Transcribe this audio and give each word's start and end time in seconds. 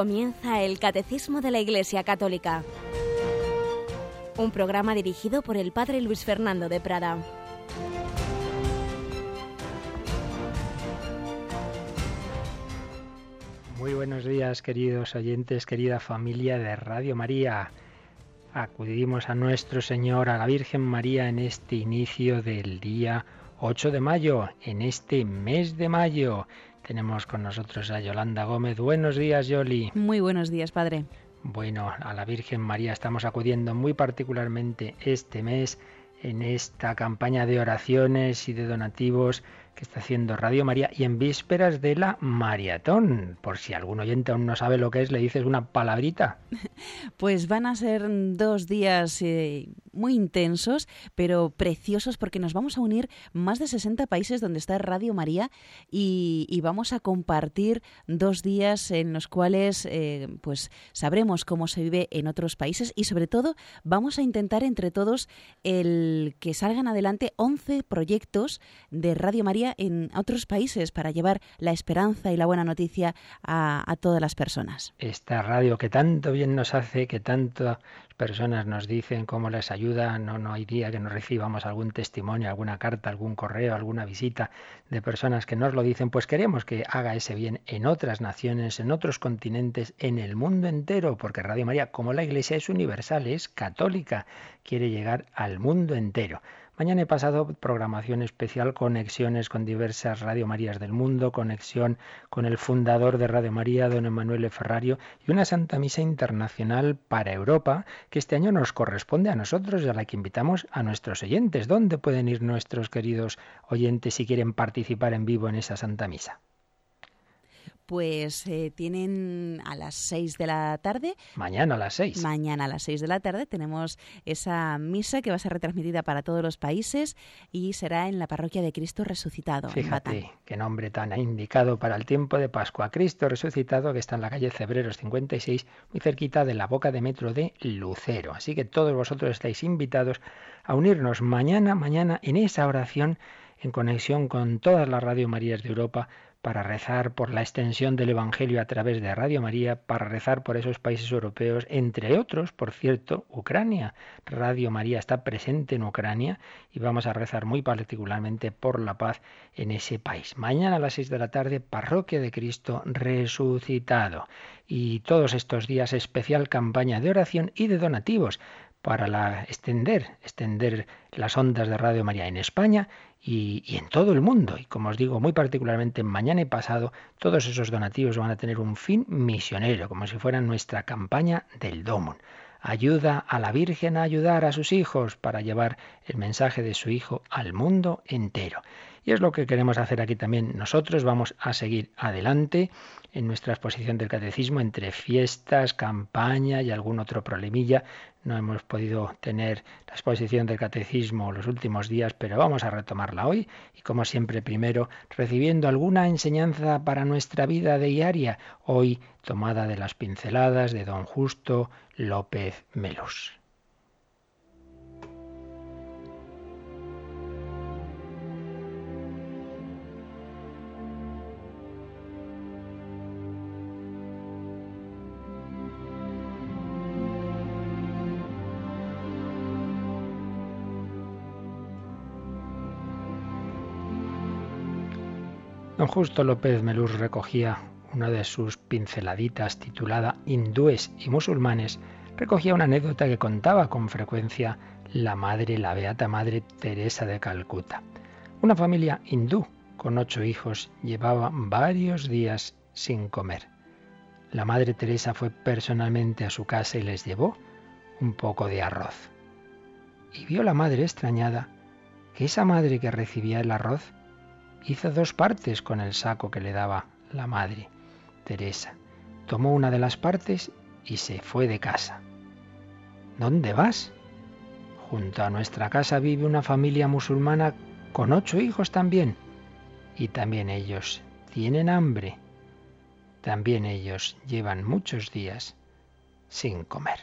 Comienza 0.00 0.62
el 0.62 0.78
Catecismo 0.78 1.42
de 1.42 1.50
la 1.50 1.60
Iglesia 1.60 2.04
Católica, 2.04 2.64
un 4.38 4.50
programa 4.50 4.94
dirigido 4.94 5.42
por 5.42 5.58
el 5.58 5.72
Padre 5.72 6.00
Luis 6.00 6.24
Fernando 6.24 6.70
de 6.70 6.80
Prada. 6.80 7.18
Muy 13.78 13.92
buenos 13.92 14.24
días, 14.24 14.62
queridos 14.62 15.14
oyentes, 15.14 15.66
querida 15.66 16.00
familia 16.00 16.56
de 16.56 16.76
Radio 16.76 17.14
María. 17.14 17.70
Acudimos 18.54 19.28
a 19.28 19.34
nuestro 19.34 19.82
Señor, 19.82 20.30
a 20.30 20.38
la 20.38 20.46
Virgen 20.46 20.80
María, 20.80 21.28
en 21.28 21.38
este 21.38 21.76
inicio 21.76 22.40
del 22.40 22.80
día 22.80 23.26
8 23.58 23.90
de 23.90 24.00
mayo, 24.00 24.48
en 24.62 24.80
este 24.80 25.26
mes 25.26 25.76
de 25.76 25.90
mayo. 25.90 26.46
Tenemos 26.90 27.24
con 27.24 27.44
nosotros 27.44 27.92
a 27.92 28.00
Yolanda 28.00 28.42
Gómez. 28.46 28.80
Buenos 28.80 29.14
días, 29.14 29.46
Yoli. 29.46 29.92
Muy 29.94 30.18
buenos 30.18 30.50
días, 30.50 30.72
padre. 30.72 31.04
Bueno, 31.44 31.92
a 31.96 32.14
la 32.14 32.24
Virgen 32.24 32.60
María 32.60 32.92
estamos 32.92 33.24
acudiendo 33.24 33.76
muy 33.76 33.94
particularmente 33.94 34.96
este 35.00 35.44
mes 35.44 35.78
en 36.20 36.42
esta 36.42 36.96
campaña 36.96 37.46
de 37.46 37.60
oraciones 37.60 38.48
y 38.48 38.54
de 38.54 38.66
donativos 38.66 39.44
que 39.74 39.84
está 39.84 40.00
haciendo 40.00 40.36
Radio 40.36 40.64
María 40.64 40.90
y 40.94 41.04
en 41.04 41.18
vísperas 41.18 41.80
de 41.80 41.96
la 41.96 42.18
maratón. 42.20 43.38
Por 43.40 43.58
si 43.58 43.72
algún 43.72 44.00
oyente 44.00 44.32
aún 44.32 44.46
no 44.46 44.56
sabe 44.56 44.78
lo 44.78 44.90
que 44.90 45.02
es, 45.02 45.10
le 45.10 45.18
dices 45.18 45.44
una 45.44 45.66
palabrita. 45.72 46.38
Pues 47.16 47.48
van 47.48 47.66
a 47.66 47.74
ser 47.74 48.06
dos 48.08 48.66
días 48.66 49.20
eh, 49.20 49.68
muy 49.92 50.14
intensos, 50.14 50.88
pero 51.14 51.50
preciosos 51.50 52.16
porque 52.16 52.38
nos 52.38 52.54
vamos 52.54 52.78
a 52.78 52.80
unir 52.80 53.08
más 53.32 53.58
de 53.58 53.66
60 53.66 54.06
países 54.06 54.40
donde 54.40 54.58
está 54.58 54.78
Radio 54.78 55.14
María 55.14 55.50
y, 55.90 56.60
vamos 56.62 56.92
a 56.92 57.00
compartir 57.00 57.82
dos 58.06 58.42
días 58.42 58.90
en 58.90 59.14
los 59.14 59.28
cuales 59.28 59.86
eh, 59.90 60.28
pues 60.42 60.70
sabremos 60.92 61.46
cómo 61.46 61.68
se 61.68 61.82
vive 61.82 62.06
en 62.10 62.26
otros 62.26 62.54
países 62.54 62.92
y 62.94 63.04
sobre 63.04 63.26
todo 63.26 63.56
vamos 63.82 64.18
a 64.18 64.22
intentar 64.22 64.62
entre 64.62 64.90
todos 64.90 65.26
el 65.64 66.36
que 66.38 66.52
salgan 66.52 66.86
adelante 66.86 67.32
11 67.36 67.82
proyectos 67.82 68.60
de 68.90 69.14
Radio 69.14 69.42
María 69.42 69.59
en 69.76 70.10
otros 70.14 70.46
países 70.46 70.92
para 70.92 71.10
llevar 71.10 71.40
la 71.58 71.72
esperanza 71.72 72.32
y 72.32 72.36
la 72.36 72.46
buena 72.46 72.64
noticia 72.64 73.14
a, 73.42 73.96
todas 74.00 74.20
las 74.20 74.34
personas. 74.34 74.94
Esta 74.98 75.42
radio 75.42 75.76
que 75.76 75.90
tanto 75.90 76.32
bien 76.32 76.54
nos 76.54 76.74
hace, 76.74 77.06
que 77.06 77.20
tanto 77.20 77.78
personas 78.16 78.66
nos 78.66 78.86
dicen 78.86 79.24
cómo 79.24 79.48
les 79.48 79.70
ayuda, 79.70 80.18
no, 80.18 80.38
no 80.38 80.52
hay 80.52 80.66
día 80.66 80.90
que 80.90 81.00
no 81.00 81.08
recibamos 81.08 81.64
algún 81.64 81.90
testimonio, 81.90 82.50
alguna 82.50 82.78
carta, 82.78 83.08
algún 83.08 83.34
correo, 83.34 83.74
alguna 83.74 84.04
visita 84.04 84.50
de 84.90 85.00
personas 85.00 85.46
que 85.46 85.56
nos 85.56 85.72
lo 85.72 85.82
dicen, 85.82 86.10
pues 86.10 86.26
queremos 86.26 86.66
que 86.66 86.84
haga 86.86 87.14
ese 87.14 87.34
bien 87.34 87.60
en 87.66 87.86
otras 87.86 88.20
naciones, 88.20 88.78
en 88.78 88.92
otros 88.92 89.18
continentes, 89.18 89.94
en 89.98 90.18
el 90.18 90.36
mundo 90.36 90.68
entero, 90.68 91.16
porque 91.16 91.42
Radio 91.42 91.64
María, 91.64 91.90
como 91.90 92.12
la 92.12 92.22
Iglesia 92.22 92.58
es 92.58 92.68
universal, 92.68 93.26
es 93.26 93.48
católica, 93.48 94.26
quiere 94.70 94.88
llegar 94.88 95.26
al 95.34 95.58
mundo 95.58 95.96
entero. 95.96 96.42
Mañana 96.78 97.02
he 97.02 97.06
pasado 97.06 97.54
programación 97.54 98.22
especial, 98.22 98.72
conexiones 98.72 99.48
con 99.48 99.64
diversas 99.64 100.20
Radio 100.20 100.46
Marías 100.46 100.78
del 100.78 100.92
mundo, 100.92 101.32
conexión 101.32 101.98
con 102.30 102.46
el 102.46 102.56
fundador 102.56 103.18
de 103.18 103.26
Radio 103.26 103.50
María, 103.50 103.88
don 103.88 104.06
Emanuele 104.06 104.48
Ferrario, 104.48 105.00
y 105.26 105.32
una 105.32 105.44
Santa 105.44 105.80
Misa 105.80 106.02
Internacional 106.02 106.94
para 106.94 107.32
Europa, 107.32 107.84
que 108.10 108.20
este 108.20 108.36
año 108.36 108.52
nos 108.52 108.72
corresponde 108.72 109.28
a 109.28 109.34
nosotros 109.34 109.82
y 109.82 109.88
a 109.88 109.92
la 109.92 110.04
que 110.04 110.16
invitamos 110.16 110.68
a 110.70 110.84
nuestros 110.84 111.24
oyentes. 111.24 111.66
¿Dónde 111.66 111.98
pueden 111.98 112.28
ir 112.28 112.40
nuestros 112.40 112.88
queridos 112.90 113.40
oyentes 113.68 114.14
si 114.14 114.24
quieren 114.24 114.52
participar 114.52 115.14
en 115.14 115.26
vivo 115.26 115.48
en 115.48 115.56
esa 115.56 115.76
Santa 115.76 116.06
Misa? 116.06 116.38
Pues 117.90 118.46
eh, 118.46 118.70
tienen 118.72 119.60
a 119.64 119.74
las 119.74 119.96
6 119.96 120.38
de 120.38 120.46
la 120.46 120.78
tarde. 120.78 121.16
Mañana 121.34 121.74
a 121.74 121.78
las 121.78 121.94
6. 121.94 122.22
Mañana 122.22 122.66
a 122.66 122.68
las 122.68 122.84
6 122.84 123.00
de 123.00 123.08
la 123.08 123.18
tarde 123.18 123.46
tenemos 123.46 123.98
esa 124.24 124.78
misa 124.78 125.22
que 125.22 125.30
va 125.30 125.34
a 125.34 125.38
ser 125.40 125.52
retransmitida 125.52 126.04
para 126.04 126.22
todos 126.22 126.40
los 126.40 126.56
países 126.56 127.16
y 127.50 127.72
será 127.72 128.06
en 128.06 128.20
la 128.20 128.28
parroquia 128.28 128.62
de 128.62 128.72
Cristo 128.72 129.02
Resucitado. 129.02 129.70
Fíjate 129.70 130.30
qué 130.44 130.56
nombre 130.56 130.90
tan 130.90 131.18
indicado 131.18 131.80
para 131.80 131.96
el 131.96 132.06
tiempo 132.06 132.38
de 132.38 132.48
Pascua. 132.48 132.92
Cristo 132.92 133.28
Resucitado, 133.28 133.92
que 133.92 133.98
está 133.98 134.14
en 134.14 134.20
la 134.20 134.30
calle 134.30 134.52
Cebreros 134.52 134.96
56, 134.98 135.66
muy 135.92 135.98
cerquita 135.98 136.44
de 136.44 136.54
la 136.54 136.68
boca 136.68 136.92
de 136.92 137.00
metro 137.00 137.32
de 137.34 137.54
Lucero. 137.58 138.34
Así 138.34 138.54
que 138.54 138.64
todos 138.64 138.94
vosotros 138.94 139.32
estáis 139.32 139.64
invitados 139.64 140.20
a 140.62 140.76
unirnos 140.76 141.22
mañana, 141.22 141.74
mañana 141.74 142.20
en 142.22 142.36
esa 142.36 142.68
oración 142.68 143.18
en 143.62 143.72
conexión 143.72 144.28
con 144.28 144.58
todas 144.58 144.88
las 144.88 145.02
Radio 145.02 145.28
Marías 145.28 145.62
de 145.62 145.68
Europa 145.68 146.08
para 146.42 146.62
rezar 146.62 147.12
por 147.12 147.34
la 147.34 147.42
extensión 147.42 147.96
del 147.96 148.10
Evangelio 148.10 148.60
a 148.60 148.64
través 148.64 149.02
de 149.02 149.14
Radio 149.14 149.42
María, 149.42 149.76
para 149.76 150.08
rezar 150.08 150.42
por 150.42 150.56
esos 150.56 150.78
países 150.78 151.10
europeos, 151.12 151.66
entre 151.68 152.18
otros, 152.18 152.52
por 152.52 152.72
cierto, 152.72 153.26
Ucrania. 153.28 153.94
Radio 154.24 154.70
María 154.70 154.98
está 154.98 155.22
presente 155.22 155.74
en 155.74 155.82
Ucrania 155.82 156.38
y 156.72 156.78
vamos 156.78 157.06
a 157.06 157.12
rezar 157.12 157.44
muy 157.44 157.62
particularmente 157.62 158.52
por 158.52 158.80
la 158.80 158.96
paz 158.96 159.20
en 159.54 159.70
ese 159.70 159.98
país. 159.98 160.36
Mañana 160.38 160.76
a 160.76 160.78
las 160.78 160.94
seis 160.94 161.10
de 161.10 161.18
la 161.18 161.30
tarde, 161.30 161.60
Parroquia 161.60 162.20
de 162.20 162.30
Cristo 162.30 162.82
resucitado. 162.86 164.26
Y 164.66 165.00
todos 165.00 165.34
estos 165.34 165.66
días 165.66 165.92
especial 165.92 166.48
campaña 166.48 167.00
de 167.00 167.10
oración 167.10 167.52
y 167.54 167.66
de 167.66 167.78
donativos 167.78 168.40
para 168.82 169.06
la, 169.06 169.42
extender, 169.44 170.16
extender 170.22 170.86
las 171.12 171.36
ondas 171.36 171.68
de 171.68 171.76
Radio 171.76 172.04
María 172.04 172.26
en 172.26 172.36
España 172.36 172.88
y, 173.22 173.76
en 173.76 173.88
todo 173.88 174.12
el 174.12 174.20
mundo. 174.20 174.56
Y 174.58 174.64
como 174.64 174.88
os 174.88 174.96
digo, 174.96 175.20
muy 175.20 175.32
particularmente 175.32 176.02
mañana 176.02 176.40
y 176.40 176.46
pasado, 176.46 176.92
todos 177.18 177.46
esos 177.46 177.70
donativos 177.70 178.16
van 178.16 178.30
a 178.30 178.36
tener 178.36 178.58
un 178.58 178.76
fin 178.76 179.04
misionero, 179.08 179.88
como 179.88 180.06
si 180.06 180.18
fuera 180.18 180.40
nuestra 180.40 180.84
campaña 180.84 181.46
del 181.58 181.84
Domon. 181.84 182.16
Ayuda 182.62 183.18
a 183.18 183.38
la 183.38 183.52
Virgen 183.52 183.96
a 183.96 184.02
ayudar 184.02 184.44
a 184.44 184.52
sus 184.52 184.72
hijos 184.72 185.16
para 185.16 185.40
llevar 185.40 185.78
el 186.04 186.18
mensaje 186.18 186.62
de 186.62 186.74
su 186.74 186.90
Hijo 186.90 187.22
al 187.30 187.54
mundo 187.54 188.02
entero. 188.06 188.60
Y 189.02 189.12
es 189.12 189.20
lo 189.20 189.32
que 189.32 189.46
queremos 189.46 189.78
hacer 189.78 190.02
aquí 190.02 190.14
también. 190.14 190.52
Nosotros 190.56 191.04
vamos 191.04 191.34
a 191.38 191.54
seguir 191.54 191.90
adelante 191.96 192.70
en 193.12 193.26
nuestra 193.26 193.54
exposición 193.54 193.98
del 193.98 194.08
catecismo 194.08 194.60
entre 194.60 194.92
fiestas, 194.92 195.74
campaña 195.74 196.62
y 196.62 196.70
algún 196.70 196.98
otro 196.98 197.24
problemilla. 197.24 197.84
No 198.22 198.36
hemos 198.36 198.62
podido 198.62 199.16
tener 199.20 199.64
la 199.86 199.94
exposición 199.94 200.46
del 200.46 200.58
catecismo 200.58 201.32
los 201.32 201.46
últimos 201.46 201.88
días, 201.88 202.12
pero 202.12 202.36
vamos 202.36 202.64
a 202.64 202.70
retomarla 202.70 203.26
hoy 203.26 203.48
y 203.74 203.80
como 203.80 204.04
siempre 204.04 204.42
primero 204.42 204.90
recibiendo 205.16 205.68
alguna 205.68 206.06
enseñanza 206.06 206.84
para 206.84 207.06
nuestra 207.06 207.46
vida 207.46 207.78
diaria, 207.78 208.38
hoy 208.64 209.00
tomada 209.22 209.66
de 209.66 209.76
las 209.78 209.94
pinceladas 209.94 210.72
de 210.72 210.84
don 210.84 211.04
Justo 211.04 211.70
López 211.96 212.66
Melús. 212.74 213.39
Don 235.80 235.88
Justo 235.88 236.24
López 236.24 236.62
Melús 236.62 236.98
recogía 236.98 237.56
una 237.94 238.10
de 238.10 238.22
sus 238.24 238.58
pinceladitas 238.58 239.58
titulada 239.58 240.16
Hindúes 240.26 240.92
y 240.98 241.08
musulmanes, 241.08 241.80
recogía 242.18 242.52
una 242.52 242.64
anécdota 242.64 243.06
que 243.06 243.16
contaba 243.16 243.70
con 243.70 243.88
frecuencia 243.88 244.58
la 244.92 245.16
madre, 245.16 245.56
la 245.56 245.72
beata 245.72 246.06
madre 246.06 246.42
Teresa 246.42 247.06
de 247.06 247.18
Calcuta. 247.18 247.82
Una 248.42 248.54
familia 248.54 249.00
hindú 249.06 249.46
con 249.78 249.96
ocho 249.96 250.22
hijos 250.22 250.70
llevaba 250.82 251.30
varios 251.32 252.10
días 252.10 252.54
sin 252.74 253.08
comer. 253.08 253.48
La 254.32 254.44
madre 254.44 254.74
Teresa 254.74 255.14
fue 255.14 255.30
personalmente 255.30 256.26
a 256.26 256.30
su 256.30 256.44
casa 256.44 256.76
y 256.76 256.82
les 256.82 257.06
llevó 257.06 257.38
un 258.02 258.12
poco 258.12 258.48
de 258.48 258.60
arroz. 258.60 259.08
Y 260.12 260.26
vio 260.26 260.42
la 260.42 260.52
madre 260.52 260.82
extrañada 260.82 261.48
que 262.14 262.26
esa 262.26 262.44
madre 262.44 262.80
que 262.80 262.90
recibía 262.90 263.40
el 263.40 263.50
arroz 263.50 263.94
hizo 264.64 264.90
dos 264.90 265.12
partes 265.14 265.62
con 265.62 265.80
el 265.80 265.94
saco 265.94 266.30
que 266.30 266.40
le 266.40 266.52
daba 266.52 266.86
la 267.12 267.26
madre, 267.26 267.68
Teresa. 268.24 268.74
Tomó 269.26 269.54
una 269.54 269.70
de 269.70 269.78
las 269.78 269.96
partes 269.96 270.50
y 270.84 270.96
se 270.96 271.20
fue 271.20 271.46
de 271.46 271.60
casa. 271.60 272.00
¿Dónde 273.18 273.52
vas? 273.52 273.92
Junto 274.90 275.22
a 275.22 275.30
nuestra 275.30 275.70
casa 275.70 275.98
vive 275.98 276.26
una 276.26 276.42
familia 276.42 276.88
musulmana 276.88 277.54
con 277.92 278.12
ocho 278.12 278.40
hijos 278.40 278.70
también. 278.70 279.16
Y 279.96 280.08
también 280.08 280.48
ellos 280.48 281.02
tienen 281.32 281.68
hambre. 281.68 282.18
También 283.20 283.66
ellos 283.66 284.16
llevan 284.26 284.64
muchos 284.64 285.12
días 285.12 285.54
sin 286.28 286.64
comer. 286.64 287.00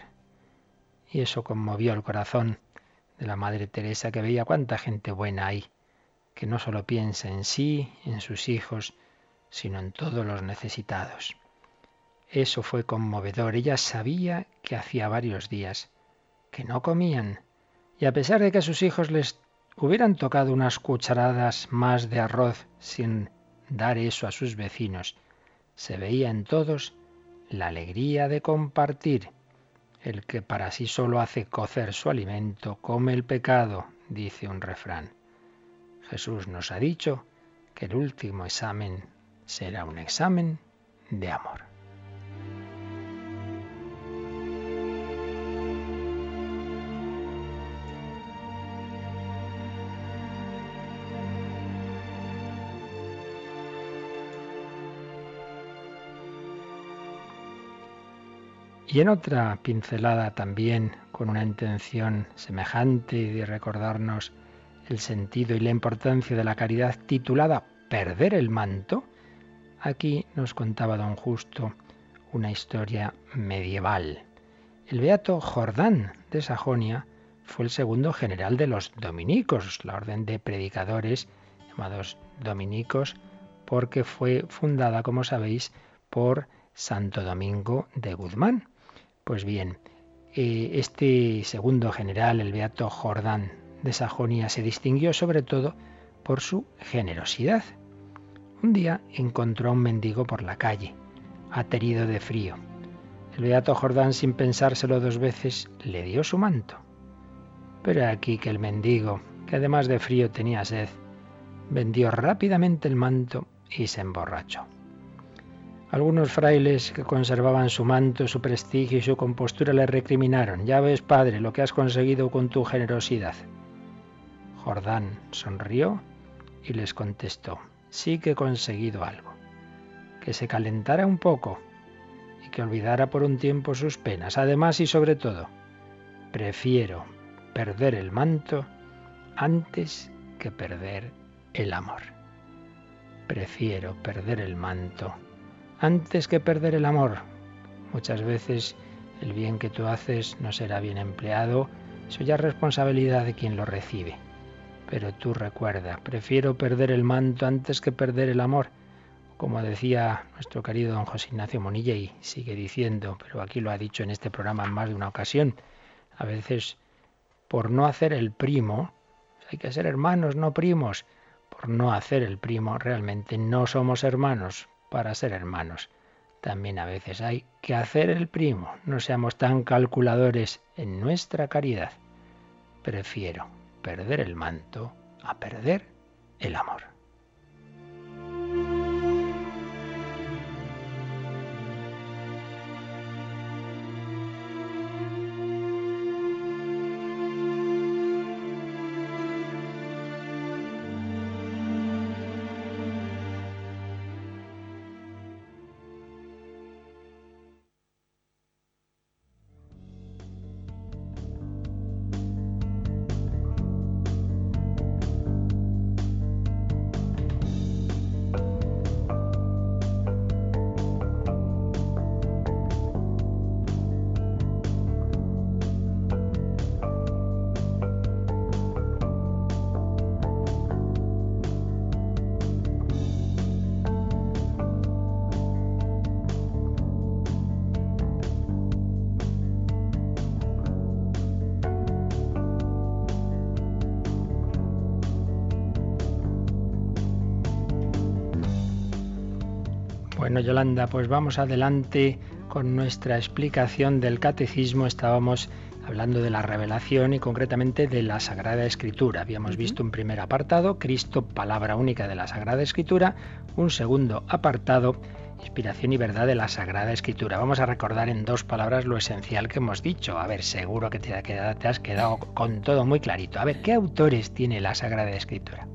Y 1.12 1.21
eso 1.21 1.44
conmovió 1.44 1.94
el 1.94 2.04
corazón 2.04 2.57
de 3.19 3.27
la 3.27 3.36
Madre 3.36 3.68
Teresa 3.68 4.12
que 4.12 4.21
veía 4.21 4.45
cuánta 4.45 4.77
gente 4.77 5.12
buena 5.12 5.48
hay 5.48 5.65
que 6.37 6.45
no 6.45 6.59
solo 6.59 6.85
piensa 6.85 7.29
en 7.29 7.43
sí, 7.43 7.91
en 8.05 8.21
sus 8.21 8.47
hijos, 8.47 8.93
sino 9.49 9.79
en 9.79 9.91
todos 9.91 10.23
los 10.23 10.43
necesitados. 10.43 11.35
Eso 12.29 12.61
fue 12.61 12.83
conmovedor. 12.83 13.55
Ella 13.55 13.75
sabía 13.75 14.45
que 14.61 14.75
hacía 14.75 15.09
varios 15.09 15.49
días 15.49 15.89
que 16.51 16.63
no 16.63 16.83
comían. 16.83 17.39
Y 17.99 18.05
a 18.05 18.13
pesar 18.13 18.39
de 18.39 18.51
que 18.51 18.59
a 18.59 18.61
sus 18.61 18.83
hijos 18.83 19.09
les 19.09 19.39
hubieran 19.77 20.15
tocado 20.15 20.53
unas 20.53 20.77
cucharadas 20.77 21.69
más 21.71 22.07
de 22.11 22.19
arroz 22.19 22.67
sin 22.77 23.31
dar 23.69 23.97
eso 23.97 24.27
a 24.27 24.31
sus 24.31 24.55
vecinos, 24.55 25.15
se 25.73 25.97
veía 25.97 26.29
en 26.29 26.43
todos 26.43 26.93
la 27.49 27.67
alegría 27.67 28.27
de 28.27 28.43
compartir. 28.43 29.31
El 30.03 30.23
que 30.23 30.43
para 30.43 30.69
sí 30.69 30.85
solo 30.85 31.19
hace 31.19 31.45
cocer 31.45 31.93
su 31.93 32.11
alimento, 32.11 32.77
come 32.79 33.13
el 33.13 33.23
pecado, 33.23 33.87
dice 34.07 34.47
un 34.47 34.61
refrán. 34.61 35.16
Jesús 36.09 36.48
nos 36.48 36.71
ha 36.71 36.80
dicho 36.80 37.25
que 37.74 37.86
el 37.86 37.95
último 37.95 38.45
examen 38.45 39.04
será 39.45 39.86
un 39.86 40.00
examen 40.00 40.59
de 41.09 41.31
amor. 41.31 41.62
Y 58.89 59.01
en 59.01 59.09
otra 59.09 59.59
pincelada 59.62 60.31
también, 60.31 60.95
con 61.12 61.30
una 61.30 61.44
intención 61.44 62.25
semejante 62.36 63.33
de 63.33 63.45
recordarnos 63.45 64.31
el 64.89 64.99
sentido 64.99 65.55
y 65.55 65.59
la 65.59 65.69
importancia 65.69 66.35
de 66.35 66.43
la 66.43 66.55
caridad 66.55 66.97
titulada 67.05 67.65
Perder 67.89 68.33
el 68.33 68.49
manto, 68.49 69.03
aquí 69.79 70.25
nos 70.35 70.53
contaba 70.53 70.97
don 70.97 71.15
Justo 71.15 71.73
una 72.33 72.51
historia 72.51 73.13
medieval. 73.33 74.23
El 74.87 75.01
beato 75.01 75.39
Jordán 75.41 76.13
de 76.31 76.41
Sajonia 76.41 77.05
fue 77.43 77.65
el 77.65 77.69
segundo 77.69 78.13
general 78.13 78.57
de 78.57 78.67
los 78.67 78.91
dominicos, 78.95 79.83
la 79.85 79.95
orden 79.95 80.25
de 80.25 80.39
predicadores 80.39 81.27
llamados 81.69 82.17
dominicos, 82.43 83.15
porque 83.65 84.03
fue 84.03 84.45
fundada, 84.49 85.03
como 85.03 85.23
sabéis, 85.23 85.71
por 86.09 86.47
Santo 86.73 87.23
Domingo 87.23 87.87
de 87.95 88.13
Guzmán. 88.13 88.67
Pues 89.23 89.43
bien, 89.43 89.77
eh, 90.35 90.71
este 90.73 91.43
segundo 91.43 91.91
general, 91.91 92.39
el 92.39 92.51
beato 92.51 92.89
Jordán 92.89 93.66
de 93.83 93.94
Sajonia, 93.94 94.50
se 94.50 94.62
distinguió 94.62 95.13
sobre 95.13 95.41
todo 95.41 95.75
por 96.24 96.41
su 96.41 96.65
generosidad. 96.79 97.63
Un 98.63 98.74
día 98.74 99.01
encontró 99.13 99.69
a 99.69 99.74
un 99.74 99.79
mendigo 99.79 100.25
por 100.25 100.44
la 100.44 100.57
calle, 100.57 100.95
aterido 101.51 102.07
de 102.07 102.19
frío. 102.19 102.56
El 103.38 103.44
beato 103.44 103.75
Jordán, 103.75 104.13
sin 104.13 104.33
pensárselo 104.33 105.00
dos 105.00 105.19
veces, 105.19 105.69
le 105.83 106.03
dio 106.03 106.24
su 106.24 106.38
manto. 106.38 106.77
Pero 107.83 108.07
aquí 108.07 108.38
que 108.38 108.50
el 108.50 108.59
mendigo, 108.59 109.21
que 109.45 109.57
además 109.57 109.88
de 109.88 110.00
frío 110.00 110.31
tenía 110.31 110.65
sed, 110.65 110.89
vendió 111.69 112.09
rápidamente 112.12 112.88
el 112.88 112.95
manto 112.95 113.47
y 113.69 113.88
se 113.88 114.01
emborrachó. 114.01 114.65
Algunos 115.91 116.31
frailes 116.31 116.91
que 116.91 117.03
conservaban 117.03 117.69
su 117.69 117.85
manto, 117.85 118.27
su 118.27 118.41
prestigio 118.41 118.97
y 118.97 119.01
su 119.01 119.15
compostura 119.15 119.71
le 119.71 119.85
recriminaron, 119.85 120.65
ya 120.65 120.81
ves, 120.81 121.01
padre, 121.01 121.39
lo 121.39 121.53
que 121.53 121.62
has 121.62 121.71
conseguido 121.71 122.30
con 122.30 122.50
tu 122.50 122.65
generosidad. 122.65 123.35
Jordán 124.67 125.17
sonrió 125.31 126.01
y 126.61 126.73
les 126.73 126.93
contestó, 126.93 127.57
sí 127.89 128.19
que 128.19 128.31
he 128.31 128.35
conseguido 128.35 129.05
algo, 129.05 129.31
que 130.19 130.33
se 130.33 130.49
calentara 130.49 131.05
un 131.05 131.19
poco 131.19 131.57
y 132.45 132.49
que 132.49 132.63
olvidara 132.63 133.09
por 133.09 133.23
un 133.23 133.37
tiempo 133.37 133.75
sus 133.75 133.97
penas. 133.97 134.37
Además 134.37 134.81
y 134.81 134.85
sobre 134.85 135.15
todo, 135.15 135.47
prefiero 136.33 137.05
perder 137.53 137.95
el 137.95 138.11
manto 138.11 138.65
antes 139.37 140.11
que 140.37 140.51
perder 140.51 141.13
el 141.53 141.71
amor. 141.71 142.01
Prefiero 143.27 143.95
perder 144.03 144.41
el 144.41 144.57
manto 144.57 145.15
antes 145.79 146.27
que 146.27 146.41
perder 146.41 146.75
el 146.75 146.83
amor. 146.83 147.19
Muchas 147.93 148.21
veces 148.21 148.75
el 149.21 149.31
bien 149.31 149.59
que 149.59 149.69
tú 149.69 149.87
haces 149.87 150.35
no 150.41 150.51
será 150.51 150.81
bien 150.81 150.97
empleado, 150.97 151.69
eso 152.09 152.25
ya 152.25 152.35
es 152.35 152.41
responsabilidad 152.41 153.23
de 153.23 153.33
quien 153.33 153.55
lo 153.55 153.63
recibe. 153.63 154.26
Pero 154.89 155.13
tú 155.13 155.33
recuerda, 155.33 155.99
prefiero 156.01 156.57
perder 156.57 156.91
el 156.91 157.03
manto 157.03 157.45
antes 157.45 157.81
que 157.81 157.91
perder 157.91 158.29
el 158.29 158.39
amor. 158.39 158.69
Como 159.35 159.61
decía 159.61 160.23
nuestro 160.33 160.63
querido 160.63 160.93
don 160.93 161.05
José 161.05 161.27
Ignacio 161.27 161.59
Monilla 161.59 161.93
y 161.93 162.15
sigue 162.21 162.55
diciendo, 162.55 163.17
pero 163.21 163.41
aquí 163.41 163.59
lo 163.59 163.69
ha 163.69 163.77
dicho 163.77 164.03
en 164.03 164.11
este 164.11 164.31
programa 164.31 164.63
en 164.63 164.71
más 164.71 164.89
de 164.89 164.95
una 164.95 165.09
ocasión, 165.09 165.55
a 166.17 166.25
veces 166.25 166.77
por 167.47 167.69
no 167.69 167.85
hacer 167.85 168.13
el 168.13 168.31
primo, 168.31 168.93
hay 169.51 169.57
que 169.57 169.71
ser 169.71 169.85
hermanos, 169.85 170.35
no 170.35 170.53
primos, 170.53 171.05
por 171.49 171.69
no 171.69 171.91
hacer 171.91 172.23
el 172.23 172.37
primo 172.37 172.77
realmente 172.77 173.37
no 173.37 173.67
somos 173.67 174.03
hermanos, 174.03 174.69
para 174.89 175.13
ser 175.15 175.33
hermanos. 175.33 175.89
También 176.41 176.79
a 176.79 176.85
veces 176.85 177.19
hay 177.21 177.45
que 177.61 177.75
hacer 177.75 178.09
el 178.09 178.27
primo. 178.27 178.73
No 178.85 178.99
seamos 178.99 179.37
tan 179.37 179.63
calculadores 179.63 180.61
en 180.77 180.99
nuestra 180.99 181.47
caridad. 181.47 181.91
Prefiero 182.83 183.56
perder 183.81 184.19
el 184.19 184.35
manto 184.35 184.94
a 185.24 185.39
perder 185.39 185.88
el 186.39 186.56
amor. 186.56 186.96
Bueno, 250.18 250.40
Yolanda, 250.40 250.88
pues 250.88 251.07
vamos 251.07 251.38
adelante 251.38 252.18
con 252.50 252.76
nuestra 252.76 253.18
explicación 253.18 254.00
del 254.00 254.19
catecismo. 254.19 254.88
Estábamos 254.88 255.47
hablando 255.86 256.24
de 256.24 256.31
la 256.31 256.42
revelación 256.42 257.14
y 257.14 257.19
concretamente 257.19 257.86
de 257.86 258.02
la 258.02 258.19
Sagrada 258.19 258.66
Escritura. 258.66 259.21
Habíamos 259.21 259.57
visto 259.57 259.83
un 259.83 259.92
primer 259.92 260.19
apartado, 260.19 260.80
Cristo, 260.80 261.21
palabra 261.21 261.76
única 261.76 262.07
de 262.07 262.16
la 262.16 262.26
Sagrada 262.26 262.64
Escritura, 262.64 263.16
un 263.56 263.69
segundo 263.69 264.24
apartado, 264.28 265.00
inspiración 265.40 265.94
y 265.94 265.97
verdad 265.97 266.26
de 266.26 266.33
la 266.33 266.47
Sagrada 266.47 266.92
Escritura. 266.92 267.38
Vamos 267.38 267.59
a 267.59 267.68
recordar 267.68 268.09
en 268.09 268.26
dos 268.26 268.44
palabras 268.44 268.86
lo 268.86 268.97
esencial 268.97 269.47
que 269.47 269.59
hemos 269.59 269.83
dicho. 269.83 270.18
A 270.18 270.26
ver, 270.26 270.42
seguro 270.42 270.90
que 270.90 270.97
te, 270.97 271.14
te 271.21 271.68
has 271.68 271.80
quedado 271.80 272.18
con 272.18 272.62
todo 272.62 272.88
muy 272.88 273.00
clarito. 273.00 273.40
A 273.40 273.45
ver, 273.45 273.62
¿qué 273.62 273.74
autores 273.74 274.31
tiene 274.31 274.62
la 274.62 274.74
Sagrada 274.74 275.12
Escritura? 275.12 275.68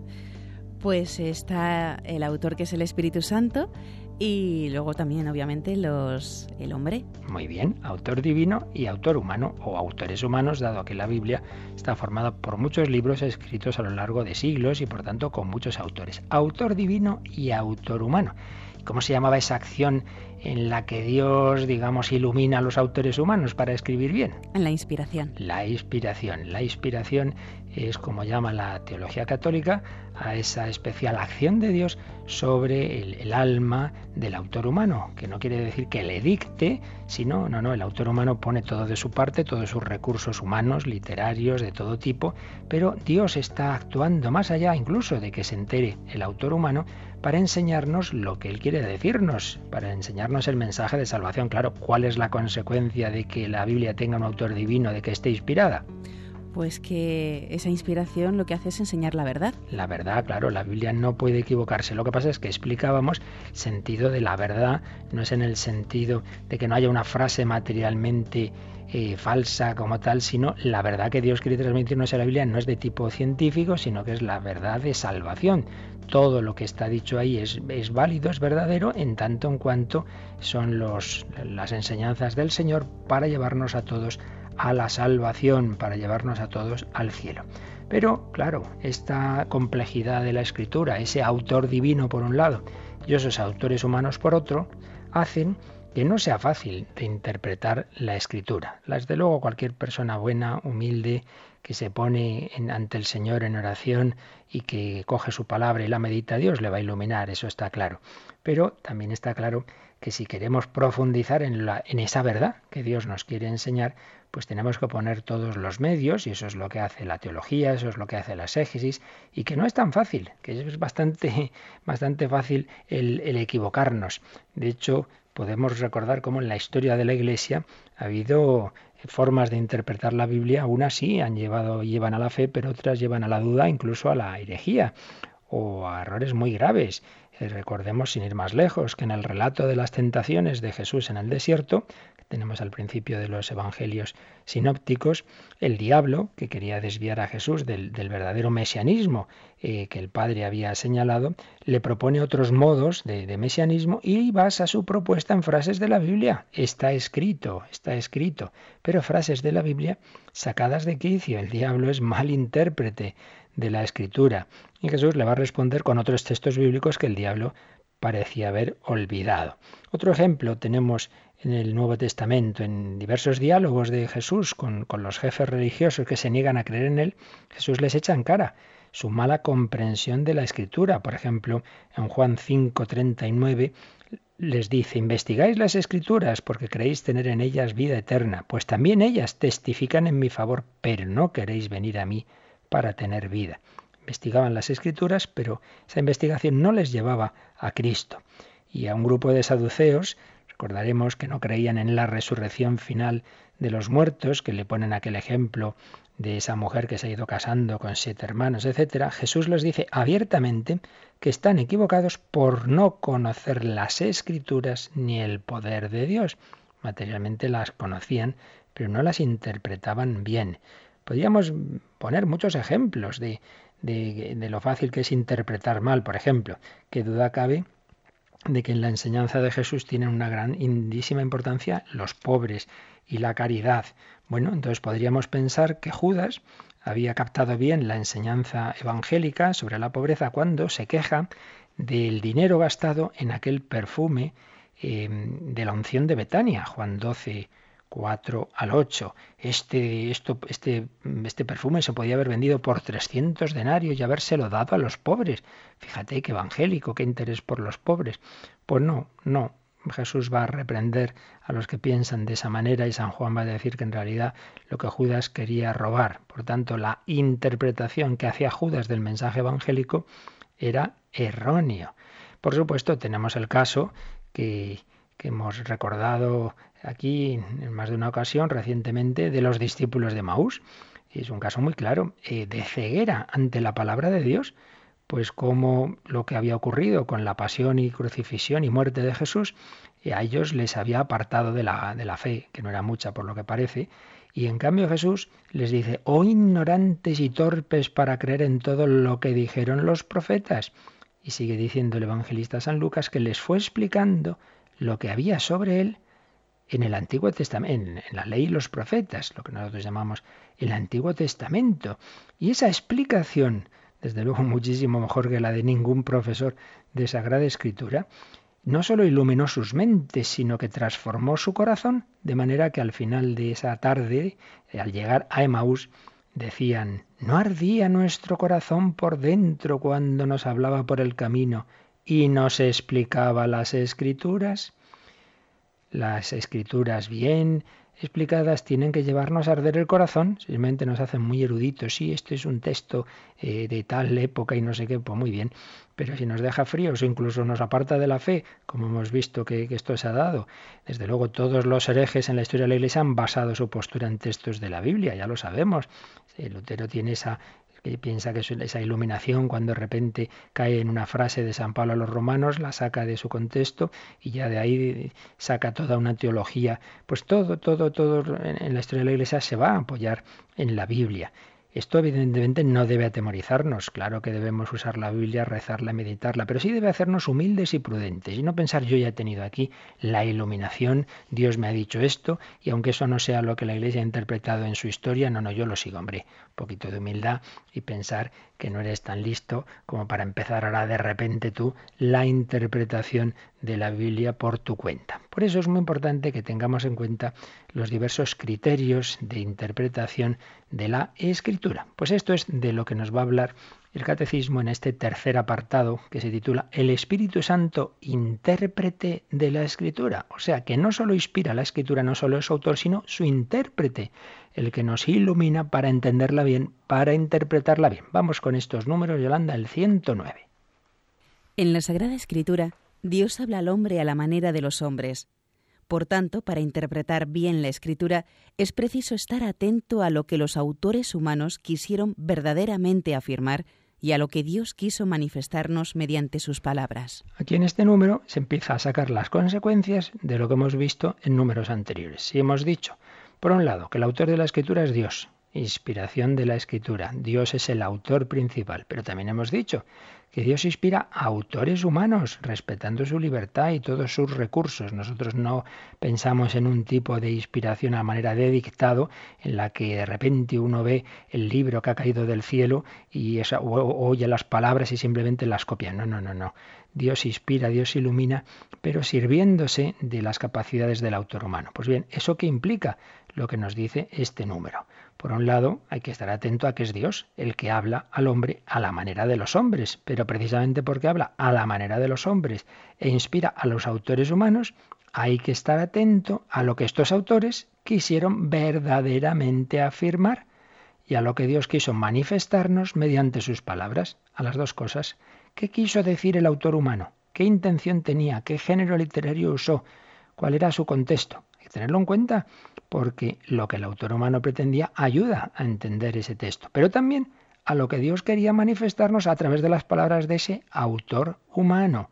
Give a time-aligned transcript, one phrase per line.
[0.81, 3.71] Pues está el autor que es el Espíritu Santo
[4.19, 7.05] y luego también, obviamente, los el hombre.
[7.29, 11.43] Muy bien, autor divino y autor humano, o autores humanos, dado que la Biblia
[11.75, 15.49] está formada por muchos libros escritos a lo largo de siglos y por tanto con
[15.49, 16.23] muchos autores.
[16.31, 18.35] Autor divino y autor humano.
[18.85, 20.05] ¿Cómo se llamaba esa acción
[20.41, 24.33] en la que Dios, digamos, ilumina a los autores humanos para escribir bien?
[24.55, 25.33] En la inspiración.
[25.39, 26.53] La inspiración.
[26.53, 27.35] La inspiración
[27.75, 29.83] es como llama la teología católica
[30.15, 35.59] a esa especial acción de Dios sobre el, alma del autor humano, que no quiere
[35.59, 39.45] decir que le dicte, sino, no, no, el autor humano pone todo de su parte,
[39.45, 42.35] todos sus recursos humanos, literarios, de todo tipo,
[42.69, 46.85] pero Dios está actuando más allá incluso de que se entere el autor humano
[47.23, 51.49] para enseñarnos lo que Él quiere decirnos, para enseñarnos el mensaje de salvación.
[51.49, 55.13] Claro, ¿cuál es la consecuencia de que la Biblia tenga un autor divino, de que
[55.13, 55.85] esté inspirada?
[56.53, 59.55] Pues que esa inspiración lo que hace es enseñar la verdad.
[59.71, 61.95] La verdad, claro, la Biblia no puede equivocarse.
[61.95, 66.23] Lo que pasa es que explicábamos sentido de la verdad, no es en el sentido
[66.51, 68.53] de que no haya una frase materialmente
[68.95, 72.59] eh, falsa como tal, sino la verdad que Dios quiere transmitirnos en la Biblia no
[72.59, 75.65] es de tipo científico, sino que es la verdad de salvación.
[76.09, 77.61] Todo lo que está dicho ahí es,
[77.93, 80.05] válido, es verdadero, en tanto en cuanto
[80.41, 84.21] son las enseñanzas del Señor para llevarnos a todos
[84.57, 87.45] a la salvación, para llevarnos a todos al cielo.
[87.89, 92.63] Pero, claro, esta complejidad de la escritura, ese autor divino por un lado
[93.07, 94.69] y esos autores humanos por otro,
[95.13, 95.57] hacen
[95.95, 98.81] que no sea fácil de interpretar la escritura.
[98.87, 101.25] Desde luego cualquier persona buena, humilde,
[101.63, 104.17] que se pone ante el Señor en oración
[104.51, 107.71] y que coge su palabra y la medita, Dios le va a iluminar, eso está
[107.71, 108.01] claro.
[108.43, 109.65] Pero también está claro
[110.01, 113.95] que si queremos profundizar en, la, en esa verdad que Dios nos quiere enseñar,
[114.33, 117.73] pues tenemos que poner todos los medios, y eso es lo que hace la teología,
[117.73, 119.01] eso es lo que hace la exégesis,
[119.33, 121.53] y que no es tan fácil, que es bastante,
[121.87, 124.23] bastante fácil el, el equivocarnos.
[124.57, 127.65] De hecho, podemos recordar cómo en la historia de la Iglesia
[127.97, 128.75] ha habido
[129.07, 132.99] formas de interpretar la Biblia, unas sí han llevado, llevan a la fe, pero otras
[132.99, 134.95] llevan a la duda, incluso a la herejía
[135.49, 137.03] o a errores muy graves.
[137.43, 141.11] Eh, recordemos, sin ir más lejos, que en el relato de las tentaciones de Jesús
[141.11, 145.25] en el desierto, que tenemos al principio de los evangelios sinópticos,
[145.59, 149.27] el diablo, que quería desviar a Jesús del, verdadero mesianismo
[149.61, 151.35] eh, que el Padre había señalado,
[151.65, 155.99] le propone otros modos de, de mesianismo y basa su propuesta en frases de la
[155.99, 156.47] Biblia.
[156.53, 159.99] Está escrito, está escrito, pero frases de la Biblia
[160.31, 161.41] sacadas de quicio.
[161.41, 163.17] El diablo es mal intérprete
[163.57, 164.47] de la escritura.
[164.81, 167.55] Y Jesús le va a responder con otros textos bíblicos que el diablo
[168.01, 169.57] parecía haber olvidado.
[169.91, 175.19] Otro ejemplo tenemos en el Nuevo Testamento, en diversos diálogos de Jesús con, con, los
[175.19, 177.15] jefes religiosos que se niegan a creer en él,
[177.51, 178.55] Jesús les echa en cara
[178.93, 181.01] su mala comprensión de la escritura.
[181.01, 181.63] Por ejemplo,
[181.97, 183.73] en Juan 5:39
[184.39, 189.39] les dice, investigáis las escrituras porque creéis tener en ellas vida eterna, pues también ellas
[189.39, 192.27] testifican en mi favor, pero no queréis venir a mí
[192.73, 193.61] para tener vida.
[194.01, 198.23] Investigaban las escrituras, pero esa investigación no les llevaba a Cristo.
[198.73, 200.17] Y a un grupo de saduceos,
[200.49, 203.25] recordaremos que no creían en la resurrección final
[203.59, 205.77] de los muertos, que le ponen aquel ejemplo
[206.17, 209.87] de esa mujer que se ha ido casando con siete hermanos, etc., Jesús les dice
[209.91, 210.81] abiertamente
[211.21, 216.39] que están equivocados por no conocer las escrituras ni el poder de Dios.
[216.81, 218.35] Materialmente las conocían,
[218.73, 220.59] pero no las interpretaban bien.
[221.05, 221.53] Podríamos
[221.99, 223.41] poner muchos ejemplos de,
[223.83, 226.03] de, lo fácil que es interpretar mal.
[226.03, 226.59] Por ejemplo,
[226.91, 227.65] qué duda cabe
[228.47, 232.69] de que en la enseñanza de Jesús tienen una grandísima importancia los pobres
[233.07, 233.87] y la caridad.
[234.29, 236.43] Bueno, entonces podríamos pensar que Judas
[236.81, 241.29] había captado bien la enseñanza evangélica sobre la pobreza cuando se queja
[241.77, 244.33] del dinero gastado en aquel perfume
[244.81, 247.49] eh, de la unción de Betania, Juan 12,
[247.93, 249.15] 4 al 8.
[249.37, 250.89] Este, esto, este,
[251.25, 255.45] este perfume se podía haber vendido por 300 denarios y habérselo dado a los pobres.
[255.77, 258.19] Fíjate qué evangélico, qué interés por los pobres.
[258.65, 259.53] Pues no, no.
[259.91, 263.43] Jesús va a reprender a los que piensan de esa manera y San Juan va
[263.43, 264.33] a decir que en realidad
[264.71, 266.21] lo que Judas quería robar.
[266.29, 270.07] Por tanto, la interpretación que hacía Judas del mensaje evangélico
[270.57, 271.95] era erróneo.
[272.41, 273.93] Por supuesto, tenemos el caso
[274.33, 274.81] que,
[275.17, 280.63] que hemos recordado aquí en más de una ocasión recientemente de los discípulos de Maús.
[281.11, 284.55] Es un caso muy claro eh, de ceguera ante la palabra de Dios,
[285.07, 289.55] pues como lo que había ocurrido con la pasión y crucifixión y muerte de Jesús,
[290.11, 293.25] a ellos les había apartado de la, de la fe, que no era mucha por
[293.25, 293.89] lo que parece,
[294.35, 299.21] y en cambio Jesús les dice, oh ignorantes y torpes para creer en todo lo
[299.21, 300.73] que dijeron los profetas.
[301.23, 304.39] Y sigue diciendo el evangelista San Lucas que les fue explicando
[304.79, 305.99] lo que había sobre él
[306.69, 310.25] en el Antiguo Testamento, en, la ley y los profetas, lo que nosotros llamamos
[310.59, 311.99] el Antiguo Testamento.
[312.39, 313.69] Y esa explicación,
[314.01, 316.57] desde luego muchísimo mejor que la de ningún profesor
[316.95, 318.09] de Sagrada Escritura,
[318.65, 323.35] no solo iluminó sus mentes, sino que transformó su corazón, de manera que al final
[323.35, 324.37] de esa tarde,
[324.73, 325.91] al llegar a Emaús,
[326.35, 331.67] decían, ¿no ardía nuestro corazón por dentro cuando nos hablaba por el camino
[332.05, 334.73] y nos explicaba las escrituras?
[335.91, 337.65] Las escrituras bien
[338.01, 342.35] explicadas tienen que llevarnos a arder el corazón, simplemente nos hacen muy eruditos, sí, este
[342.35, 343.07] es un texto
[343.39, 345.53] eh, de tal época y no sé qué, pues muy bien,
[345.95, 349.45] pero si nos deja fríos o incluso nos aparta de la fe, como hemos visto
[349.45, 350.49] que, que esto se ha dado,
[350.87, 354.09] desde luego todos los herejes en la historia de la Iglesia han basado su postura
[354.09, 355.89] en textos de la Biblia, ya lo sabemos.
[356.39, 357.39] Lutero tiene esa,
[358.01, 361.97] piensa que esa iluminación cuando de repente cae en una frase de San Pablo a
[361.97, 366.81] los romanos, la saca de su contexto y ya de ahí saca toda una teología.
[367.07, 370.25] Pues todo, todo, todo en la historia de la Iglesia se va a apoyar
[370.57, 371.33] en la Biblia.
[371.75, 376.71] Esto evidentemente no debe atemorizarnos, claro que debemos usar la Biblia, rezarla, meditarla, pero sí
[376.71, 381.07] debe hacernos humildes y prudentes y no pensar yo ya he tenido aquí la iluminación,
[381.31, 384.05] Dios me ha dicho esto y aunque eso no sea lo que la Iglesia ha
[384.05, 387.43] interpretado en su historia, no, no, yo lo sigo, hombre, poquito de humildad
[387.73, 392.27] y pensar que no eres tan listo como para empezar ahora de repente tú la
[392.27, 395.21] interpretación de la Biblia por tu cuenta.
[395.31, 397.35] Por eso es muy importante que tengamos en cuenta
[397.73, 400.39] los diversos criterios de interpretación
[400.71, 401.87] de la escritura.
[401.97, 403.55] Pues esto es de lo que nos va a hablar
[403.93, 409.63] el catecismo en este tercer apartado que se titula El Espíritu Santo, intérprete de la
[409.63, 410.27] escritura.
[410.31, 413.25] O sea, que no solo inspira la escritura, no solo es su autor, sino su
[413.25, 414.11] intérprete
[414.55, 418.05] el que nos ilumina para entenderla bien, para interpretarla bien.
[418.13, 420.49] Vamos con estos números, Yolanda, el 109.
[421.57, 425.29] En la Sagrada Escritura, Dios habla al hombre a la manera de los hombres.
[425.87, 428.25] Por tanto, para interpretar bien la escritura,
[428.57, 433.67] es preciso estar atento a lo que los autores humanos quisieron verdaderamente afirmar
[434.03, 437.25] y a lo que Dios quiso manifestarnos mediante sus palabras.
[437.39, 441.17] Aquí en este número se empieza a sacar las consecuencias de lo que hemos visto
[441.23, 442.21] en números anteriores.
[442.21, 442.99] Si hemos dicho
[443.43, 447.11] por un lado, que el autor de la escritura es Dios, inspiración de la escritura.
[447.13, 448.85] Dios es el autor principal.
[448.87, 449.85] Pero también hemos dicho
[450.33, 454.95] que Dios inspira a autores humanos, respetando su libertad y todos sus recursos.
[454.95, 455.67] Nosotros no
[456.01, 459.11] pensamos en un tipo de inspiración a manera de dictado,
[459.43, 463.43] en la que de repente uno ve el libro que ha caído del cielo y
[463.61, 465.93] oye las palabras y simplemente las copia.
[465.93, 466.55] No, no, no, no.
[466.95, 468.45] Dios inspira, Dios ilumina,
[468.81, 471.71] pero sirviéndose de las capacidades del autor humano.
[471.75, 472.97] Pues bien, ¿eso qué implica?
[473.35, 474.87] Lo que nos dice este número.
[475.23, 478.27] Por un lado, hay que estar atento a que es Dios el que habla al
[478.27, 482.09] hombre a la manera de los hombres, pero precisamente porque habla a la manera de
[482.09, 482.67] los hombres
[482.99, 484.75] e inspira a los autores humanos,
[485.13, 490.47] hay que estar atento a lo que estos autores quisieron verdaderamente afirmar
[491.07, 495.19] y a lo que Dios quiso manifestarnos mediante sus palabras, a las dos cosas.
[495.55, 497.13] ¿Qué quiso decir el autor humano?
[497.33, 498.41] ¿Qué intención tenía?
[498.41, 499.85] ¿Qué género literario usó?
[500.35, 501.45] ¿Cuál era su contexto?
[501.73, 502.47] Tenerlo en cuenta
[502.89, 507.33] porque lo que el autor humano pretendía ayuda a entender ese texto, pero también
[507.65, 512.11] a lo que Dios quería manifestarnos a través de las palabras de ese autor humano.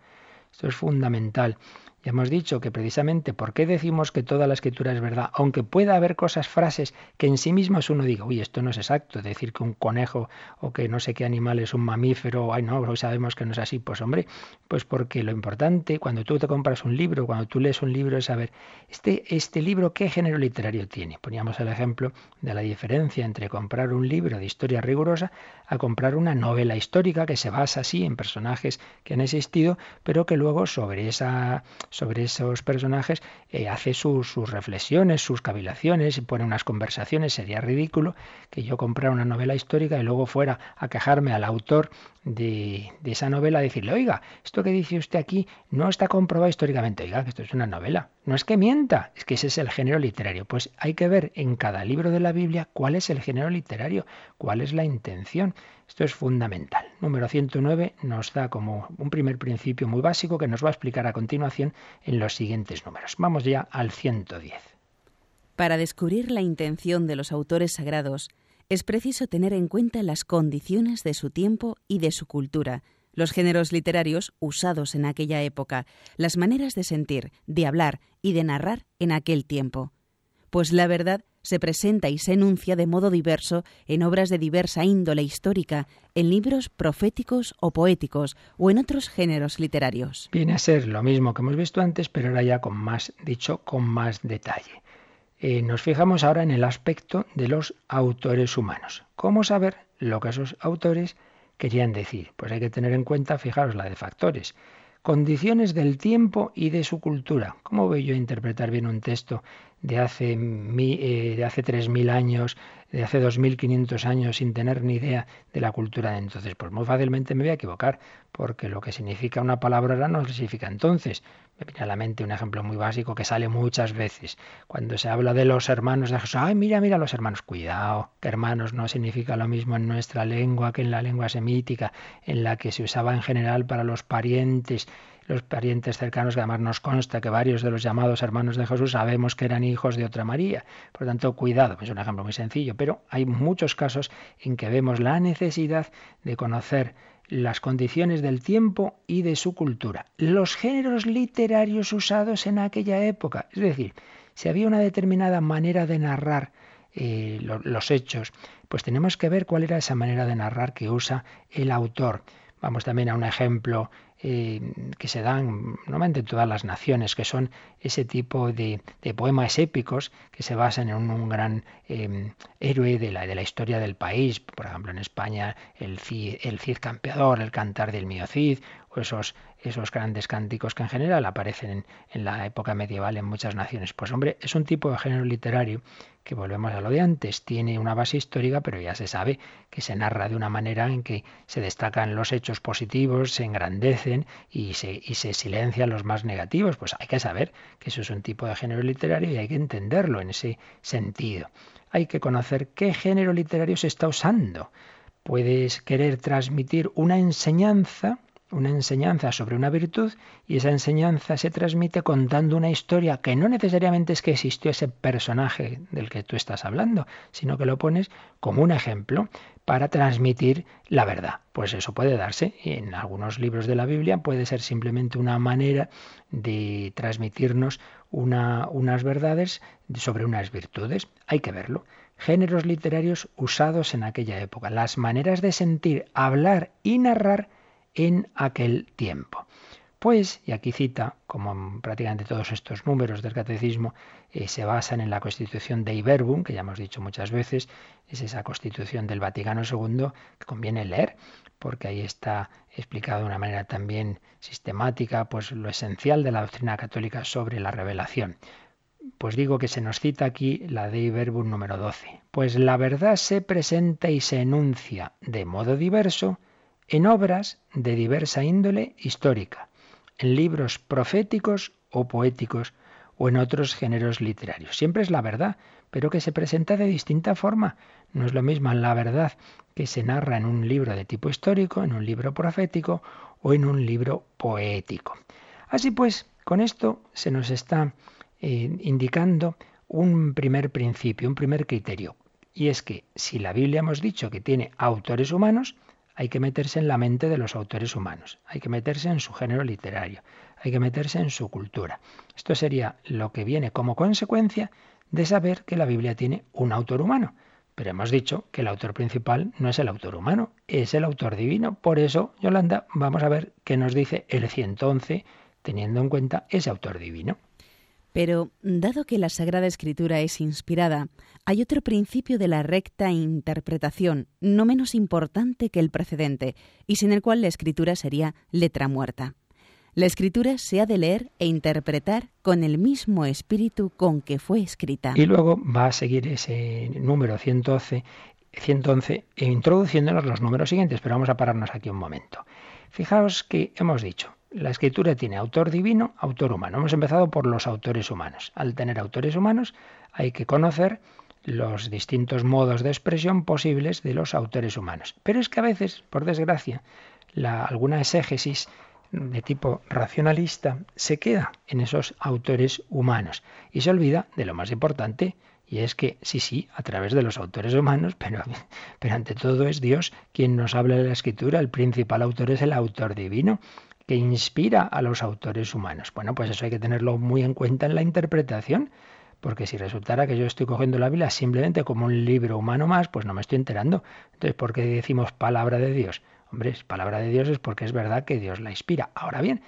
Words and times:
Esto 0.50 0.68
es 0.68 0.74
fundamental. 0.74 1.58
Ya 2.02 2.10
hemos 2.10 2.30
dicho 2.30 2.60
que 2.60 2.70
precisamente 2.70 3.34
por 3.34 3.52
qué 3.52 3.66
decimos 3.66 4.10
que 4.10 4.22
toda 4.22 4.46
la 4.46 4.54
escritura 4.54 4.92
es 4.92 5.02
verdad, 5.02 5.28
aunque 5.34 5.62
pueda 5.62 5.96
haber 5.96 6.16
cosas, 6.16 6.48
frases 6.48 6.94
que 7.18 7.26
en 7.26 7.36
sí 7.36 7.52
mismas 7.52 7.90
uno 7.90 8.04
diga, 8.04 8.24
uy, 8.24 8.40
esto 8.40 8.62
no 8.62 8.70
es 8.70 8.78
exacto, 8.78 9.20
decir 9.20 9.52
que 9.52 9.62
un 9.62 9.74
conejo 9.74 10.30
o 10.60 10.72
que 10.72 10.88
no 10.88 10.98
sé 10.98 11.12
qué 11.12 11.26
animal 11.26 11.58
es 11.58 11.74
un 11.74 11.82
mamífero, 11.82 12.54
ay 12.54 12.62
no, 12.62 12.78
hoy 12.78 12.96
sabemos 12.96 13.34
que 13.34 13.44
no 13.44 13.52
es 13.52 13.58
así, 13.58 13.80
pues 13.80 14.00
hombre, 14.00 14.26
pues 14.66 14.86
porque 14.86 15.22
lo 15.22 15.30
importante 15.30 15.98
cuando 15.98 16.24
tú 16.24 16.38
te 16.38 16.48
compras 16.48 16.86
un 16.86 16.96
libro, 16.96 17.26
cuando 17.26 17.46
tú 17.46 17.60
lees 17.60 17.82
un 17.82 17.92
libro 17.92 18.16
es 18.16 18.24
saber, 18.24 18.50
este, 18.88 19.22
este 19.34 19.60
libro 19.60 19.92
qué 19.92 20.08
género 20.08 20.38
literario 20.38 20.88
tiene. 20.88 21.18
Poníamos 21.20 21.60
el 21.60 21.68
ejemplo 21.68 22.12
de 22.40 22.54
la 22.54 22.62
diferencia 22.62 23.26
entre 23.26 23.50
comprar 23.50 23.92
un 23.92 24.08
libro 24.08 24.38
de 24.38 24.46
historia 24.46 24.80
rigurosa 24.80 25.32
a 25.66 25.76
comprar 25.76 26.16
una 26.16 26.34
novela 26.34 26.76
histórica 26.76 27.26
que 27.26 27.36
se 27.36 27.50
basa 27.50 27.80
así 27.80 28.04
en 28.04 28.16
personajes 28.16 28.80
que 29.04 29.14
han 29.14 29.20
existido, 29.20 29.76
pero 30.02 30.24
que 30.24 30.38
luego 30.38 30.66
sobre 30.66 31.06
esa 31.06 31.62
sobre 31.90 32.22
esos 32.22 32.62
personajes, 32.62 33.20
eh, 33.50 33.68
hace 33.68 33.94
sus, 33.94 34.36
reflexiones, 34.50 35.22
sus 35.22 35.42
cavilaciones, 35.42 36.16
y 36.18 36.20
pone 36.20 36.44
unas 36.44 36.64
conversaciones. 36.64 37.34
Sería 37.34 37.60
ridículo 37.60 38.14
que 38.48 38.62
yo 38.62 38.76
comprara 38.76 39.12
una 39.12 39.24
novela 39.24 39.54
histórica 39.54 39.98
y 39.98 40.02
luego 40.04 40.26
fuera 40.26 40.58
a 40.76 40.88
quejarme 40.88 41.32
al 41.32 41.44
autor 41.44 41.90
de, 42.24 42.92
de, 43.00 43.10
esa 43.12 43.28
novela, 43.28 43.60
decirle, 43.60 43.92
oiga, 43.92 44.22
esto 44.44 44.62
que 44.62 44.70
dice 44.70 44.98
usted 44.98 45.18
aquí 45.18 45.48
no 45.70 45.88
está 45.88 46.06
comprobado 46.06 46.48
históricamente, 46.48 47.02
oiga, 47.02 47.24
que 47.24 47.30
esto 47.30 47.42
es 47.42 47.52
una 47.52 47.66
novela. 47.66 48.10
No 48.24 48.36
es 48.36 48.44
que 48.44 48.56
mienta, 48.56 49.10
es 49.16 49.24
que 49.24 49.34
ese 49.34 49.48
es 49.48 49.58
el 49.58 49.70
género 49.70 49.98
literario. 49.98 50.44
Pues 50.44 50.70
hay 50.76 50.94
que 50.94 51.08
ver 51.08 51.32
en 51.34 51.56
cada 51.56 51.84
libro 51.84 52.10
de 52.10 52.20
la 52.20 52.32
Biblia 52.32 52.68
cuál 52.72 52.94
es 52.94 53.10
el 53.10 53.20
género 53.20 53.50
literario, 53.50 54.06
cuál 54.38 54.60
es 54.60 54.72
la 54.72 54.84
intención. 54.84 55.54
Esto 55.90 56.04
es 56.04 56.14
fundamental. 56.14 56.86
Número 57.00 57.26
109 57.26 57.96
nos 58.04 58.32
da 58.32 58.48
como 58.48 58.86
un 58.96 59.10
primer 59.10 59.38
principio 59.38 59.88
muy 59.88 60.00
básico 60.00 60.38
que 60.38 60.46
nos 60.46 60.62
va 60.62 60.68
a 60.68 60.70
explicar 60.70 61.04
a 61.08 61.12
continuación 61.12 61.74
en 62.04 62.20
los 62.20 62.36
siguientes 62.36 62.86
números. 62.86 63.16
Vamos 63.18 63.42
ya 63.42 63.62
al 63.72 63.90
110. 63.90 64.54
Para 65.56 65.76
descubrir 65.76 66.30
la 66.30 66.42
intención 66.42 67.08
de 67.08 67.16
los 67.16 67.32
autores 67.32 67.72
sagrados, 67.72 68.28
es 68.68 68.84
preciso 68.84 69.26
tener 69.26 69.52
en 69.52 69.66
cuenta 69.66 70.04
las 70.04 70.24
condiciones 70.24 71.02
de 71.02 71.12
su 71.12 71.30
tiempo 71.30 71.76
y 71.88 71.98
de 71.98 72.12
su 72.12 72.26
cultura, 72.26 72.84
los 73.12 73.32
géneros 73.32 73.72
literarios 73.72 74.32
usados 74.38 74.94
en 74.94 75.06
aquella 75.06 75.42
época, 75.42 75.86
las 76.16 76.36
maneras 76.36 76.76
de 76.76 76.84
sentir, 76.84 77.32
de 77.48 77.66
hablar 77.66 77.98
y 78.22 78.32
de 78.32 78.44
narrar 78.44 78.86
en 79.00 79.10
aquel 79.10 79.44
tiempo. 79.44 79.90
Pues 80.50 80.72
la 80.72 80.88
verdad 80.88 81.22
se 81.42 81.60
presenta 81.60 82.08
y 82.08 82.18
se 82.18 82.32
enuncia 82.32 82.76
de 82.76 82.86
modo 82.86 83.10
diverso 83.10 83.64
en 83.86 84.02
obras 84.02 84.28
de 84.28 84.38
diversa 84.38 84.84
índole 84.84 85.22
histórica, 85.22 85.86
en 86.14 86.28
libros 86.28 86.68
proféticos 86.68 87.54
o 87.60 87.70
poéticos 87.70 88.36
o 88.58 88.70
en 88.70 88.78
otros 88.78 89.08
géneros 89.08 89.60
literarios. 89.60 90.28
Viene 90.32 90.54
a 90.54 90.58
ser 90.58 90.88
lo 90.88 91.02
mismo 91.02 91.32
que 91.32 91.42
hemos 91.42 91.56
visto 91.56 91.80
antes, 91.80 92.08
pero 92.08 92.28
ahora 92.28 92.42
ya 92.42 92.60
con 92.60 92.76
más, 92.76 93.12
dicho, 93.24 93.58
con 93.58 93.84
más 93.84 94.20
detalle. 94.22 94.82
Eh, 95.38 95.62
nos 95.62 95.80
fijamos 95.80 96.24
ahora 96.24 96.42
en 96.42 96.50
el 96.50 96.64
aspecto 96.64 97.26
de 97.34 97.48
los 97.48 97.74
autores 97.88 98.58
humanos. 98.58 99.04
¿Cómo 99.16 99.44
saber 99.44 99.76
lo 99.98 100.20
que 100.20 100.28
esos 100.30 100.56
autores 100.60 101.16
querían 101.56 101.92
decir? 101.92 102.32
Pues 102.36 102.52
hay 102.52 102.60
que 102.60 102.70
tener 102.70 102.92
en 102.92 103.04
cuenta, 103.04 103.38
fijaros, 103.38 103.74
la 103.74 103.84
de 103.84 103.96
factores. 103.96 104.54
Condiciones 105.02 105.74
del 105.74 105.98
tiempo 105.98 106.52
y 106.54 106.70
de 106.70 106.84
su 106.84 107.00
cultura. 107.00 107.56
¿Cómo 107.62 107.86
voy 107.86 108.04
yo 108.04 108.14
a 108.14 108.18
interpretar 108.18 108.70
bien 108.70 108.86
un 108.86 109.00
texto 109.00 109.42
de 109.82 109.98
hace, 109.98 110.32
eh, 110.32 111.36
de 111.36 111.44
hace 111.44 111.62
3.000 111.62 112.10
años, 112.10 112.56
de 112.92 113.02
hace 113.02 113.18
2.500 113.20 114.04
años, 114.04 114.36
sin 114.36 114.52
tener 114.52 114.82
ni 114.82 114.94
idea 114.96 115.26
de 115.52 115.60
la 115.60 115.72
cultura 115.72 116.12
de 116.12 116.18
entonces? 116.18 116.54
Pues 116.54 116.70
muy 116.70 116.84
fácilmente 116.84 117.34
me 117.34 117.44
voy 117.44 117.50
a 117.50 117.54
equivocar, 117.54 117.98
porque 118.32 118.68
lo 118.68 118.80
que 118.80 118.92
significa 118.92 119.40
una 119.40 119.58
palabra 119.60 119.94
ahora 119.94 120.08
no 120.08 120.24
significa 120.26 120.68
entonces. 120.68 121.22
Me 121.60 122.24
un 122.24 122.30
ejemplo 122.32 122.62
muy 122.62 122.76
básico 122.76 123.14
que 123.14 123.24
sale 123.24 123.48
muchas 123.48 123.92
veces. 123.92 124.38
Cuando 124.66 124.96
se 124.96 125.10
habla 125.10 125.34
de 125.34 125.44
los 125.44 125.68
hermanos 125.68 126.10
de 126.10 126.18
Jesús, 126.18 126.36
ay, 126.36 126.54
mira, 126.54 126.80
mira 126.80 126.96
los 126.96 127.12
hermanos. 127.12 127.42
Cuidado, 127.42 128.10
que 128.20 128.28
hermanos 128.28 128.72
no 128.72 128.88
significa 128.88 129.36
lo 129.36 129.46
mismo 129.46 129.76
en 129.76 129.86
nuestra 129.86 130.24
lengua 130.24 130.72
que 130.72 130.80
en 130.80 130.90
la 130.90 131.02
lengua 131.02 131.28
semítica, 131.28 131.92
en 132.24 132.44
la 132.44 132.56
que 132.56 132.72
se 132.72 132.82
usaba 132.82 133.14
en 133.14 133.20
general 133.20 133.66
para 133.66 133.84
los 133.84 134.02
parientes 134.02 134.88
los 135.30 135.42
parientes 135.42 135.96
cercanos, 135.96 136.34
que 136.34 136.40
además 136.40 136.60
nos 136.60 136.80
consta 136.80 137.20
que 137.20 137.30
varios 137.30 137.62
de 137.62 137.70
los 137.70 137.82
llamados 137.82 138.22
hermanos 138.22 138.56
de 138.56 138.66
Jesús 138.66 138.92
sabemos 138.92 139.36
que 139.36 139.44
eran 139.44 139.62
hijos 139.62 139.96
de 139.96 140.04
otra 140.04 140.24
María. 140.24 140.64
Por 140.92 141.02
lo 141.02 141.06
tanto, 141.06 141.34
cuidado, 141.34 141.78
es 141.80 141.88
un 141.88 141.98
ejemplo 141.98 142.24
muy 142.24 142.32
sencillo, 142.32 142.74
pero 142.76 143.02
hay 143.08 143.26
muchos 143.26 143.76
casos 143.76 144.10
en 144.40 144.56
que 144.56 144.68
vemos 144.68 144.98
la 144.98 145.20
necesidad 145.20 145.86
de 146.24 146.36
conocer 146.36 146.94
las 147.28 147.60
condiciones 147.60 148.22
del 148.22 148.42
tiempo 148.42 148.96
y 149.06 149.22
de 149.22 149.36
su 149.36 149.54
cultura, 149.54 150.06
los 150.16 150.56
géneros 150.56 151.06
literarios 151.06 151.92
usados 151.92 152.48
en 152.48 152.58
aquella 152.58 153.04
época, 153.04 153.46
es 153.52 153.62
decir, 153.62 153.94
si 154.34 154.48
había 154.48 154.66
una 154.66 154.80
determinada 154.80 155.40
manera 155.40 155.86
de 155.86 156.00
narrar 156.00 156.50
eh, 156.92 157.38
los 157.40 157.90
hechos, 157.92 158.32
pues 158.68 158.82
tenemos 158.82 159.16
que 159.16 159.28
ver 159.28 159.46
cuál 159.46 159.62
era 159.62 159.78
esa 159.78 159.94
manera 159.94 160.26
de 160.26 160.34
narrar 160.34 160.74
que 160.74 160.90
usa 160.90 161.24
el 161.52 161.70
autor. 161.70 162.24
Vamos 162.60 162.84
también 162.84 163.08
a 163.10 163.14
un 163.14 163.22
ejemplo 163.22 163.92
eh, 164.22 164.60
que 164.98 165.08
se 165.08 165.22
dan 165.22 165.76
normalmente 165.86 166.20
en 166.20 166.26
todas 166.26 166.46
las 166.46 166.64
naciones, 166.64 167.14
que 167.14 167.24
son 167.24 167.50
ese 167.80 168.04
tipo 168.04 168.52
de, 168.52 168.80
poemas 169.16 169.58
épicos 169.58 170.12
que 170.30 170.42
se 170.42 170.54
basan 170.54 170.90
en 170.90 170.96
un, 170.96 171.28
gran 171.28 171.64
em, 171.88 172.34
héroe 172.60 172.98
de 172.98 173.12
la, 173.12 173.26
de 173.26 173.34
la 173.34 173.42
historia 173.42 173.78
del 173.78 173.94
país. 173.94 174.40
Por 174.40 174.66
ejemplo, 174.66 174.90
en 174.90 174.98
España, 174.98 175.56
el 175.76 175.98
Cid, 175.98 176.36
el 176.42 176.58
Cid 176.58 176.78
campeador, 176.78 177.40
el 177.40 177.50
cantar 177.50 177.92
del 177.92 178.06
mío 178.06 178.26
Cid, 178.26 178.58
o 178.90 179.00
esos, 179.00 179.34
esos 179.62 179.90
grandes 179.90 180.28
cánticos 180.28 180.74
que 180.74 180.82
en 180.82 180.88
general 180.88 181.24
aparecen 181.26 181.84
en, 182.10 182.24
la 182.24 182.46
época 182.46 182.74
medieval 182.74 183.16
en 183.16 183.24
muchas 183.24 183.54
naciones. 183.54 183.92
Pues 183.92 184.12
hombre, 184.12 184.36
es 184.40 184.54
un 184.54 184.64
tipo 184.64 184.90
de 184.90 184.98
género 184.98 185.24
literario 185.24 185.82
que 186.24 186.34
volvemos 186.34 186.72
a 186.72 186.80
lo 186.80 186.90
de 186.90 187.00
antes, 187.00 187.44
tiene 187.44 187.78
una 187.78 187.94
base 187.94 188.16
histórica, 188.16 188.60
pero 188.60 188.80
ya 188.80 188.94
se 188.94 189.06
sabe 189.06 189.38
que 189.70 189.80
se 189.80 189.96
narra 189.96 190.28
de 190.28 190.36
una 190.36 190.48
manera 190.48 190.86
en 190.86 191.02
que 191.02 191.24
se 191.46 191.60
destacan 191.60 192.14
los 192.14 192.32
hechos 192.32 192.60
positivos, 192.60 193.32
se 193.32 193.44
engrandecen 193.44 194.26
y 194.50 194.74
se, 194.74 195.00
y 195.02 195.14
se 195.14 195.34
silencian 195.34 195.90
los 195.90 196.04
más 196.04 196.24
negativos. 196.24 196.76
Pues 196.76 196.94
hay 196.98 197.06
que 197.06 197.20
saber 197.20 197.52
que 197.78 197.90
eso 197.90 198.02
es 198.02 198.10
un 198.10 198.22
tipo 198.22 198.46
de 198.46 198.56
género 198.56 198.82
literario 198.82 199.30
y 199.30 199.36
hay 199.38 199.48
que 199.48 199.56
entenderlo 199.56 200.20
en 200.20 200.30
ese 200.30 200.58
sentido. 200.82 201.48
Hay 201.90 202.06
que 202.06 202.20
conocer 202.20 202.68
qué 202.68 202.94
género 202.94 203.32
literario 203.32 203.76
se 203.76 203.88
está 203.88 204.06
usando. 204.06 204.70
Puedes 205.22 205.82
querer 205.82 206.16
transmitir 206.16 206.90
una 206.94 207.18
enseñanza 207.18 208.18
una 208.50 208.68
enseñanza 208.68 209.32
sobre 209.32 209.56
una 209.56 209.70
virtud 209.70 210.12
y 210.46 210.56
esa 210.56 210.70
enseñanza 210.70 211.36
se 211.36 211.50
transmite 211.50 212.02
contando 212.02 212.56
una 212.56 212.70
historia 212.70 213.18
que 213.18 213.36
no 213.36 213.48
necesariamente 213.48 214.12
es 214.12 214.22
que 214.22 214.32
existió 214.32 214.70
ese 214.70 214.88
personaje 214.88 215.80
del 215.90 216.10
que 216.10 216.22
tú 216.22 216.36
estás 216.36 216.64
hablando, 216.64 217.06
sino 217.30 217.56
que 217.58 217.66
lo 217.66 217.78
pones 217.78 218.10
como 218.40 218.62
un 218.62 218.72
ejemplo 218.72 219.28
para 219.64 219.88
transmitir 219.88 220.64
la 220.88 221.04
verdad. 221.04 221.40
Pues 221.52 221.74
eso 221.74 221.92
puede 221.92 222.16
darse 222.16 222.54
y 222.64 222.72
en 222.72 222.94
algunos 222.94 223.38
libros 223.38 223.66
de 223.66 223.76
la 223.76 223.86
Biblia 223.86 224.18
puede 224.18 224.46
ser 224.46 224.60
simplemente 224.60 225.18
una 225.18 225.38
manera 225.38 225.88
de 226.30 226.92
transmitirnos 226.96 227.80
unas 228.10 229.04
verdades 229.04 229.62
sobre 229.94 230.24
unas 230.24 230.50
virtudes. 230.50 231.08
Hay 231.26 231.40
que 231.40 231.52
verlo. 231.52 231.84
Géneros 232.16 232.66
literarios 232.66 233.28
usados 233.36 233.94
en 233.94 234.02
aquella 234.02 234.40
época, 234.40 234.68
las 234.68 234.98
maneras 234.98 235.40
de 235.40 235.52
sentir, 235.52 236.06
hablar 236.12 236.72
y 236.82 236.98
narrar 236.98 237.48
en 237.94 238.28
aquel 238.34 238.86
tiempo. 238.96 239.46
Pues, 240.00 240.40
y 240.46 240.52
aquí 240.52 240.72
cita, 240.72 241.16
como 241.26 241.78
prácticamente 241.82 242.24
todos 242.24 242.52
estos 242.52 242.86
números 242.86 243.20
del 243.20 243.34
catecismo 243.34 243.92
eh, 244.32 244.48
se 244.48 244.64
basan 244.64 245.02
en 245.02 245.10
la 245.10 245.20
constitución 245.20 245.84
de 245.84 245.92
Iberbum, 245.92 246.42
que 246.42 246.54
ya 246.54 246.60
hemos 246.60 246.78
dicho 246.78 247.02
muchas 247.02 247.30
veces, 247.30 247.68
es 248.08 248.22
esa 248.22 248.42
constitución 248.42 249.06
del 249.06 249.20
Vaticano 249.20 249.60
II 249.62 250.06
que 250.38 250.46
conviene 250.46 250.86
leer, 250.86 251.16
porque 251.58 251.88
ahí 251.88 252.00
está 252.00 252.48
explicado 252.74 253.20
de 253.20 253.26
una 253.26 253.38
manera 253.38 253.64
también 253.64 254.20
sistemática, 254.38 255.26
pues 255.26 255.52
lo 255.52 255.68
esencial 255.68 256.22
de 256.24 256.32
la 256.32 256.40
doctrina 256.40 256.78
católica 256.78 257.26
sobre 257.26 257.60
la 257.60 257.70
revelación. 257.70 258.38
Pues 259.18 259.36
digo 259.36 259.58
que 259.58 259.68
se 259.68 259.82
nos 259.82 260.00
cita 260.00 260.24
aquí 260.24 260.64
la 260.66 260.88
de 260.88 261.00
Iberbum 261.00 261.50
número 261.50 261.76
12. 261.76 262.22
Pues 262.30 262.56
la 262.56 262.78
verdad 262.78 263.16
se 263.16 263.42
presenta 263.42 264.08
y 264.08 264.20
se 264.20 264.40
enuncia 264.40 265.12
de 265.20 265.44
modo 265.44 265.76
diverso 265.76 266.38
en 266.90 267.06
obras 267.06 267.60
de 267.72 267.94
diversa 267.94 268.42
índole 268.42 268.94
histórica, 268.98 269.68
en 270.18 270.34
libros 270.34 270.80
proféticos 270.80 271.72
o 271.90 272.08
poéticos 272.08 272.74
o 273.16 273.28
en 273.28 273.36
otros 273.36 273.76
géneros 273.76 274.20
literarios. 274.20 274.76
Siempre 274.76 275.02
es 275.02 275.10
la 275.10 275.22
verdad, 275.22 275.56
pero 275.90 276.10
que 276.10 276.20
se 276.20 276.32
presenta 276.32 276.76
de 276.76 276.86
distinta 276.86 277.36
forma. 277.36 277.76
No 278.12 278.26
es 278.26 278.34
lo 278.34 278.42
mismo 278.42 278.74
la 278.74 278.92
verdad 278.94 279.32
que 279.74 279.86
se 279.86 280.02
narra 280.02 280.36
en 280.36 280.44
un 280.46 280.66
libro 280.66 280.96
de 280.96 281.04
tipo 281.04 281.28
histórico, 281.28 281.84
en 281.84 281.92
un 281.92 282.04
libro 282.04 282.34
profético 282.34 283.02
o 283.40 283.54
en 283.54 283.66
un 283.66 283.86
libro 283.86 284.24
poético. 284.36 285.16
Así 285.68 285.92
pues, 285.92 286.26
con 286.44 286.60
esto 286.60 287.02
se 287.12 287.30
nos 287.30 287.50
está 287.50 287.94
eh, 288.40 288.78
indicando 288.80 289.56
un 289.86 290.34
primer 290.34 290.70
principio, 290.70 291.28
un 291.28 291.36
primer 291.36 291.66
criterio. 291.68 292.16
Y 292.52 292.66
es 292.66 292.82
que 292.82 293.04
si 293.14 293.38
la 293.38 293.52
Biblia 293.52 293.78
hemos 293.78 294.00
dicho 294.00 294.28
que 294.28 294.40
tiene 294.40 294.72
autores 294.76 295.30
humanos, 295.30 295.76
hay 296.20 296.28
que 296.28 296.38
meterse 296.38 296.78
en 296.78 296.86
la 296.86 296.98
mente 296.98 297.30
de 297.30 297.38
los 297.38 297.56
autores 297.56 297.96
humanos, 297.96 298.40
hay 298.44 298.60
que 298.60 298.68
meterse 298.68 299.08
en 299.08 299.20
su 299.20 299.32
género 299.32 299.64
literario, 299.64 300.20
hay 300.62 300.70
que 300.70 300.78
meterse 300.78 301.18
en 301.18 301.30
su 301.30 301.48
cultura. 301.48 301.98
Esto 302.36 302.54
sería 302.54 302.96
lo 303.06 303.32
que 303.32 303.42
viene 303.42 303.70
como 303.70 303.96
consecuencia 303.96 304.70
de 305.10 305.24
saber 305.24 305.64
que 305.64 305.76
la 305.76 305.86
Biblia 305.86 306.16
tiene 306.16 306.44
un 306.52 306.72
autor 306.72 307.00
humano. 307.00 307.34
Pero 307.74 307.88
hemos 307.88 308.10
dicho 308.10 308.44
que 308.50 308.60
el 308.60 308.68
autor 308.68 308.92
principal 308.92 309.54
no 309.58 309.70
es 309.70 309.78
el 309.78 309.88
autor 309.88 310.14
humano, 310.14 310.52
es 310.68 310.92
el 310.92 311.04
autor 311.04 311.36
divino. 311.36 311.76
Por 311.76 311.98
eso, 311.98 312.34
Yolanda, 312.38 312.86
vamos 312.92 313.22
a 313.22 313.30
ver 313.30 313.54
qué 313.64 313.78
nos 313.78 313.94
dice 313.94 314.26
el 314.28 314.46
111 314.46 315.24
teniendo 315.62 316.02
en 316.02 316.10
cuenta 316.10 316.44
ese 316.50 316.68
autor 316.68 316.98
divino. 316.98 317.38
Pero, 318.12 318.50
dado 318.62 319.04
que 319.04 319.18
la 319.18 319.28
Sagrada 319.28 319.66
Escritura 319.66 320.20
es 320.20 320.40
inspirada, 320.40 321.08
hay 321.44 321.62
otro 321.62 321.80
principio 321.80 322.38
de 322.38 322.48
la 322.48 322.62
recta 322.62 323.10
interpretación, 323.10 324.26
no 324.40 324.64
menos 324.64 324.94
importante 324.94 325.70
que 325.70 325.80
el 325.80 325.90
precedente, 325.90 326.56
y 326.86 326.96
sin 326.96 327.12
el 327.12 327.22
cual 327.22 327.40
la 327.40 327.48
Escritura 327.48 327.96
sería 327.96 328.34
letra 328.50 328.88
muerta. 328.88 329.34
La 329.94 330.06
Escritura 330.06 330.56
se 330.58 330.80
ha 330.80 330.86
de 330.86 330.98
leer 330.98 331.32
e 331.38 331.46
interpretar 331.46 332.30
con 332.42 332.62
el 332.62 332.78
mismo 332.78 333.24
espíritu 333.24 333.90
con 333.90 334.22
que 334.22 334.38
fue 334.38 334.60
escrita. 334.60 335.14
Y 335.16 335.26
luego 335.26 335.60
va 335.60 335.86
a 335.86 335.92
seguir 335.92 336.28
ese 336.28 336.90
número 336.94 337.36
111, 337.38 338.04
111 338.52 339.24
introduciéndonos 339.36 340.24
los 340.24 340.40
números 340.40 340.68
siguientes, 340.68 341.00
pero 341.00 341.16
vamos 341.16 341.28
a 341.28 341.36
pararnos 341.36 341.70
aquí 341.74 341.90
un 341.90 341.96
momento. 341.96 342.44
Fijaos 342.90 343.42
que 343.42 343.72
hemos 343.76 344.02
dicho, 344.02 344.32
la 344.50 344.70
escritura 344.70 345.14
tiene 345.14 345.36
autor 345.36 345.70
divino, 345.70 346.14
autor 346.18 346.52
humano. 346.52 346.78
Hemos 346.78 346.92
empezado 346.92 347.30
por 347.30 347.46
los 347.46 347.66
autores 347.66 348.10
humanos. 348.10 348.52
Al 348.54 348.74
tener 348.74 348.98
autores 348.98 349.36
humanos 349.36 349.74
hay 350.12 350.32
que 350.32 350.46
conocer 350.46 351.00
los 351.44 351.90
distintos 351.90 352.44
modos 352.44 352.82
de 352.82 352.90
expresión 352.90 353.44
posibles 353.44 354.02
de 354.02 354.14
los 354.14 354.34
autores 354.34 354.76
humanos. 354.76 355.14
Pero 355.22 355.40
es 355.40 355.48
que 355.48 355.60
a 355.60 355.64
veces, 355.64 356.02
por 356.10 356.24
desgracia, 356.24 356.82
la, 357.32 357.64
alguna 357.64 358.00
exégesis 358.00 358.68
de 359.12 359.42
tipo 359.42 359.82
racionalista 359.88 360.78
se 360.94 361.18
queda 361.18 361.52
en 361.66 361.80
esos 361.80 362.14
autores 362.18 362.82
humanos 362.90 363.42
y 363.72 363.80
se 363.80 363.90
olvida 363.90 364.26
de 364.36 364.44
lo 364.44 364.54
más 364.54 364.70
importante, 364.70 365.36
y 365.66 365.78
es 365.78 365.94
que 365.94 366.18
sí, 366.22 366.40
sí, 366.40 366.68
a 366.74 366.82
través 366.82 367.12
de 367.12 367.22
los 367.22 367.38
autores 367.38 367.74
humanos, 367.74 368.14
pero, 368.16 368.42
pero 368.98 369.14
ante 369.14 369.34
todo 369.34 369.66
es 369.66 369.80
Dios 369.80 370.12
quien 370.32 370.56
nos 370.56 370.74
habla 370.74 370.96
de 370.96 371.04
la 371.04 371.12
escritura, 371.12 371.60
el 371.60 371.70
principal 371.70 372.22
autor 372.22 372.50
es 372.50 372.62
el 372.62 372.72
autor 372.72 373.14
divino 373.14 373.60
que 374.10 374.16
inspira 374.16 374.82
a 374.82 375.02
los 375.02 375.22
autores 375.22 375.72
humanos. 375.72 376.10
Bueno, 376.12 376.34
pues 376.34 376.50
eso 376.50 376.64
hay 376.64 376.70
que 376.72 376.80
tenerlo 376.80 377.16
muy 377.16 377.44
en 377.44 377.54
cuenta 377.54 377.86
en 377.86 377.94
la 377.94 378.02
interpretación, 378.02 378.90
porque 379.38 379.68
si 379.68 379.76
resultara 379.76 380.26
que 380.26 380.36
yo 380.36 380.46
estoy 380.46 380.66
cogiendo 380.66 380.98
la 380.98 381.08
Biblia 381.10 381.30
simplemente 381.30 381.84
como 381.84 382.06
un 382.06 382.24
libro 382.24 382.58
humano 382.58 382.88
más, 382.88 383.06
pues 383.06 383.24
no 383.24 383.34
me 383.34 383.40
estoy 383.40 383.54
enterando. 383.54 384.02
Entonces, 384.32 384.54
¿por 384.54 384.72
qué 384.72 384.84
decimos 384.84 385.30
palabra 385.30 385.78
de 385.78 385.92
Dios? 385.92 386.22
Hombre, 386.50 386.74
palabra 386.88 387.20
de 387.20 387.28
Dios 387.28 387.48
es 387.48 387.60
porque 387.60 387.84
es 387.84 387.92
verdad 387.92 388.24
que 388.24 388.40
Dios 388.40 388.58
la 388.58 388.70
inspira. 388.70 389.10
Ahora 389.14 389.42
bien, 389.42 389.62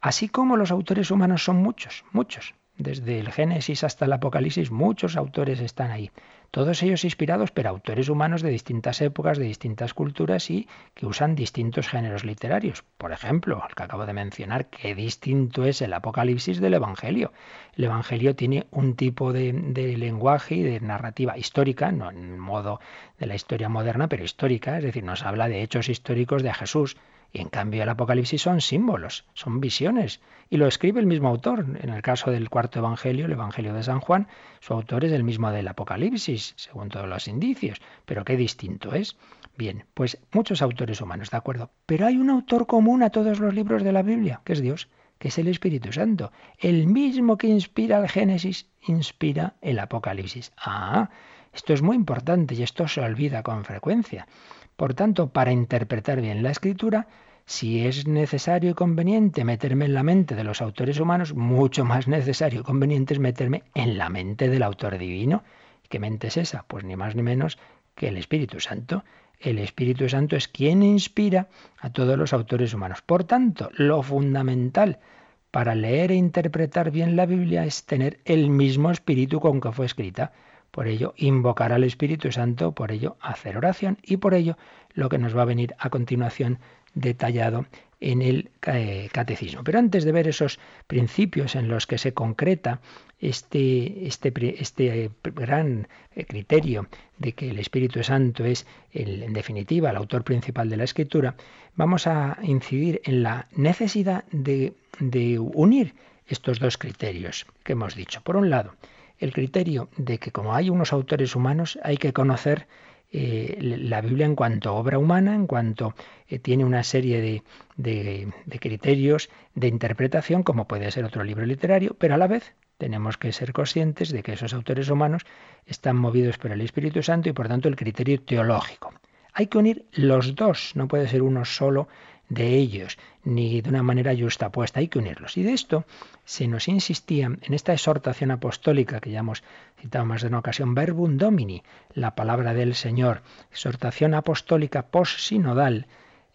así 0.00 0.28
como 0.28 0.56
los 0.56 0.72
autores 0.72 1.12
humanos 1.12 1.44
son 1.44 1.54
muchos, 1.54 2.04
muchos, 2.10 2.56
desde 2.76 3.18
el 3.20 3.30
Génesis 3.30 3.84
hasta 3.84 4.04
el 4.04 4.12
Apocalipsis, 4.12 4.70
muchos 4.70 5.16
autores 5.16 5.60
están 5.60 5.90
ahí. 5.90 6.10
Todos 6.50 6.82
ellos 6.84 7.04
inspirados, 7.04 7.50
pero 7.50 7.70
autores 7.70 8.08
humanos 8.08 8.40
de 8.40 8.50
distintas 8.50 9.00
épocas, 9.00 9.38
de 9.38 9.44
distintas 9.44 9.92
culturas 9.92 10.50
y 10.50 10.68
que 10.94 11.06
usan 11.06 11.34
distintos 11.34 11.88
géneros 11.88 12.24
literarios. 12.24 12.84
Por 12.96 13.10
ejemplo, 13.10 13.60
el 13.68 13.74
que 13.74 13.82
acabo 13.82 14.06
de 14.06 14.12
mencionar, 14.12 14.66
qué 14.66 14.94
distinto 14.94 15.64
es 15.64 15.82
el 15.82 15.92
Apocalipsis 15.92 16.60
del 16.60 16.74
Evangelio. 16.74 17.32
El 17.76 17.84
Evangelio 17.84 18.36
tiene 18.36 18.66
un 18.70 18.94
tipo 18.94 19.32
de, 19.32 19.52
de 19.52 19.96
lenguaje 19.96 20.54
y 20.54 20.62
de 20.62 20.80
narrativa 20.80 21.36
histórica, 21.36 21.90
no 21.90 22.10
en 22.10 22.38
modo 22.38 22.78
de 23.18 23.26
la 23.26 23.34
historia 23.34 23.68
moderna, 23.68 24.08
pero 24.08 24.22
histórica, 24.22 24.78
es 24.78 24.84
decir, 24.84 25.02
nos 25.02 25.24
habla 25.24 25.48
de 25.48 25.62
hechos 25.62 25.88
históricos 25.88 26.44
de 26.44 26.54
Jesús 26.54 26.96
y 27.34 27.40
en 27.40 27.48
cambio 27.48 27.82
el 27.82 27.88
Apocalipsis 27.88 28.40
son 28.40 28.60
símbolos, 28.60 29.24
son 29.34 29.58
visiones. 29.60 30.20
Y 30.50 30.56
lo 30.56 30.68
escribe 30.68 31.00
el 31.00 31.06
mismo 31.06 31.28
autor. 31.28 31.66
En 31.82 31.90
el 31.90 32.00
caso 32.00 32.30
del 32.30 32.48
cuarto 32.48 32.78
Evangelio, 32.78 33.26
el 33.26 33.32
Evangelio 33.32 33.74
de 33.74 33.82
San 33.82 33.98
Juan, 33.98 34.28
su 34.60 34.72
autor 34.72 35.04
es 35.04 35.12
el 35.12 35.24
mismo 35.24 35.50
del 35.50 35.66
Apocalipsis, 35.66 36.54
según 36.56 36.90
todos 36.90 37.08
los 37.08 37.26
indicios. 37.26 37.82
Pero 38.04 38.24
qué 38.24 38.36
distinto 38.36 38.94
es. 38.94 39.16
Bien, 39.58 39.84
pues 39.94 40.20
muchos 40.32 40.62
autores 40.62 41.00
humanos, 41.00 41.30
¿de 41.30 41.36
acuerdo? 41.36 41.70
Pero 41.86 42.06
hay 42.06 42.18
un 42.18 42.30
autor 42.30 42.68
común 42.68 43.02
a 43.02 43.10
todos 43.10 43.40
los 43.40 43.52
libros 43.52 43.82
de 43.82 43.90
la 43.90 44.02
Biblia, 44.02 44.40
que 44.44 44.52
es 44.52 44.62
Dios, 44.62 44.88
que 45.18 45.26
es 45.26 45.38
el 45.38 45.48
Espíritu 45.48 45.92
Santo. 45.92 46.30
El 46.60 46.86
mismo 46.86 47.36
que 47.36 47.48
inspira 47.48 47.98
el 47.98 48.08
Génesis, 48.08 48.68
inspira 48.86 49.54
el 49.60 49.80
Apocalipsis. 49.80 50.52
Ah, 50.56 51.10
esto 51.52 51.72
es 51.72 51.82
muy 51.82 51.96
importante 51.96 52.54
y 52.54 52.62
esto 52.62 52.86
se 52.86 53.00
olvida 53.00 53.42
con 53.42 53.64
frecuencia. 53.64 54.28
Por 54.76 54.94
tanto, 54.94 55.28
para 55.28 55.52
interpretar 55.52 56.20
bien 56.20 56.42
la 56.42 56.50
escritura, 56.50 57.06
si 57.46 57.86
es 57.86 58.06
necesario 58.06 58.70
y 58.70 58.74
conveniente 58.74 59.44
meterme 59.44 59.84
en 59.84 59.94
la 59.94 60.02
mente 60.02 60.34
de 60.34 60.44
los 60.44 60.62
autores 60.62 60.98
humanos, 60.98 61.34
mucho 61.34 61.84
más 61.84 62.08
necesario 62.08 62.60
y 62.60 62.64
conveniente 62.64 63.14
es 63.14 63.20
meterme 63.20 63.64
en 63.74 63.98
la 63.98 64.08
mente 64.08 64.48
del 64.48 64.62
autor 64.62 64.98
divino. 64.98 65.44
¿Qué 65.88 65.98
mente 65.98 66.28
es 66.28 66.38
esa? 66.38 66.64
Pues 66.66 66.84
ni 66.84 66.96
más 66.96 67.14
ni 67.14 67.22
menos 67.22 67.58
que 67.94 68.08
el 68.08 68.16
Espíritu 68.16 68.60
Santo. 68.60 69.04
El 69.38 69.58
Espíritu 69.58 70.08
Santo 70.08 70.36
es 70.36 70.48
quien 70.48 70.82
inspira 70.82 71.48
a 71.78 71.90
todos 71.90 72.16
los 72.16 72.32
autores 72.32 72.72
humanos. 72.72 73.02
Por 73.02 73.24
tanto, 73.24 73.70
lo 73.74 74.02
fundamental 74.02 74.98
para 75.50 75.74
leer 75.74 76.10
e 76.10 76.16
interpretar 76.16 76.90
bien 76.90 77.14
la 77.14 77.26
Biblia 77.26 77.64
es 77.64 77.84
tener 77.84 78.20
el 78.24 78.50
mismo 78.50 78.90
espíritu 78.90 79.38
con 79.38 79.60
que 79.60 79.70
fue 79.70 79.86
escrita. 79.86 80.32
Por 80.74 80.88
ello, 80.88 81.14
invocar 81.16 81.72
al 81.72 81.84
Espíritu 81.84 82.32
Santo, 82.32 82.72
por 82.72 82.90
ello, 82.90 83.16
hacer 83.20 83.56
oración 83.56 83.96
y 84.02 84.16
por 84.16 84.34
ello 84.34 84.58
lo 84.92 85.08
que 85.08 85.18
nos 85.18 85.36
va 85.36 85.42
a 85.42 85.44
venir 85.44 85.72
a 85.78 85.88
continuación 85.88 86.58
detallado 86.94 87.66
en 88.00 88.22
el 88.22 88.50
eh, 88.66 89.08
catecismo. 89.12 89.62
Pero 89.62 89.78
antes 89.78 90.02
de 90.02 90.10
ver 90.10 90.26
esos 90.26 90.58
principios 90.88 91.54
en 91.54 91.68
los 91.68 91.86
que 91.86 91.96
se 91.96 92.12
concreta 92.12 92.80
este, 93.20 94.08
este, 94.08 94.32
este 94.60 95.12
gran 95.22 95.86
eh, 96.16 96.24
criterio 96.24 96.88
de 97.18 97.34
que 97.34 97.50
el 97.50 97.60
Espíritu 97.60 98.02
Santo 98.02 98.44
es, 98.44 98.66
en 98.92 99.32
definitiva, 99.32 99.90
el 99.90 99.96
autor 99.96 100.24
principal 100.24 100.68
de 100.68 100.76
la 100.76 100.84
Escritura, 100.84 101.36
vamos 101.76 102.08
a 102.08 102.36
incidir 102.42 103.00
en 103.04 103.22
la 103.22 103.46
necesidad 103.52 104.24
de, 104.32 104.72
de 104.98 105.38
unir 105.38 105.94
estos 106.26 106.58
dos 106.58 106.78
criterios 106.78 107.46
que 107.62 107.74
hemos 107.74 107.94
dicho. 107.94 108.22
Por 108.22 108.34
un 108.34 108.50
lado, 108.50 108.74
el 109.24 109.32
criterio 109.32 109.88
de 109.96 110.18
que 110.18 110.30
como 110.30 110.54
hay 110.54 110.68
unos 110.68 110.92
autores 110.92 111.34
humanos 111.34 111.78
hay 111.82 111.96
que 111.96 112.12
conocer 112.12 112.66
eh, 113.10 113.56
la 113.60 114.02
Biblia 114.02 114.26
en 114.26 114.34
cuanto 114.34 114.68
a 114.68 114.72
obra 114.72 114.98
humana, 114.98 115.34
en 115.34 115.46
cuanto 115.46 115.94
eh, 116.28 116.38
tiene 116.38 116.64
una 116.64 116.82
serie 116.82 117.20
de, 117.20 117.42
de, 117.76 118.28
de 118.44 118.58
criterios 118.58 119.30
de 119.54 119.68
interpretación, 119.68 120.42
como 120.42 120.66
puede 120.66 120.90
ser 120.90 121.04
otro 121.04 121.24
libro 121.24 121.46
literario, 121.46 121.96
pero 121.98 122.14
a 122.14 122.18
la 122.18 122.26
vez 122.26 122.54
tenemos 122.76 123.16
que 123.16 123.32
ser 123.32 123.52
conscientes 123.52 124.10
de 124.10 124.22
que 124.22 124.32
esos 124.32 124.52
autores 124.52 124.90
humanos 124.90 125.22
están 125.64 125.96
movidos 125.96 126.36
por 126.36 126.52
el 126.52 126.60
Espíritu 126.60 127.02
Santo 127.02 127.30
y 127.30 127.32
por 127.32 127.48
tanto 127.48 127.68
el 127.68 127.76
criterio 127.76 128.20
teológico. 128.20 128.92
Hay 129.32 129.46
que 129.46 129.58
unir 129.58 129.86
los 129.92 130.34
dos, 130.34 130.72
no 130.74 130.86
puede 130.86 131.08
ser 131.08 131.22
uno 131.22 131.44
solo 131.44 131.88
de 132.34 132.56
ellos, 132.56 132.98
ni 133.22 133.60
de 133.60 133.70
una 133.70 133.82
manera 133.82 134.14
justapuesta, 134.16 134.80
hay 134.80 134.88
que 134.88 134.98
unirlos. 134.98 135.36
Y 135.36 135.42
de 135.42 135.52
esto 135.52 135.84
se 136.24 136.46
nos 136.46 136.68
insistía 136.68 137.26
en 137.26 137.54
esta 137.54 137.72
exhortación 137.72 138.30
apostólica 138.30 139.00
que 139.00 139.10
ya 139.10 139.20
hemos 139.20 139.42
citado 139.80 140.04
más 140.04 140.22
de 140.22 140.28
una 140.28 140.40
ocasión, 140.40 140.74
verbum 140.74 141.16
domini, 141.16 141.62
la 141.94 142.14
palabra 142.14 142.54
del 142.54 142.74
Señor, 142.74 143.22
exhortación 143.50 144.14
apostólica 144.14 144.86
post-sinodal, 144.88 145.86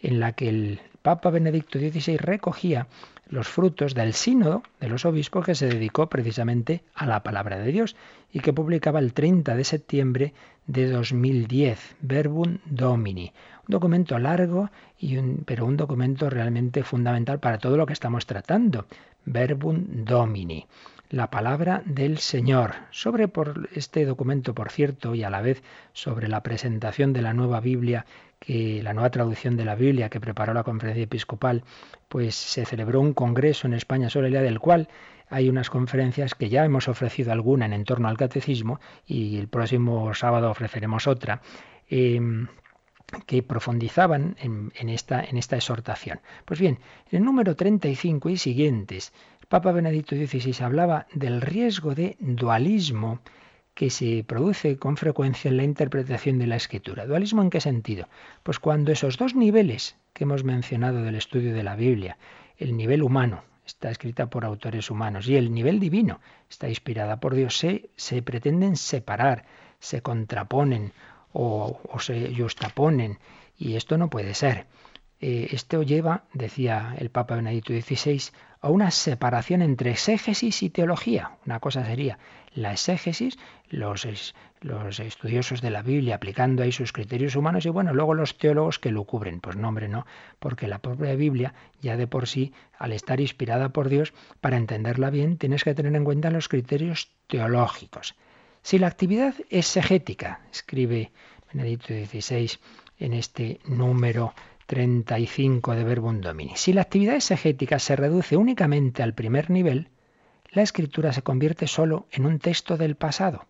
en 0.02 0.20
la 0.20 0.32
que 0.34 0.50
el 0.50 0.82
Papa 1.02 1.30
Benedicto 1.30 1.80
XVI 1.80 2.18
recogía 2.18 2.88
los 3.30 3.48
frutos 3.48 3.94
del 3.94 4.14
sínodo 4.14 4.64
de 4.80 4.90
los 4.90 5.06
obispos 5.06 5.46
que 5.46 5.56
se 5.56 5.68
dedicó 5.68 6.10
precisamente 6.10 6.84
a 6.94 7.06
la 7.06 7.24
palabra 7.24 7.60
de 7.60 7.72
Dios 7.72 7.96
y 8.34 8.40
que 8.40 8.54
publicaba 8.54 9.00
el 9.00 9.14
30 9.14 9.56
de 9.56 9.64
septiembre 9.64 10.34
de 10.68 10.90
2010, 10.90 11.96
Verbum 12.02 12.58
Domini. 12.66 13.32
Un 13.68 13.72
documento 13.74 14.18
largo, 14.20 14.70
y 15.00 15.18
pero 15.46 15.66
un 15.66 15.78
documento 15.78 16.30
realmente 16.30 16.84
fundamental 16.84 17.40
para 17.40 17.58
todo 17.58 17.78
lo 17.78 17.86
que 17.86 17.94
estamos 17.94 18.26
tratando. 18.26 18.86
Verbum 19.26 19.86
Domini, 20.06 20.66
la 21.10 21.32
palabra 21.32 21.82
del 21.86 22.20
Señor. 22.20 22.76
Sobre 22.92 23.28
por 23.28 23.70
este 23.74 24.06
documento, 24.06 24.54
por 24.54 24.70
cierto, 24.70 25.16
y 25.16 25.24
a 25.24 25.30
la 25.30 25.42
vez 25.42 25.64
sobre 25.94 26.28
la 26.28 26.44
presentación 26.44 27.14
de 27.14 27.22
la 27.22 27.34
nueva 27.34 27.60
Biblia 27.60 28.06
que 28.40 28.82
la 28.84 28.94
nueva 28.94 29.10
traducción 29.10 29.58
de 29.58 29.66
la 29.66 29.76
Biblia 29.76 30.10
que 30.10 30.22
preparó 30.22 30.54
la 30.54 30.64
conferencia 30.64 31.04
episcopal, 31.04 31.64
pues 32.08 32.36
se 32.36 32.66
celebró 32.66 33.02
un 33.02 33.14
congreso 33.14 33.68
en 33.68 33.74
España 33.74 34.10
sobre 34.10 34.30
la 34.30 34.42
del 34.42 34.60
cual 34.60 34.88
hay 35.30 35.50
unas 35.50 35.70
conferencias 35.70 36.36
que 36.36 36.50
ya 36.50 36.64
hemos 36.64 36.88
ofrecido 36.88 37.32
alguna 37.32 37.66
en 37.66 37.84
torno 37.84 38.08
al 38.08 38.18
catecismo 38.18 38.80
y 39.06 39.38
el 39.38 39.48
próximo 39.48 40.14
sábado 40.14 40.50
ofreceremos 40.50 41.08
otra. 41.08 41.42
Em, 41.90 42.48
que 43.26 43.42
profundizaban 43.42 44.36
en, 44.40 44.90
esta, 44.90 45.24
en 45.24 45.38
esta 45.38 45.56
exhortación. 45.56 46.20
Pues 46.46 46.60
bien, 46.60 46.78
en 47.10 47.18
el 47.18 47.26
número 47.26 47.56
35 47.56 48.30
y 48.30 48.38
siguientes, 48.38 49.14
Papa 49.50 49.72
Benedicto 49.72 50.16
XVI 50.16 50.64
hablaba 50.64 51.08
del 51.12 51.42
riesgo 51.42 51.96
de 51.96 52.18
dualismo 52.20 53.20
que 53.74 53.90
se 53.90 54.24
produce 54.24 54.78
con 54.78 54.96
frecuencia 54.96 55.50
en 55.50 55.58
la 55.58 55.64
interpretación 55.64 56.38
de 56.38 56.46
la 56.46 56.56
escritura. 56.56 57.08
¿Dualismo 57.08 57.42
en 57.42 57.50
qué 57.50 57.60
sentido? 57.60 58.08
Pues 58.44 58.60
cuando 58.60 58.92
esos 58.92 59.18
dos 59.18 59.34
niveles 59.34 59.96
que 60.14 60.26
hemos 60.26 60.44
mencionado 60.44 61.02
del 61.02 61.16
estudio 61.16 61.52
de 61.56 61.64
la 61.64 61.76
Biblia, 61.76 62.20
el 62.58 62.78
nivel 62.78 63.02
humano, 63.02 63.44
está 63.66 63.90
escrita 63.90 64.30
por 64.30 64.46
autores 64.46 64.92
humanos, 64.92 65.28
y 65.28 65.36
el 65.36 65.52
nivel 65.52 65.80
divino, 65.80 66.20
está 66.48 66.70
inspirada 66.70 67.20
por 67.20 67.34
Dios, 67.34 67.58
se, 67.58 68.22
pretenden 68.22 68.76
separar, 68.76 69.46
se 69.80 70.04
contraponen 70.04 70.94
o, 71.34 71.80
o 71.92 72.00
se 72.00 72.36
justaponen, 72.36 73.18
y 73.58 73.78
esto 73.78 73.98
no 73.98 74.12
puede 74.12 74.36
ser. 74.36 74.68
Eh, 75.22 75.50
esto 75.52 75.84
lleva, 75.84 76.24
decía 76.34 76.96
el 76.98 77.10
Papa 77.10 77.36
Benedicto 77.36 77.74
XVI, 77.74 78.32
a 78.62 78.70
una 78.70 78.92
separación 78.92 79.62
entre 79.62 79.92
exégesis 79.92 80.64
y 80.64 80.70
teología. 80.70 81.38
Una 81.46 81.60
cosa 81.60 81.86
sería 81.86 82.20
la 82.54 82.74
exégesis, 82.74 83.38
los, 83.70 84.08
los 84.62 85.00
estudiosos 85.00 85.62
de 85.62 85.70
la 85.70 85.82
Biblia 85.82 86.16
aplicando 86.16 86.64
ahí 86.64 86.72
sus 86.72 86.92
criterios 86.92 87.36
humanos 87.36 87.66
y 87.66 87.70
bueno, 87.70 87.94
luego 87.94 88.14
los 88.14 88.38
teólogos 88.38 88.80
que 88.80 88.92
lo 88.92 89.06
cubren. 89.06 89.40
Pues 89.40 89.56
no, 89.56 89.70
hombre, 89.70 89.88
no, 89.88 90.06
porque 90.40 90.68
la 90.68 90.80
propia 90.80 91.16
Biblia 91.16 91.54
ya 91.82 91.96
de 91.96 92.08
por 92.08 92.28
sí, 92.28 92.54
al 92.78 92.92
estar 92.92 93.22
inspirada 93.22 93.70
por 93.70 93.88
Dios, 93.88 94.14
para 94.42 94.58
entenderla 94.58 95.10
bien, 95.10 95.38
tienes 95.38 95.64
que 95.64 95.74
tener 95.74 95.96
en 95.96 96.04
cuenta 96.04 96.30
los 96.30 96.50
criterios 96.50 97.12
teológicos. 97.28 98.16
Si 98.62 98.78
la 98.78 98.88
actividad 98.88 99.36
exegética, 99.50 100.42
escribe 100.52 101.12
Benedicto 101.54 101.94
XVI 101.94 102.52
en 103.00 103.14
este 103.14 103.60
número 103.66 104.34
35 104.70 105.74
de 105.74 105.84
Verbum 105.84 106.22
Domini. 106.22 106.54
Si 106.56 106.74
la 106.74 106.82
actividad 106.82 107.16
exegética 107.16 107.80
se 107.80 107.96
reduce 107.96 108.38
únicamente 108.38 109.02
al 109.02 109.16
primer 109.16 109.50
nivel, 109.50 109.90
la 110.52 110.62
escritura 110.62 111.12
se 111.12 111.24
convierte 111.24 111.66
solo 111.66 112.06
en 112.12 112.28
un 112.28 112.38
texto 112.38 112.78
del 112.78 112.94
pasado. 112.94 113.48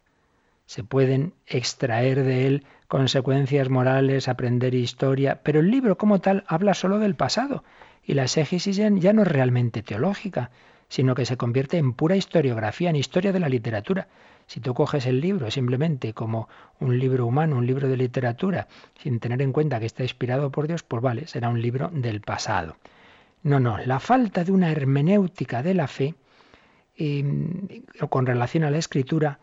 Se 0.65 0.85
pueden 0.85 1.33
extraer 1.45 2.23
de 2.23 2.47
él 2.47 2.65
consecuencias 2.87 3.67
morales, 3.67 4.29
aprender 4.29 4.73
historia, 4.73 5.41
pero 5.43 5.59
el 5.59 5.69
libro 5.69 5.97
como 5.97 6.21
tal 6.21 6.45
habla 6.47 6.73
solo 6.73 6.99
del 6.99 7.15
pasado 7.15 7.65
y 8.01 8.13
la 8.13 8.23
exégesis 8.23 8.77
ya 8.77 8.89
no 8.89 9.23
es 9.23 9.27
realmente 9.27 9.83
teológica, 9.83 10.51
sino 10.89 11.15
que 11.15 11.25
se 11.25 11.37
convierte 11.37 11.77
en 11.77 11.93
pura 11.93 12.15
historiografía, 12.15 12.89
en 12.89 12.95
historia 12.95 13.31
de 13.31 13.39
la 13.39 13.47
literatura. 13.47 14.07
Si 14.47 14.59
tú 14.59 14.73
coges 14.73 15.05
el 15.05 15.21
libro 15.21 15.49
simplemente 15.51 16.13
como 16.13 16.49
un 16.79 16.97
libro 16.99 17.27
humano, 17.27 17.57
un 17.57 17.67
libro 17.67 17.87
de 17.87 17.95
literatura, 17.95 18.67
sin 19.01 19.19
tener 19.19 19.41
en 19.41 19.53
cuenta 19.53 19.79
que 19.79 19.85
está 19.85 20.03
inspirado 20.03 20.51
por 20.51 20.67
Dios, 20.67 20.81
pues 20.83 21.01
vale, 21.01 21.27
será 21.27 21.49
un 21.49 21.61
libro 21.61 21.89
del 21.93 22.21
pasado. 22.21 22.75
No, 23.43 23.59
no, 23.59 23.77
la 23.77 23.99
falta 23.99 24.43
de 24.43 24.51
una 24.51 24.71
hermenéutica 24.71 25.63
de 25.63 25.75
la 25.75 25.87
fe 25.87 26.15
em, 26.97 27.83
con 28.09 28.25
relación 28.25 28.63
a 28.63 28.71
la 28.71 28.79
escritura 28.79 29.39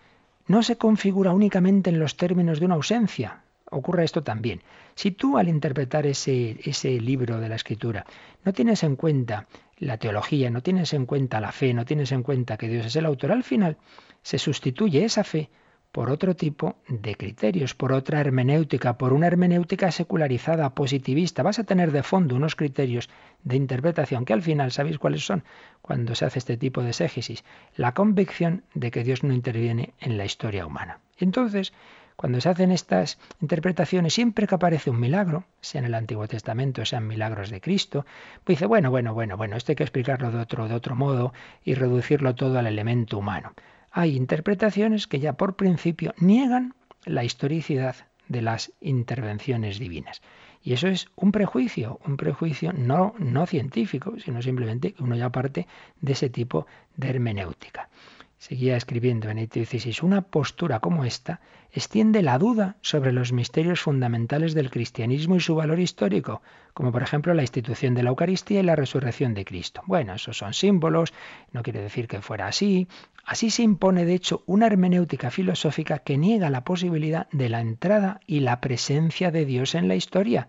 no 0.49 0.63
se 0.63 0.77
configura 0.77 1.33
únicamente 1.33 1.91
en 1.91 1.99
los 1.99 2.17
términos 2.17 2.61
de 2.61 2.67
una 2.67 2.75
ausencia 2.75 3.43
ocurre 3.71 4.05
esto 4.05 4.23
también. 4.23 4.63
Si 4.95 5.11
tú 5.11 5.39
al 5.39 5.49
interpretar 5.49 6.07
ese, 6.07 6.59
ese 6.65 7.01
libro 7.01 7.41
de 7.41 7.49
la 7.49 7.57
escritura 7.57 8.07
no 8.45 8.53
tienes 8.53 8.83
en 8.83 8.97
cuenta 8.97 9.47
la 9.79 9.99
teología, 9.99 10.51
no 10.51 10.63
tienes 10.63 10.93
en 10.93 11.07
cuenta 11.07 11.41
la 11.41 11.53
fe, 11.53 11.75
no 11.75 11.85
tienes 11.85 12.13
en 12.13 12.23
cuenta 12.23 12.57
que 12.57 12.69
Dios 12.69 12.87
es 12.87 12.97
el 12.97 13.07
autor, 13.07 13.33
al 13.33 13.45
final 13.45 13.77
se 14.23 14.39
sustituye 14.39 15.05
esa 15.05 15.25
fe 15.25 15.51
por 15.97 16.11
otro 16.11 16.37
tipo 16.37 16.77
de 16.89 17.15
criterios, 17.15 17.75
por 17.75 17.93
otra 17.93 18.21
hermenéutica, 18.21 18.99
por 18.99 19.15
una 19.15 19.29
hermenéutica 19.29 19.91
secularizada, 19.91 20.75
positivista. 20.75 21.43
Vas 21.43 21.59
a 21.59 21.65
tener 21.65 21.91
de 21.91 22.03
fondo 22.03 22.37
unos 22.37 22.55
criterios 22.55 23.09
de 23.45 23.57
interpretación 23.57 24.27
que 24.27 24.35
al 24.35 24.43
final, 24.43 24.73
¿sabéis 24.73 24.99
cuáles 24.99 25.25
son? 25.25 25.43
Cuando 25.81 26.15
se 26.15 26.27
hace 26.27 26.39
este 26.39 26.59
tipo 26.59 26.83
de 26.83 26.91
exégesis, 26.91 27.45
la 27.77 27.95
convicción 27.95 28.63
de 28.75 28.91
que 28.91 29.05
Dios 29.05 29.25
no 29.25 29.33
interviene 29.33 29.95
en 29.99 30.19
la 30.19 30.27
historia 30.27 30.67
humana. 30.67 31.01
Entonces, 31.19 31.73
cuando 32.17 32.41
se 32.41 32.49
hacen 32.49 32.73
estas 32.73 33.19
interpretaciones, 33.41 34.15
siempre 34.15 34.47
que 34.47 34.55
aparece 34.55 34.91
un 34.91 34.99
milagro, 34.99 35.45
sea 35.61 35.81
en 35.81 35.85
el 35.85 35.95
Antiguo 35.95 36.27
Testamento, 36.27 36.85
sean 36.85 37.07
milagros 37.07 37.51
de 37.51 37.61
Cristo, 37.61 38.07
pues 38.45 38.59
dice, 38.59 38.67
bueno, 38.67 38.91
bueno, 38.91 39.15
bueno, 39.15 39.37
bueno, 39.37 39.57
esto 39.57 39.73
hay 39.73 39.77
que 39.77 39.85
explicarlo 39.85 40.31
de 40.31 40.39
otro, 40.39 40.69
de 40.69 40.75
otro 40.75 40.97
modo 40.97 41.33
y 41.65 41.75
reducirlo 41.75 42.35
todo 42.35 42.59
al 42.59 42.67
elemento 42.67 43.19
humano 43.19 43.53
hay 43.97 44.15
interpretaciones 44.15 45.07
que 45.07 45.21
ya 45.21 45.39
por 45.39 45.57
principio 45.57 46.13
niegan 46.19 46.75
la 47.07 47.25
historicidad 47.25 47.97
de 48.29 48.43
las 48.43 48.71
intervenciones 48.83 49.79
divinas. 49.79 50.21
Y 50.63 50.75
eso 50.75 50.89
es 50.89 51.09
un 51.17 51.33
prejuicio, 51.33 51.99
un 52.05 52.19
prejuicio 52.19 52.75
no, 52.75 53.15
no 53.19 53.47
científico, 53.47 54.21
sino 54.23 54.43
simplemente 54.43 54.93
que 54.93 55.03
uno 55.03 55.17
ya 55.17 55.31
parte 55.31 55.67
de 56.03 56.13
ese 56.13 56.29
tipo 56.29 56.67
de 56.95 57.09
hermenéutica. 57.09 57.89
Seguía 58.39 58.77
escribiendo 58.77 59.29
Benedicto 59.29 59.65
XVI, 59.65 59.97
una 60.03 60.21
postura 60.23 60.81
como 60.81 61.05
esta 61.05 61.41
extiende 61.73 62.23
la 62.23 62.39
duda 62.39 62.77
sobre 62.81 63.13
los 63.13 63.33
misterios 63.33 63.81
fundamentales 63.81 64.55
del 64.55 64.71
cristianismo 64.71 65.37
y 65.37 65.41
su 65.41 65.55
valor 65.55 65.81
histórico, 65.81 66.43
como 66.75 66.93
por 66.93 67.03
ejemplo 67.03 67.33
la 67.35 67.43
institución 67.43 67.95
de 67.95 68.03
la 68.03 68.11
Eucaristía 68.11 68.61
y 68.61 68.63
la 68.63 68.77
resurrección 68.77 69.35
de 69.35 69.45
Cristo. 69.45 69.83
Bueno, 69.87 70.15
esos 70.15 70.37
son 70.37 70.53
símbolos, 70.53 71.15
no 71.53 71.63
quiere 71.63 71.81
decir 71.81 72.09
que 72.09 72.21
fuera 72.21 72.47
así. 72.47 72.89
Así 73.25 73.51
se 73.51 73.63
impone, 73.63 74.05
de 74.05 74.15
hecho, 74.15 74.43
una 74.47 74.67
hermenéutica 74.67 75.31
filosófica 75.31 75.99
que 75.99 76.19
niega 76.19 76.51
la 76.51 76.63
posibilidad 76.63 77.29
de 77.33 77.49
la 77.49 77.61
entrada 77.61 78.21
y 78.27 78.41
la 78.41 78.61
presencia 78.61 79.31
de 79.31 79.45
Dios 79.47 79.75
en 79.75 79.89
la 79.89 79.97
historia. 79.97 80.49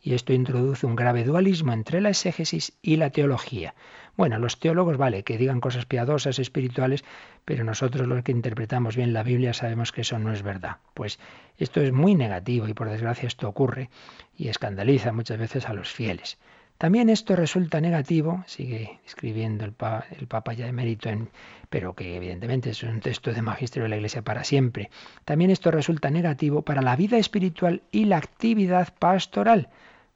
Y 0.00 0.12
esto 0.12 0.34
introduce 0.34 0.84
un 0.84 0.96
grave 0.96 1.24
dualismo 1.24 1.72
entre 1.72 2.02
la 2.02 2.10
exégesis 2.10 2.74
y 2.82 2.96
la 2.96 3.08
teología. 3.08 3.74
Bueno, 4.16 4.38
los 4.38 4.60
teólogos, 4.60 4.96
vale, 4.96 5.24
que 5.24 5.38
digan 5.38 5.60
cosas 5.60 5.86
piadosas, 5.86 6.38
espirituales, 6.38 7.04
pero 7.44 7.64
nosotros 7.64 8.06
los 8.06 8.22
que 8.22 8.30
interpretamos 8.30 8.94
bien 8.94 9.12
la 9.12 9.24
Biblia 9.24 9.52
sabemos 9.54 9.90
que 9.90 10.02
eso 10.02 10.20
no 10.20 10.32
es 10.32 10.42
verdad. 10.42 10.76
Pues 10.94 11.18
esto 11.58 11.80
es 11.80 11.92
muy 11.92 12.14
negativo 12.14 12.68
y 12.68 12.74
por 12.74 12.88
desgracia 12.88 13.26
esto 13.26 13.48
ocurre 13.48 13.90
y 14.36 14.48
escandaliza 14.48 15.12
muchas 15.12 15.38
veces 15.38 15.68
a 15.68 15.74
los 15.74 15.90
fieles. 15.90 16.38
También 16.78 17.08
esto 17.08 17.34
resulta 17.34 17.80
negativo, 17.80 18.44
sigue 18.46 19.00
escribiendo 19.04 19.64
el, 19.64 19.72
Papa 19.72 20.52
ya 20.52 20.66
de 20.66 20.72
mérito, 20.72 21.08
en, 21.08 21.30
pero 21.68 21.94
que 21.94 22.16
evidentemente 22.16 22.70
es 22.70 22.82
un 22.84 23.00
texto 23.00 23.32
de 23.32 23.42
magisterio 23.42 23.84
de 23.84 23.90
la 23.90 23.96
Iglesia 23.96 24.22
para 24.22 24.44
siempre. 24.44 24.90
También 25.24 25.50
esto 25.50 25.70
resulta 25.72 26.10
negativo 26.10 26.62
para 26.62 26.82
la 26.82 26.96
vida 26.96 27.16
espiritual 27.18 27.82
y 27.90 28.04
la 28.04 28.18
actividad 28.18 28.92
pastoral, 28.96 29.70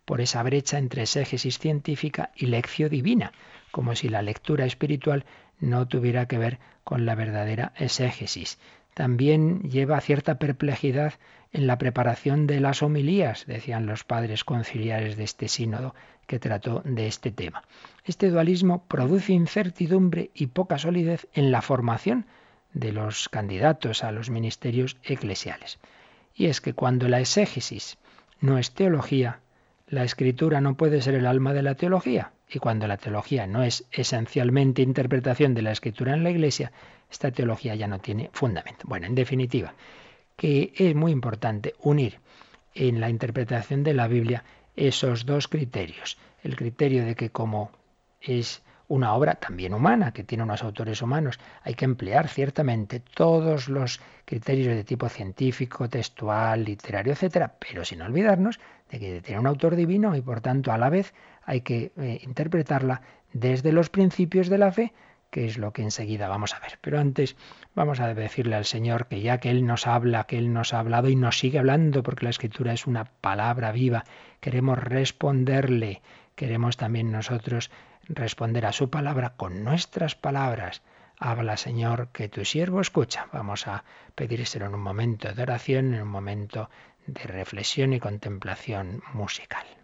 por 0.05 0.21
esa 0.21 0.43
brecha 0.43 0.79
entre 0.79 1.03
exégesis 1.03 1.59
científica 1.59 2.31
y 2.35 2.47
lección 2.47 2.91
divina 2.91 3.33
como 3.79 3.95
si 3.95 4.09
la 4.09 4.23
lectura 4.23 4.65
espiritual 4.65 5.25
no 5.61 5.87
tuviera 5.87 6.27
que 6.27 6.37
ver 6.37 6.59
con 6.83 7.07
la 7.07 7.15
verdadera 7.15 7.75
exégesis. 7.77 8.59
También 8.93 9.71
lleva 9.71 10.01
cierta 10.01 10.41
perplejidad 10.41 11.15
en 11.53 11.69
la 11.69 11.79
preparación 11.79 12.49
de 12.49 12.59
las 12.59 12.83
homilías, 12.83 13.47
decían 13.47 13.87
los 13.87 14.03
padres 14.03 14.43
conciliares 14.43 15.17
de 15.17 15.23
este 15.23 15.47
sínodo 15.47 15.95
que 16.27 16.41
trató 16.41 16.83
de 16.85 17.07
este 17.07 17.31
tema. 17.31 17.63
Este 18.05 18.31
dualismo 18.31 18.85
produce 18.89 19.33
incertidumbre 19.33 20.33
y 20.35 20.49
poca 20.49 20.77
solidez 20.77 21.29
en 21.33 21.53
la 21.53 21.63
formación 21.63 22.27
de 22.73 22.91
los 22.91 23.29
candidatos 23.29 24.03
a 24.03 24.11
los 24.11 24.29
ministerios 24.29 24.97
eclesiales. 25.05 25.79
Y 26.35 26.47
es 26.47 26.61
que 26.61 26.73
cuando 26.73 27.07
la 27.07 27.21
exégesis 27.21 27.97
no 28.41 28.59
es 28.59 28.73
teología, 28.73 29.39
la 29.91 30.05
escritura 30.05 30.61
no 30.61 30.77
puede 30.77 31.01
ser 31.01 31.15
el 31.15 31.27
alma 31.27 31.53
de 31.55 31.63
la 31.63 31.75
teología. 31.75 32.33
Y 32.51 32.59
cuando 32.59 32.87
la 32.87 32.97
teología 32.97 33.47
no 33.47 33.63
es 33.63 33.85
esencialmente 33.91 34.83
interpretación 34.83 35.55
de 35.55 35.63
la 35.63 35.73
escritura 35.73 36.15
en 36.15 36.23
la 36.23 36.31
Iglesia, 36.31 36.73
esta 37.11 37.31
teología 37.31 37.75
ya 37.75 37.87
no 37.87 37.99
tiene 37.99 38.31
fundamento. 38.33 38.85
Bueno, 38.87 39.07
en 39.07 39.15
definitiva, 39.15 39.75
que 40.37 40.73
es 40.77 40.95
muy 40.95 41.13
importante 41.13 41.75
unir 41.81 42.21
en 42.75 43.01
la 43.01 43.11
interpretación 43.11 43.83
de 43.83 43.95
la 43.95 44.09
Biblia 44.09 44.45
esos 44.77 45.27
dos 45.27 45.49
criterios. 45.49 46.19
El 46.43 46.57
criterio 46.57 47.05
de 47.05 47.15
que 47.15 47.31
como 47.31 47.71
es 48.21 48.63
una 48.89 49.15
obra 49.15 49.35
también 49.35 49.75
humana, 49.75 50.13
que 50.13 50.25
tiene 50.25 50.45
unos 50.45 50.63
autores 50.63 51.03
humanos. 51.03 51.39
Hay 51.63 51.75
que 51.75 51.85
emplear 51.85 52.29
ciertamente 52.29 53.01
todos 53.01 53.69
los 53.69 54.01
criterios 54.25 54.75
de 54.75 54.85
tipo 54.85 55.09
científico, 55.09 55.89
textual, 55.89 56.65
literario, 56.65 57.13
etcétera, 57.13 57.55
pero 57.59 57.85
sin 57.85 58.03
olvidarnos 58.03 58.59
de 58.91 58.99
que 58.99 59.21
tiene 59.21 59.41
un 59.41 59.47
autor 59.47 59.77
divino 59.77 60.17
y 60.17 60.23
por 60.23 60.41
tanto 60.41 60.73
a 60.73 60.79
la 60.79 60.89
vez 60.89 61.15
hay 61.45 61.61
que 61.61 61.93
eh, 61.97 62.21
interpretarla 62.23 63.03
desde 63.33 63.73
los 63.73 63.91
principios 63.91 64.49
de 64.49 64.59
la 64.59 64.73
fe, 64.73 64.93
que 65.31 65.45
es 65.45 65.59
lo 65.59 65.73
que 65.73 65.83
enseguida 65.83 66.29
vamos 66.29 66.55
a 66.55 66.61
ver. 66.61 66.79
Pero 66.81 66.99
antes 66.99 67.37
vamos 67.75 68.01
a 68.01 68.13
decirle 68.15 68.57
al 68.57 68.65
Señor 68.65 69.07
que 69.07 69.21
ya 69.21 69.39
que 69.39 69.51
Él 69.51 69.67
nos 69.67 69.87
habla, 69.87 70.25
que 70.25 70.39
Él 70.39 70.53
nos 70.53 70.73
ha 70.73 70.81
hablado 70.81 71.11
y 71.11 71.17
nos 71.17 71.39
sigue 71.39 71.59
hablando, 71.59 72.03
porque 72.03 72.25
la 72.25 72.31
Escritura 72.31 72.73
es 72.73 72.87
una 72.87 73.05
palabra 73.05 73.73
viva, 73.73 74.05
queremos 74.41 74.79
responderle, 74.79 76.01
queremos 76.35 76.79
también 76.79 77.13
nosotros 77.13 77.71
responder 78.09 78.67
a 78.67 78.73
su 78.73 78.91
palabra 78.91 79.35
con 79.37 79.65
nuestras 79.65 80.15
palabras. 80.15 80.83
Habla, 81.19 81.57
Señor, 81.57 82.09
que 82.09 82.29
tu 82.29 82.45
siervo 82.45 82.81
escucha. 82.81 83.27
Vamos 83.33 83.67
a 83.67 83.85
pedírselo 84.15 84.67
en 84.67 84.75
un 84.75 84.81
momento 84.81 85.33
de 85.33 85.43
oración, 85.43 85.95
en 85.95 86.03
un 86.03 86.09
momento 86.09 86.71
de 87.07 87.23
reflexión 87.23 87.93
y 87.93 88.01
contemplación 88.01 89.03
musical. 89.13 89.78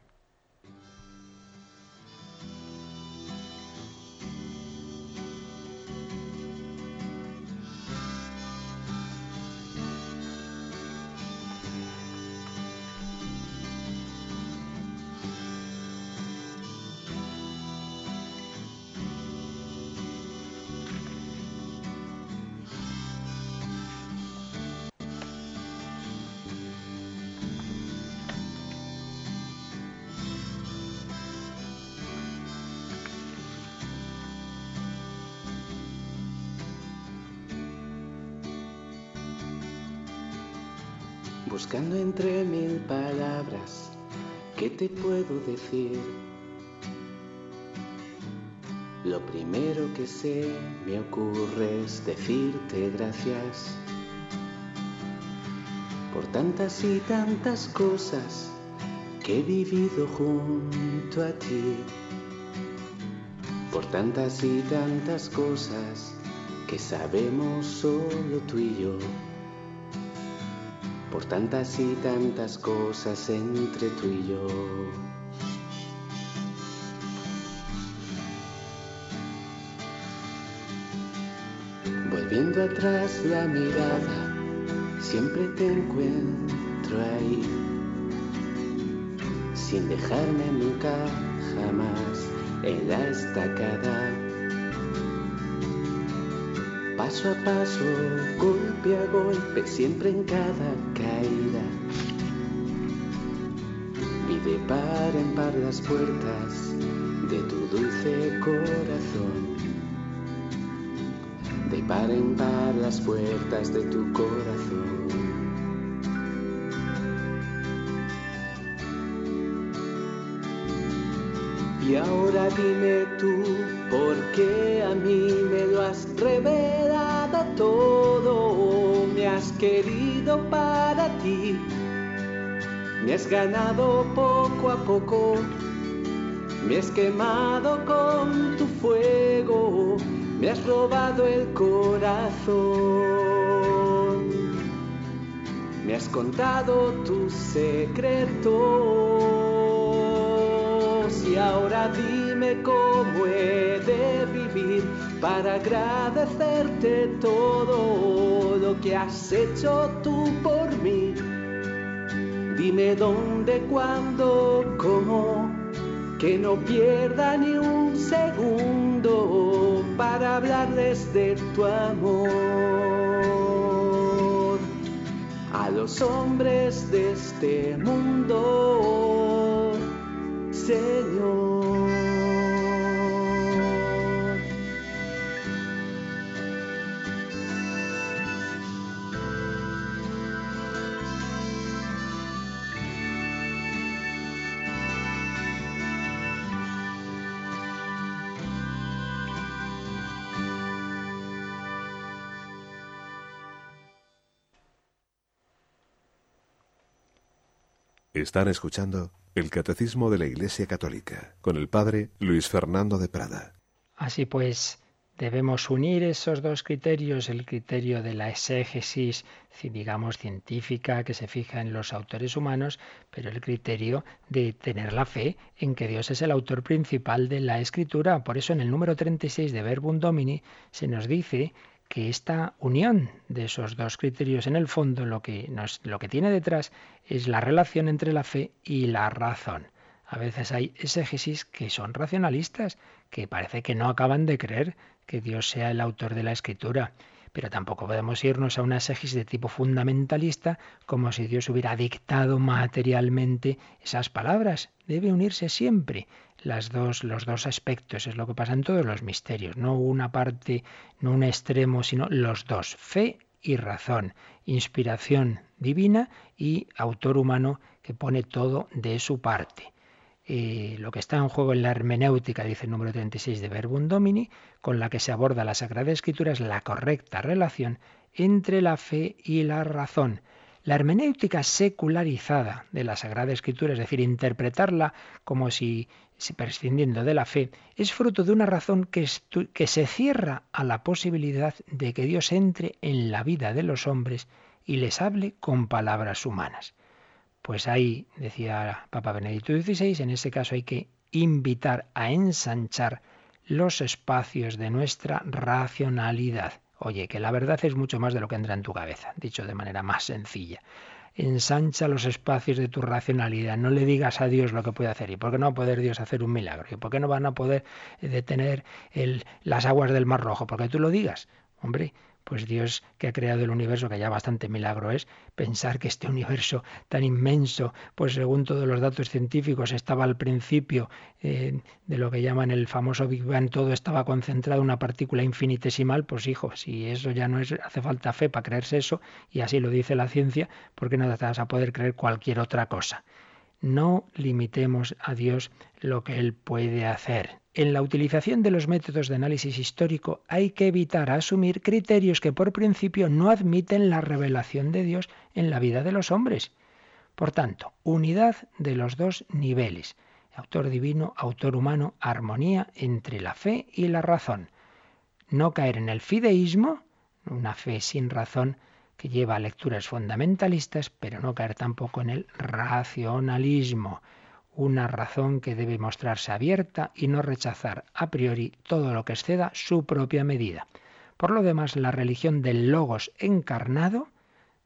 Decir? 45.33 45.99
Lo 49.05 49.21
primero 49.25 49.93
que 49.95 50.07
sé 50.07 50.51
me 50.87 51.01
ocurre 51.01 51.85
es 51.85 52.05
decirte 52.05 52.91
gracias 52.91 53.77
por 56.13 56.27
tantas 56.27 56.85
y 56.85 57.01
tantas 57.01 57.69
cosas 57.69 58.51
que 59.25 59.41
he 59.41 59.43
vivido 59.43 60.07
junto 60.19 61.25
a 61.25 61.33
ti, 61.33 61.77
por 63.73 63.85
tantas 63.87 64.45
y 64.45 64.61
tantas 64.71 65.29
cosas 65.31 66.15
que 66.67 66.79
sabemos 66.79 67.67
solo 67.67 68.39
tú 68.47 68.59
y 68.59 68.77
yo 68.81 68.99
por 71.15 71.25
tantas 71.27 71.79
y 71.79 71.95
tantas 72.03 72.59
cosas 72.59 73.31
entre 73.31 73.89
tú 73.91 74.09
y 74.09 74.27
yo. 74.27 75.14
Volviendo 82.25 82.63
atrás 82.63 83.21
la 83.27 83.45
mirada, 83.45 84.35
siempre 84.99 85.47
te 85.59 85.67
encuentro 85.67 86.99
ahí, 86.99 87.43
sin 89.53 89.91
dejarme 89.91 90.47
nunca 90.59 90.95
jamás 91.55 92.27
en 92.63 92.89
la 92.89 93.09
estacada 93.09 94.11
paso 96.97 97.31
a 97.31 97.45
paso, 97.45 97.85
golpe 98.39 98.97
a 98.97 99.05
golpe, 99.13 99.67
siempre 99.67 100.09
en 100.09 100.25
cada 100.25 100.73
caída. 100.95 101.63
de 104.45 104.59
par 104.67 105.15
en 105.15 105.35
par 105.35 105.55
las 105.55 105.81
puertas 105.83 106.75
de 107.31 107.39
tu 107.49 107.67
dulce 107.69 108.41
corazón. 108.41 109.74
De 111.85 111.89
par 111.89 112.11
en 112.11 112.35
par 112.35 112.75
las 112.81 112.99
puertas 112.99 113.71
de 113.75 113.83
tu 113.91 114.11
corazón. 114.15 115.09
Y 121.87 121.97
ahora 121.97 122.49
dime 122.57 123.05
tú, 123.19 123.45
¿por 123.91 124.17
qué 124.35 124.83
a 124.83 124.95
mí 124.95 125.29
me 125.51 125.67
lo 125.67 125.83
has 125.83 126.09
revelado 126.19 127.45
todo? 127.55 129.07
Me 129.15 129.27
has 129.27 129.53
querido 129.53 130.39
para 130.49 131.09
ti, 131.19 131.59
me 133.05 133.13
has 133.13 133.27
ganado 133.29 134.07
poco 134.15 134.71
a 134.71 134.77
poco, 134.85 135.35
me 136.67 136.79
has 136.79 136.91
quemado 136.93 137.85
con 137.85 138.57
tu 138.57 138.67
fuego, 138.81 139.99
me 140.41 140.51
has 140.51 140.65
robado 140.67 141.27
el 141.27 141.53
corazón, 141.53 142.55
me 145.87 145.95
has 145.95 146.09
contado 146.09 146.93
tus 147.05 147.33
secretos. 147.33 148.55
Y 151.27 151.37
ahora 151.37 151.89
dime 151.89 152.63
cómo 152.63 153.27
he 153.27 153.81
de 153.81 154.27
vivir 154.27 154.85
para 155.21 155.55
agradecerte 155.55 157.09
todo 157.21 158.57
lo 158.59 158.81
que 158.81 158.97
has 158.97 159.33
hecho 159.33 159.91
tú 160.03 160.31
por 160.43 160.71
mí. 160.83 161.15
Dime 162.57 162.95
dónde, 162.95 163.61
cuándo, 163.71 164.75
cómo, 164.79 165.51
que 166.19 166.39
no 166.39 166.57
pierda 166.57 167.37
ni 167.37 167.53
un 167.53 167.97
segundo 167.97 168.94
para 169.97 170.37
hablarles 170.37 171.13
de 171.13 171.37
tu 171.55 171.65
amor 171.65 172.29
a 175.53 175.71
los 175.71 176.01
hombres 176.01 176.91
de 176.91 177.13
este 177.13 177.77
mundo. 177.79 179.73
Señor. 180.51 181.04
Están 208.15 208.47
escuchando 208.47 209.11
el 209.35 209.51
Catecismo 209.51 210.09
de 210.09 210.19
la 210.19 210.27
Iglesia 210.27 210.67
Católica 210.67 211.35
con 211.41 211.57
el 211.57 211.69
Padre 211.69 212.11
Luis 212.21 212.49
Fernando 212.49 212.97
de 212.97 213.09
Prada. 213.09 213.57
Así 213.97 214.25
pues, 214.25 214.79
debemos 215.19 215.69
unir 215.69 216.05
esos 216.05 216.41
dos 216.41 216.63
criterios, 216.63 217.29
el 217.29 217.45
criterio 217.45 218.05
de 218.05 218.15
la 218.15 218.29
exégesis, 218.29 219.25
digamos, 219.65 220.17
científica, 220.17 221.03
que 221.03 221.13
se 221.13 221.27
fija 221.27 221.61
en 221.61 221.73
los 221.73 221.93
autores 221.93 222.37
humanos, 222.37 222.79
pero 223.11 223.31
el 223.31 223.41
criterio 223.41 224.05
de 224.29 224.53
tener 224.53 224.93
la 224.93 225.07
fe 225.07 225.37
en 225.57 225.75
que 225.75 225.89
Dios 225.89 226.13
es 226.13 226.23
el 226.23 226.31
autor 226.31 226.63
principal 226.63 227.29
de 227.29 227.41
la 227.41 227.59
escritura. 227.59 228.23
Por 228.23 228.39
eso 228.39 228.53
en 228.53 228.61
el 228.61 228.71
número 228.71 228.95
36 228.95 229.51
de 229.51 229.63
Verbum 229.63 229.99
Domini 229.99 230.41
se 230.71 230.87
nos 230.87 231.09
dice 231.09 231.53
que 231.89 232.09
esta 232.09 232.55
unión 232.59 233.11
de 233.29 233.45
esos 233.45 233.77
dos 233.77 233.97
criterios 233.97 234.47
en 234.47 234.57
el 234.57 234.69
fondo 234.69 235.07
lo 235.07 235.23
que, 235.23 235.47
nos, 235.49 235.81
lo 235.85 235.99
que 235.99 236.09
tiene 236.09 236.31
detrás 236.31 236.73
es 237.07 237.29
la 237.29 237.41
relación 237.41 237.89
entre 237.89 238.13
la 238.13 238.25
fe 238.25 238.53
y 238.65 238.87
la 238.87 239.11
razón. 239.11 239.69
A 240.07 240.19
veces 240.19 240.53
hay 240.53 240.75
exégesis 240.77 241.45
que 241.45 241.71
son 241.71 241.95
racionalistas, 241.95 242.79
que 243.11 243.29
parece 243.29 243.63
que 243.63 243.75
no 243.75 243.89
acaban 243.89 244.27
de 244.27 244.39
creer 244.39 244.77
que 245.07 245.21
Dios 245.21 245.49
sea 245.49 245.71
el 245.71 245.81
autor 245.81 246.15
de 246.15 246.23
la 246.23 246.33
escritura. 246.33 246.93
Pero 247.35 247.51
tampoco 247.51 247.89
podemos 247.89 248.23
irnos 248.23 248.59
a 248.59 248.63
una 248.63 248.77
exégesis 248.77 249.17
de 249.17 249.25
tipo 249.25 249.49
fundamentalista 249.49 250.61
como 250.87 251.11
si 251.11 251.27
Dios 251.27 251.49
hubiera 251.49 251.75
dictado 251.75 252.39
materialmente 252.39 253.59
esas 253.83 254.09
palabras. 254.09 254.71
Debe 254.87 255.13
unirse 255.13 255.49
siempre 255.49 256.07
las 256.39 256.71
dos, 256.71 257.03
los 257.03 257.27
dos 257.27 257.49
aspectos. 257.49 258.07
Es 258.07 258.15
lo 258.15 258.29
que 258.29 258.37
pasa 258.37 258.53
en 258.53 258.63
todos 258.63 258.87
los 258.87 259.03
misterios. 259.03 259.57
No 259.57 259.77
una 259.77 260.13
parte, 260.13 260.63
no 261.01 261.11
un 261.11 261.25
extremo, 261.25 261.83
sino 261.83 262.07
los 262.09 262.45
dos. 262.45 262.77
Fe 262.77 263.19
y 263.43 263.57
razón. 263.57 264.15
Inspiración 264.45 265.41
divina 265.59 266.11
y 266.37 266.69
autor 266.77 267.19
humano 267.19 267.61
que 267.83 267.95
pone 267.95 268.23
todo 268.23 268.69
de 268.73 269.01
su 269.01 269.21
parte. 269.21 269.74
Eh, 270.27 270.77
lo 270.79 270.91
que 270.91 271.01
está 271.01 271.19
en 271.19 271.29
juego 271.29 271.53
en 271.53 271.63
la 271.63 271.71
hermenéutica, 271.71 272.45
dice 272.45 272.65
el 272.65 272.71
número 272.71 272.93
36 272.93 273.43
de 273.43 273.49
Verbum 273.49 273.89
Domini, 273.89 274.31
con 274.63 274.79
la 274.79 274.89
que 274.89 274.99
se 274.99 275.13
aborda 275.13 275.45
la 275.45 275.55
Sagrada 275.55 275.93
Escritura, 275.93 276.33
es 276.33 276.41
la 276.41 276.63
correcta 276.63 277.21
relación 277.21 277.79
entre 278.15 278.63
la 278.63 278.79
fe 278.79 279.17
y 279.23 279.43
la 279.43 279.65
razón. 279.65 280.23
La 280.63 280.77
hermenéutica 280.77 281.43
secularizada 281.43 282.65
de 282.73 282.85
la 282.85 282.97
Sagrada 282.97 283.35
Escritura, 283.35 283.75
es 283.75 283.79
decir, 283.79 284.01
interpretarla 284.01 284.95
como 285.25 285.51
si, 285.51 285.89
prescindiendo 286.37 287.05
de 287.05 287.13
la 287.13 287.27
fe, 287.27 287.51
es 287.77 287.93
fruto 287.93 288.25
de 288.25 288.33
una 288.33 288.47
razón 288.47 288.87
que 288.87 289.67
se 289.67 289.87
cierra 289.87 290.45
a 290.53 290.65
la 290.65 290.83
posibilidad 290.83 291.55
de 291.67 291.93
que 291.93 292.07
Dios 292.07 292.33
entre 292.33 292.77
en 292.81 293.11
la 293.11 293.25
vida 293.25 293.53
de 293.53 293.63
los 293.63 293.87
hombres 293.87 294.27
y 294.65 294.77
les 294.77 295.03
hable 295.03 295.35
con 295.39 295.69
palabras 295.69 296.25
humanas. 296.25 296.75
Pues 297.45 297.69
ahí, 297.69 298.07
decía 298.17 298.87
Papa 298.89 299.13
Benedicto 299.13 299.53
XVI, 299.53 300.03
en 300.03 300.09
ese 300.09 300.31
caso 300.31 300.55
hay 300.55 300.63
que 300.63 300.89
invitar 301.11 301.89
a 301.93 302.11
ensanchar 302.11 303.03
los 303.45 303.83
espacios 303.83 304.57
de 304.57 304.71
nuestra 304.71 305.21
racionalidad. 305.27 306.55
Oye, 306.79 307.07
que 307.07 307.21
la 307.21 307.31
verdad 307.31 307.63
es 307.63 307.77
mucho 307.77 308.01
más 308.01 308.15
de 308.15 308.21
lo 308.21 308.29
que 308.29 308.37
entra 308.37 308.55
en 308.55 308.63
tu 308.63 308.73
cabeza, 308.73 309.13
dicho 309.17 309.45
de 309.45 309.53
manera 309.53 309.83
más 309.83 310.05
sencilla. 310.05 310.63
Ensancha 311.15 311.87
los 311.87 312.07
espacios 312.07 312.57
de 312.57 312.69
tu 312.69 312.81
racionalidad. 312.81 313.59
No 313.59 313.69
le 313.69 313.85
digas 313.85 314.23
a 314.23 314.29
Dios 314.29 314.55
lo 314.55 314.63
que 314.63 314.73
puede 314.73 314.89
hacer. 314.89 315.11
¿Y 315.11 315.19
por 315.19 315.31
qué 315.31 315.37
no 315.37 315.49
va 315.49 315.53
a 315.53 315.55
poder 315.55 315.83
Dios 315.83 316.01
hacer 316.01 316.23
un 316.23 316.33
milagro? 316.33 316.65
¿Y 316.71 316.77
por 316.77 316.91
qué 316.91 316.99
no 316.99 317.09
van 317.09 317.27
a 317.27 317.35
poder 317.35 317.63
detener 318.01 318.65
las 319.43 319.67
aguas 319.67 319.91
del 319.91 320.07
Mar 320.07 320.23
Rojo? 320.23 320.47
Porque 320.47 320.71
tú 320.71 320.79
lo 320.79 320.89
digas. 320.89 321.29
Hombre, 321.61 321.93
pues 322.25 322.47
Dios 322.47 322.83
que 322.99 323.09
ha 323.09 323.13
creado 323.13 323.45
el 323.45 323.51
universo, 323.51 323.89
que 323.89 323.99
ya 323.99 324.09
bastante 324.09 324.49
milagro 324.49 324.91
es, 324.91 325.07
pensar 325.35 325.79
que 325.79 325.89
este 325.89 326.09
universo 326.09 326.65
tan 326.89 327.05
inmenso, 327.05 327.73
pues 327.95 328.15
según 328.15 328.45
todos 328.45 328.67
los 328.67 328.81
datos 328.81 329.11
científicos, 329.11 329.73
estaba 329.73 330.05
al 330.05 330.17
principio 330.17 330.91
eh, 331.23 331.61
de 331.87 331.99
lo 331.99 332.11
que 332.11 332.23
llaman 332.23 332.51
el 332.51 332.67
famoso 332.67 333.07
Big 333.07 333.25
Bang, 333.25 333.51
todo 333.51 333.73
estaba 333.73 334.05
concentrado 334.05 334.61
en 334.61 334.65
una 334.65 334.79
partícula 334.79 335.23
infinitesimal, 335.23 336.05
pues 336.05 336.27
hijo, 336.27 336.57
si 336.57 336.87
eso 336.87 337.11
ya 337.11 337.29
no 337.29 337.41
es, 337.41 337.53
hace 337.53 337.83
falta 337.83 338.13
fe 338.13 338.29
para 338.29 338.43
creerse 338.43 338.79
eso, 338.79 339.01
y 339.31 339.41
así 339.41 339.61
lo 339.61 339.71
dice 339.71 339.95
la 339.95 340.09
ciencia, 340.09 340.49
¿por 340.75 340.89
qué 340.91 340.97
no 340.97 341.15
te 341.17 341.25
vas 341.25 341.39
a 341.39 341.49
poder 341.49 341.73
creer 341.73 341.95
cualquier 341.95 342.41
otra 342.41 342.67
cosa? 342.67 343.05
No 343.61 344.05
limitemos 344.15 344.97
a 345.01 345.15
Dios 345.15 345.51
lo 345.81 346.05
que 346.05 346.19
Él 346.19 346.35
puede 346.35 346.87
hacer 346.87 347.41
en 347.55 347.73
la 347.73 347.83
utilización 347.83 348.43
de 348.43 348.51
los 348.51 348.67
métodos 348.67 349.07
de 349.07 349.15
análisis 349.15 349.59
histórico 349.59 350.23
hay 350.27 350.51
que 350.51 350.67
evitar 350.67 351.09
asumir 351.11 351.63
criterios 351.63 352.21
que 352.21 352.33
por 352.33 352.53
principio 352.53 353.09
no 353.09 353.31
admiten 353.31 353.91
la 353.91 354.01
revelación 354.01 354.73
de 354.73 354.83
Dios 354.83 355.09
en 355.35 355.51
la 355.51 355.61
vida 355.61 355.85
de 355.85 355.93
los 355.93 356.11
hombres. 356.11 356.51
Por 357.15 357.31
tanto, 357.31 357.73
unidad 357.85 358.49
de 358.59 358.75
los 358.75 358.97
dos 358.97 359.25
niveles, 359.29 359.95
autor 360.35 360.69
divino, 360.69 361.15
autor 361.17 361.55
humano, 361.55 361.95
armonía 362.01 362.71
entre 362.75 363.21
la 363.21 363.35
fe 363.35 363.67
y 363.73 363.87
la 363.87 364.03
razón. 364.03 364.51
No 365.29 365.53
caer 365.55 365.77
en 365.77 365.89
el 365.89 366.01
fideísmo, 366.01 366.83
una 367.25 367.55
fe 367.55 367.81
sin 367.81 368.11
razón 368.11 368.57
que 368.97 369.09
lleva 369.09 369.39
lecturas 369.39 369.89
fundamentalistas, 369.89 370.91
pero 370.91 371.21
no 371.21 371.35
caer 371.35 371.55
tampoco 371.55 372.01
en 372.01 372.11
el 372.11 372.27
racionalismo 372.37 374.01
una 374.57 374.87
razón 374.87 375.41
que 375.41 375.55
debe 375.55 375.79
mostrarse 375.79 376.33
abierta 376.33 376.93
y 376.95 377.09
no 377.09 377.23
rechazar 377.23 377.85
a 377.93 378.11
priori 378.11 378.53
todo 378.63 378.95
lo 378.95 379.05
que 379.05 379.15
exceda 379.15 379.51
su 379.55 379.85
propia 379.85 380.25
medida. 380.25 380.67
Por 381.17 381.31
lo 381.31 381.43
demás, 381.43 381.77
la 381.77 381.91
religión 381.91 382.43
del 382.43 382.71
logos 382.71 383.13
encarnado, 383.19 384.09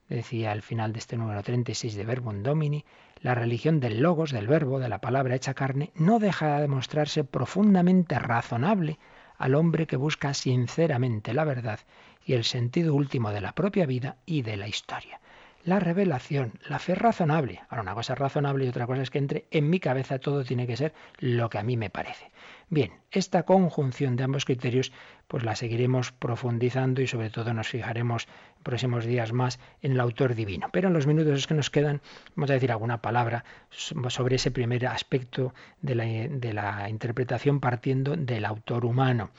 decía 0.08 0.52
al 0.52 0.62
final 0.62 0.92
de 0.92 0.98
este 0.98 1.16
número 1.16 1.42
36 1.42 1.94
de 1.94 2.04
Verbum 2.04 2.42
Domini, 2.42 2.84
la 3.20 3.34
religión 3.34 3.80
del 3.80 4.00
logos, 4.00 4.30
del 4.30 4.46
verbo, 4.46 4.78
de 4.78 4.88
la 4.88 5.00
palabra 5.00 5.34
hecha 5.34 5.54
carne, 5.54 5.90
no 5.94 6.18
deja 6.18 6.60
de 6.60 6.68
mostrarse 6.68 7.24
profundamente 7.24 8.18
razonable 8.18 8.98
al 9.36 9.54
hombre 9.54 9.86
que 9.86 9.96
busca 9.96 10.34
sinceramente 10.34 11.32
la 11.32 11.44
verdad 11.44 11.80
y 12.28 12.34
el 12.34 12.44
sentido 12.44 12.94
último 12.94 13.32
de 13.32 13.40
la 13.40 13.52
propia 13.52 13.86
vida 13.86 14.16
y 14.26 14.42
de 14.42 14.58
la 14.58 14.68
historia. 14.68 15.18
la 15.64 15.80
revelación, 15.80 16.52
la 16.66 16.78
fe 16.78 16.94
razonable. 16.94 17.60
Ahora, 17.68 17.82
una 17.82 17.94
cosa 17.94 18.14
es 18.14 18.18
razonable 18.18 18.64
y 18.64 18.68
otra 18.68 18.86
cosa 18.86 19.02
es 19.02 19.10
que 19.10 19.18
entre 19.18 19.46
en 19.50 19.68
mi 19.68 19.80
cabeza 19.80 20.18
todo 20.18 20.42
tiene 20.44 20.66
que 20.66 20.76
ser 20.76 20.94
lo 21.18 21.50
que 21.50 21.58
a 21.58 21.62
mí 21.62 21.76
me 21.76 21.90
parece. 21.90 22.30
Bien, 22.70 22.92
esta 23.10 23.42
conjunción 23.42 24.16
de 24.16 24.24
ambos 24.24 24.44
criterios 24.44 24.92
pues 25.26 25.44
la 25.44 25.56
seguiremos 25.56 26.12
profundizando 26.12 27.02
y 27.02 27.06
sobre 27.06 27.28
todo 27.28 27.52
nos 27.52 27.68
fijaremos 27.68 28.28
en 28.58 28.62
próximos 28.62 29.04
días 29.04 29.32
más 29.32 29.58
en 29.82 29.92
el 29.92 30.00
autor 30.00 30.34
divino. 30.34 30.68
Pero 30.72 30.88
en 30.88 30.94
los 30.94 31.06
minutos 31.06 31.46
que 31.46 31.54
nos 31.54 31.70
quedan 31.70 32.00
vamos 32.34 32.50
a 32.50 32.54
decir 32.54 32.72
alguna 32.72 33.02
palabra 33.02 33.44
sobre 33.70 34.36
ese 34.36 34.50
primer 34.50 34.86
aspecto 34.86 35.54
de 35.82 35.94
la, 35.94 36.04
de 36.04 36.52
la 36.54 36.88
interpretación 36.88 37.60
partiendo 37.60 38.16
del 38.16 38.44
autor 38.46 38.86
humano. 38.86 39.30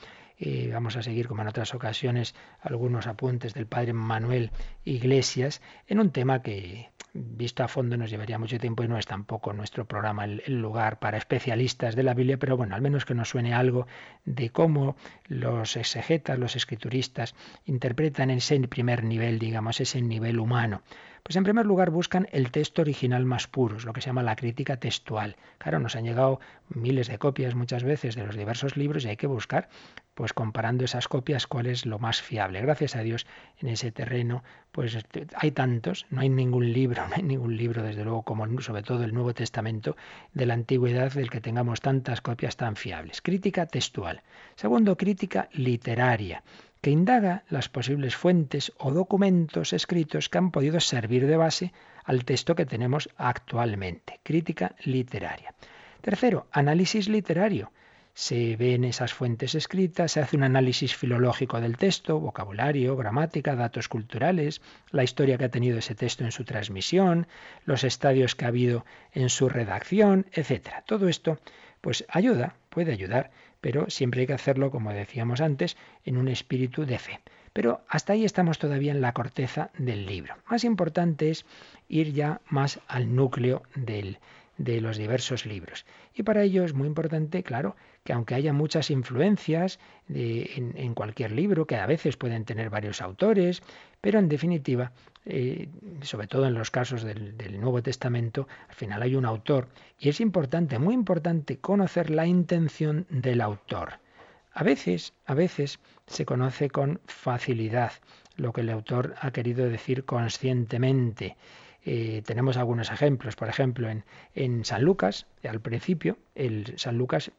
Vamos 0.72 0.96
a 0.96 1.02
seguir, 1.02 1.28
como 1.28 1.42
en 1.42 1.48
otras 1.48 1.74
ocasiones, 1.74 2.34
algunos 2.60 3.06
apuntes 3.06 3.52
del 3.52 3.66
padre 3.66 3.92
Manuel 3.92 4.50
Iglesias 4.84 5.60
en 5.86 6.00
un 6.00 6.10
tema 6.10 6.40
que, 6.40 6.88
visto 7.12 7.62
a 7.62 7.68
fondo, 7.68 7.96
nos 7.96 8.10
llevaría 8.10 8.38
mucho 8.38 8.58
tiempo 8.58 8.82
y 8.82 8.88
no 8.88 8.98
es 8.98 9.06
tampoco 9.06 9.52
nuestro 9.52 9.84
programa 9.84 10.24
el, 10.24 10.60
lugar 10.60 10.98
para 10.98 11.18
especialistas 11.18 11.96
de 11.96 12.02
la 12.02 12.14
Biblia, 12.14 12.38
pero 12.38 12.56
bueno, 12.56 12.74
al 12.74 12.82
menos 12.82 13.04
que 13.04 13.14
nos 13.14 13.28
suene 13.28 13.54
algo 13.54 13.86
de 14.24 14.50
cómo 14.50 14.96
los 15.26 15.76
exegetas, 15.76 16.38
los 16.38 16.56
escrituristas, 16.56 17.34
interpretan 17.64 18.30
ese 18.30 18.58
primer 18.60 19.04
nivel, 19.04 19.38
digamos, 19.38 19.80
ese 19.80 20.00
nivel 20.00 20.38
humano. 20.38 20.82
Pues 21.22 21.36
en 21.36 21.44
primer 21.44 21.66
lugar 21.66 21.90
buscan 21.90 22.28
el 22.32 22.50
texto 22.50 22.82
original 22.82 23.24
más 23.24 23.46
puro, 23.46 23.78
lo 23.80 23.92
que 23.92 24.00
se 24.00 24.06
llama 24.06 24.22
la 24.22 24.36
crítica 24.36 24.78
textual. 24.78 25.36
Claro, 25.58 25.78
nos 25.78 25.94
han 25.96 26.04
llegado 26.04 26.40
miles 26.68 27.08
de 27.08 27.18
copias 27.18 27.54
muchas 27.54 27.84
veces 27.84 28.14
de 28.14 28.24
los 28.24 28.36
diversos 28.36 28.76
libros 28.76 29.04
y 29.04 29.08
hay 29.08 29.16
que 29.16 29.26
buscar, 29.26 29.68
pues 30.14 30.32
comparando 30.32 30.84
esas 30.84 31.08
copias, 31.08 31.46
cuál 31.46 31.66
es 31.66 31.86
lo 31.86 31.98
más 31.98 32.22
fiable. 32.22 32.60
Gracias 32.60 32.96
a 32.96 33.02
Dios 33.02 33.26
en 33.58 33.68
ese 33.68 33.92
terreno, 33.92 34.42
pues 34.72 34.98
hay 35.34 35.50
tantos, 35.50 36.06
no 36.10 36.20
hay 36.20 36.28
ningún 36.28 36.72
libro, 36.72 37.06
no 37.08 37.14
hay 37.14 37.22
ningún 37.22 37.56
libro 37.56 37.82
desde 37.82 38.04
luego 38.04 38.22
como 38.22 38.46
sobre 38.60 38.82
todo 38.82 39.04
el 39.04 39.14
Nuevo 39.14 39.34
Testamento 39.34 39.96
de 40.32 40.46
la 40.46 40.54
antigüedad 40.54 41.12
del 41.12 41.30
que 41.30 41.40
tengamos 41.40 41.80
tantas 41.80 42.20
copias 42.20 42.56
tan 42.56 42.76
fiables. 42.76 43.22
Crítica 43.22 43.66
textual. 43.66 44.22
Segundo, 44.56 44.96
crítica 44.96 45.48
literaria 45.52 46.42
que 46.80 46.90
indaga 46.90 47.44
las 47.48 47.68
posibles 47.68 48.16
fuentes 48.16 48.72
o 48.78 48.90
documentos 48.90 49.72
escritos 49.72 50.28
que 50.28 50.38
han 50.38 50.50
podido 50.50 50.80
servir 50.80 51.26
de 51.26 51.36
base 51.36 51.72
al 52.04 52.24
texto 52.24 52.54
que 52.54 52.66
tenemos 52.66 53.10
actualmente. 53.16 54.20
Crítica 54.22 54.74
literaria. 54.84 55.54
Tercero, 56.00 56.46
análisis 56.50 57.08
literario. 57.08 57.72
Se 58.14 58.56
ven 58.56 58.84
esas 58.84 59.12
fuentes 59.12 59.54
escritas, 59.54 60.12
se 60.12 60.20
hace 60.20 60.36
un 60.36 60.42
análisis 60.42 60.96
filológico 60.96 61.60
del 61.60 61.76
texto, 61.76 62.18
vocabulario, 62.18 62.96
gramática, 62.96 63.54
datos 63.54 63.88
culturales, 63.88 64.60
la 64.90 65.04
historia 65.04 65.38
que 65.38 65.44
ha 65.44 65.50
tenido 65.50 65.78
ese 65.78 65.94
texto 65.94 66.24
en 66.24 66.32
su 66.32 66.44
transmisión, 66.44 67.28
los 67.64 67.84
estadios 67.84 68.34
que 68.34 68.46
ha 68.46 68.48
habido 68.48 68.84
en 69.12 69.28
su 69.28 69.48
redacción, 69.48 70.26
etc. 70.32 70.82
Todo 70.86 71.08
esto 71.08 71.38
pues 71.80 72.04
ayuda, 72.08 72.56
puede 72.68 72.92
ayudar 72.92 73.30
pero 73.60 73.88
siempre 73.90 74.22
hay 74.22 74.26
que 74.26 74.32
hacerlo, 74.32 74.70
como 74.70 74.92
decíamos 74.92 75.40
antes, 75.40 75.76
en 76.04 76.16
un 76.16 76.28
espíritu 76.28 76.86
de 76.86 76.98
fe. 76.98 77.20
Pero 77.52 77.82
hasta 77.88 78.12
ahí 78.12 78.24
estamos 78.24 78.58
todavía 78.58 78.92
en 78.92 79.00
la 79.00 79.12
corteza 79.12 79.70
del 79.76 80.06
libro. 80.06 80.34
Más 80.48 80.64
importante 80.64 81.30
es 81.30 81.44
ir 81.88 82.12
ya 82.12 82.40
más 82.48 82.80
al 82.86 83.14
núcleo 83.14 83.62
del, 83.74 84.18
de 84.60 84.82
los 84.82 84.98
diversos 84.98 85.46
libros. 85.46 85.86
Y 86.14 86.22
para 86.22 86.42
ello 86.42 86.64
es 86.64 86.74
muy 86.74 86.86
importante, 86.86 87.42
claro, 87.42 87.76
que 88.04 88.12
aunque 88.12 88.34
haya 88.34 88.52
muchas 88.52 88.90
influencias 88.90 89.78
en, 90.08 90.94
cualquier 90.94 91.32
libro, 91.32 91.66
que 91.66 91.76
a 91.76 91.86
veces 91.86 92.18
pueden 92.18 92.44
tener 92.44 92.68
varios 92.68 93.00
autores, 93.00 93.62
pero 94.00 94.18
en 94.18 94.28
definitiva, 94.28 94.92
eh, 95.26 95.68
sobre 96.02 96.26
todo 96.26 96.46
en 96.46 96.54
los 96.54 96.70
casos 96.70 97.02
del, 97.02 97.60
Nuevo 97.60 97.82
Testamento, 97.82 98.48
al 98.68 98.74
final 98.74 99.02
hay 99.02 99.14
un 99.14 99.26
autor 99.26 99.68
y 99.98 100.08
es 100.08 100.20
importante, 100.20 100.78
muy 100.78 100.94
importante, 100.94 101.58
conocer 101.58 102.10
la 102.10 102.26
intención 102.26 103.06
del 103.10 103.40
autor. 103.40 104.00
A 104.52 104.64
veces, 104.64 105.12
a 105.26 105.34
veces 105.34 105.78
se 106.06 106.24
conoce 106.24 106.70
con 106.70 107.00
facilidad 107.06 107.92
lo 108.36 108.52
que 108.52 108.62
el 108.62 108.70
autor 108.70 109.14
ha 109.20 109.30
querido 109.30 109.68
decir 109.68 110.04
conscientemente. 110.04 111.36
Eh, 111.84 112.22
tenemos 112.24 112.56
algunos 112.56 112.90
ejemplos, 112.90 113.36
por 113.36 113.48
ejemplo, 113.48 113.88
en, 113.88 114.04
en 114.34 114.64
San 114.64 114.82
Lucas, 114.82 115.26
al 115.48 115.60
principio, 115.60 116.18
el 116.34 116.74
San 116.78 116.98
Lucas 116.98 117.30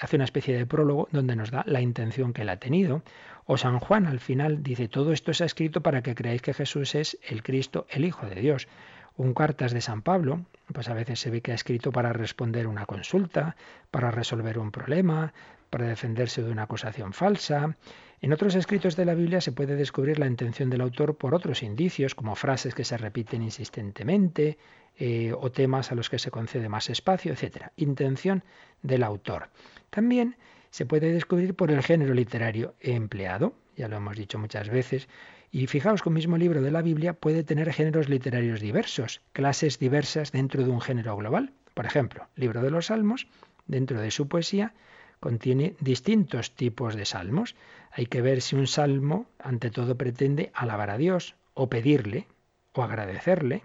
hace 0.00 0.16
una 0.16 0.24
especie 0.24 0.56
de 0.56 0.66
prólogo 0.66 1.08
donde 1.12 1.36
nos 1.36 1.50
da 1.50 1.62
la 1.66 1.80
intención 1.80 2.32
que 2.32 2.42
él 2.42 2.48
ha 2.48 2.56
tenido. 2.56 3.02
O 3.46 3.56
San 3.56 3.78
Juan 3.78 4.06
al 4.06 4.20
final 4.20 4.62
dice, 4.62 4.88
todo 4.88 5.12
esto 5.12 5.34
se 5.34 5.44
ha 5.44 5.46
escrito 5.46 5.82
para 5.82 6.02
que 6.02 6.14
creáis 6.14 6.42
que 6.42 6.54
Jesús 6.54 6.94
es 6.94 7.18
el 7.28 7.42
Cristo, 7.42 7.86
el 7.90 8.04
Hijo 8.04 8.26
de 8.26 8.36
Dios. 8.36 8.68
Un 9.16 9.34
cartas 9.34 9.72
de 9.72 9.80
San 9.80 10.02
Pablo, 10.02 10.40
pues 10.72 10.88
a 10.88 10.94
veces 10.94 11.20
se 11.20 11.30
ve 11.30 11.42
que 11.42 11.52
ha 11.52 11.56
escrito 11.56 11.92
para 11.92 12.12
responder 12.12 12.66
una 12.66 12.86
consulta, 12.86 13.56
para 13.90 14.10
resolver 14.10 14.58
un 14.58 14.70
problema, 14.70 15.34
para 15.68 15.86
defenderse 15.86 16.42
de 16.42 16.50
una 16.50 16.62
acusación 16.62 17.12
falsa. 17.12 17.76
En 18.22 18.34
otros 18.34 18.54
escritos 18.54 18.96
de 18.96 19.06
la 19.06 19.14
Biblia 19.14 19.40
se 19.40 19.52
puede 19.52 19.76
descubrir 19.76 20.18
la 20.18 20.26
intención 20.26 20.68
del 20.68 20.82
autor 20.82 21.16
por 21.16 21.34
otros 21.34 21.62
indicios, 21.62 22.14
como 22.14 22.34
frases 22.34 22.74
que 22.74 22.84
se 22.84 22.98
repiten 22.98 23.42
insistentemente, 23.42 24.58
eh, 24.98 25.32
o 25.32 25.50
temas 25.50 25.90
a 25.90 25.94
los 25.94 26.10
que 26.10 26.18
se 26.18 26.30
concede 26.30 26.68
más 26.68 26.90
espacio, 26.90 27.32
etc. 27.32 27.68
Intención 27.76 28.44
del 28.82 29.04
autor. 29.04 29.48
También 29.88 30.36
se 30.70 30.84
puede 30.84 31.12
descubrir 31.12 31.54
por 31.54 31.70
el 31.70 31.82
género 31.82 32.12
literario 32.12 32.74
empleado, 32.80 33.54
ya 33.74 33.88
lo 33.88 33.96
hemos 33.96 34.16
dicho 34.16 34.38
muchas 34.38 34.68
veces, 34.68 35.08
y 35.50 35.66
fijaos 35.66 36.02
que 36.02 36.10
un 36.10 36.16
mismo 36.16 36.36
libro 36.36 36.60
de 36.60 36.70
la 36.70 36.82
Biblia 36.82 37.14
puede 37.14 37.42
tener 37.42 37.72
géneros 37.72 38.10
literarios 38.10 38.60
diversos, 38.60 39.22
clases 39.32 39.78
diversas 39.78 40.30
dentro 40.30 40.62
de 40.62 40.70
un 40.70 40.82
género 40.82 41.16
global. 41.16 41.54
Por 41.72 41.86
ejemplo, 41.86 42.28
libro 42.36 42.60
de 42.60 42.70
los 42.70 42.86
Salmos, 42.86 43.26
dentro 43.66 43.98
de 43.98 44.10
su 44.10 44.28
poesía, 44.28 44.74
contiene 45.20 45.74
distintos 45.80 46.52
tipos 46.52 46.96
de 46.96 47.04
salmos. 47.04 47.54
Hay 47.90 48.06
que 48.06 48.22
ver 48.22 48.40
si 48.40 48.56
un 48.56 48.66
salmo, 48.66 49.26
ante 49.38 49.70
todo, 49.70 49.96
pretende 49.96 50.50
alabar 50.54 50.90
a 50.90 50.98
Dios, 50.98 51.34
o 51.54 51.68
pedirle, 51.68 52.26
o 52.72 52.82
agradecerle, 52.82 53.64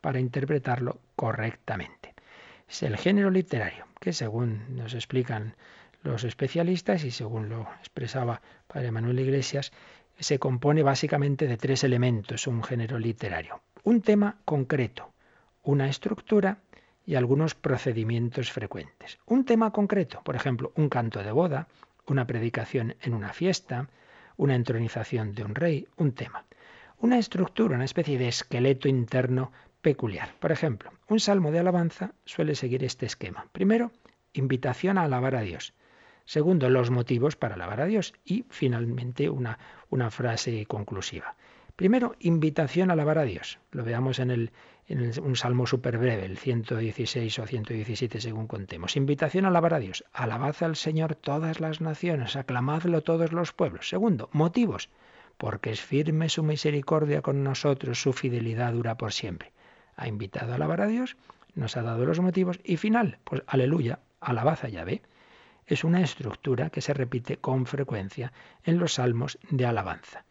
para 0.00 0.20
interpretarlo 0.20 0.98
correctamente. 1.14 2.14
Es 2.68 2.82
el 2.82 2.96
género 2.96 3.30
literario, 3.30 3.86
que 4.00 4.12
según 4.12 4.76
nos 4.76 4.94
explican 4.94 5.54
los 6.02 6.24
especialistas 6.24 7.04
y 7.04 7.10
según 7.10 7.48
lo 7.48 7.68
expresaba 7.80 8.40
Padre 8.66 8.92
Manuel 8.92 9.20
Iglesias, 9.20 9.72
se 10.18 10.38
compone 10.38 10.82
básicamente 10.82 11.46
de 11.46 11.56
tres 11.56 11.84
elementos, 11.84 12.46
un 12.46 12.62
género 12.62 12.98
literario. 12.98 13.60
Un 13.84 14.00
tema 14.00 14.38
concreto, 14.44 15.12
una 15.62 15.88
estructura 15.88 16.58
y 17.04 17.14
algunos 17.14 17.54
procedimientos 17.54 18.50
frecuentes. 18.50 19.18
Un 19.26 19.44
tema 19.44 19.70
concreto, 19.70 20.22
por 20.24 20.34
ejemplo, 20.34 20.72
un 20.76 20.88
canto 20.88 21.22
de 21.22 21.30
boda, 21.30 21.68
una 22.06 22.26
predicación 22.26 22.96
en 23.00 23.14
una 23.14 23.32
fiesta, 23.32 23.88
una 24.36 24.54
entronización 24.54 25.32
de 25.34 25.44
un 25.44 25.54
rey, 25.54 25.88
un 25.96 26.12
tema. 26.12 26.44
Una 26.98 27.18
estructura, 27.18 27.74
una 27.74 27.84
especie 27.84 28.18
de 28.18 28.28
esqueleto 28.28 28.88
interno 28.88 29.52
peculiar. 29.82 30.34
Por 30.38 30.52
ejemplo, 30.52 30.90
un 31.08 31.20
salmo 31.20 31.50
de 31.50 31.58
alabanza 31.58 32.14
suele 32.24 32.54
seguir 32.54 32.84
este 32.84 33.06
esquema. 33.06 33.46
Primero, 33.52 33.92
invitación 34.32 34.98
a 34.98 35.02
alabar 35.02 35.36
a 35.36 35.42
Dios. 35.42 35.74
Segundo, 36.24 36.68
los 36.70 36.90
motivos 36.90 37.36
para 37.36 37.54
alabar 37.54 37.80
a 37.80 37.86
Dios. 37.86 38.14
Y 38.24 38.46
finalmente, 38.48 39.28
una, 39.28 39.58
una 39.90 40.10
frase 40.10 40.66
conclusiva. 40.66 41.36
Primero, 41.76 42.16
invitación 42.20 42.90
a 42.90 42.94
alabar 42.94 43.18
a 43.18 43.24
Dios. 43.24 43.58
Lo 43.70 43.84
veamos 43.84 44.18
en, 44.18 44.30
el, 44.30 44.50
en 44.88 45.12
un 45.22 45.36
salmo 45.36 45.66
súper 45.66 45.98
breve, 45.98 46.24
el 46.24 46.38
116 46.38 47.38
o 47.38 47.46
117 47.46 48.20
según 48.20 48.46
contemos. 48.46 48.96
Invitación 48.96 49.44
a 49.44 49.48
alabar 49.48 49.74
a 49.74 49.78
Dios. 49.78 50.04
Alabad 50.12 50.56
al 50.60 50.76
Señor 50.76 51.14
todas 51.14 51.60
las 51.60 51.80
naciones, 51.80 52.36
aclamadlo 52.36 53.02
todos 53.02 53.32
los 53.32 53.52
pueblos. 53.52 53.88
Segundo, 53.88 54.28
motivos. 54.32 54.90
Porque 55.36 55.70
es 55.70 55.80
firme 55.80 56.28
su 56.28 56.42
misericordia 56.42 57.20
con 57.20 57.44
nosotros, 57.44 58.00
su 58.00 58.12
fidelidad 58.12 58.72
dura 58.72 58.96
por 58.96 59.12
siempre 59.12 59.52
ha 59.96 60.08
invitado 60.08 60.52
a 60.52 60.54
alabar 60.56 60.82
a 60.82 60.86
Dios, 60.86 61.16
nos 61.54 61.76
ha 61.76 61.82
dado 61.82 62.04
los 62.04 62.20
motivos 62.20 62.60
y 62.62 62.76
final, 62.76 63.18
pues 63.24 63.42
aleluya, 63.46 64.00
alabad 64.20 64.58
a 64.62 64.68
Yahvé. 64.68 65.02
Es 65.66 65.82
una 65.82 66.02
estructura 66.02 66.70
que 66.70 66.80
se 66.80 66.94
repite 66.94 67.38
con 67.38 67.66
frecuencia 67.66 68.32
en 68.62 68.78
los 68.78 68.94
salmos 68.94 69.38
de 69.50 69.66
alabanza. 69.66 70.25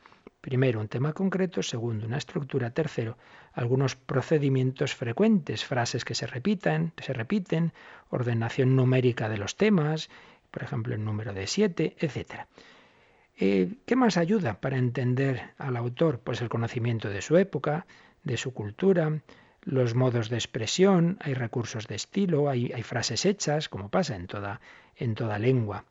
Primero, 0.46 0.80
un 0.80 0.88
tema 0.88 1.12
concreto, 1.12 1.64
segundo, 1.64 2.06
una 2.06 2.20
estructura, 2.20 2.70
tercero, 2.70 3.18
algunos 3.54 3.96
procedimientos 3.96 4.94
frecuentes, 4.94 5.66
frases 5.66 6.06
que 6.06 6.14
se 6.14 6.28
repiten, 6.28 6.92
se 7.02 7.14
repiten, 7.14 7.74
ordenación 8.12 8.76
numérica 8.76 9.28
de 9.28 9.40
los 9.40 9.58
temas, 9.58 10.08
por 10.52 10.62
ejemplo, 10.62 10.94
el 10.94 11.04
número 11.04 11.34
de 11.34 11.48
siete, 11.48 11.96
etc. 11.98 12.46
Eh, 13.40 13.74
¿Qué 13.88 13.96
más 13.96 14.18
ayuda 14.18 14.62
para 14.62 14.78
entender 14.78 15.50
al 15.58 15.76
autor? 15.78 16.20
Pues 16.20 16.42
el 16.42 16.50
conocimiento 16.50 17.10
de 17.10 17.24
su 17.24 17.38
época, 17.38 17.88
de 18.24 18.38
su 18.38 18.54
cultura, 18.54 19.22
los 19.64 19.96
modos 19.96 20.30
de 20.30 20.36
expresión, 20.36 21.18
hay 21.22 21.34
recursos 21.34 21.88
de 21.88 21.96
estilo, 21.96 22.50
hay, 22.50 22.70
frases 22.84 23.26
hechas, 23.26 23.68
como 23.68 23.90
pasa 23.90 24.16
en 24.16 24.28
toda, 24.28 24.62
en 24.96 25.16
toda 25.16 25.40
lengua. 25.40 25.86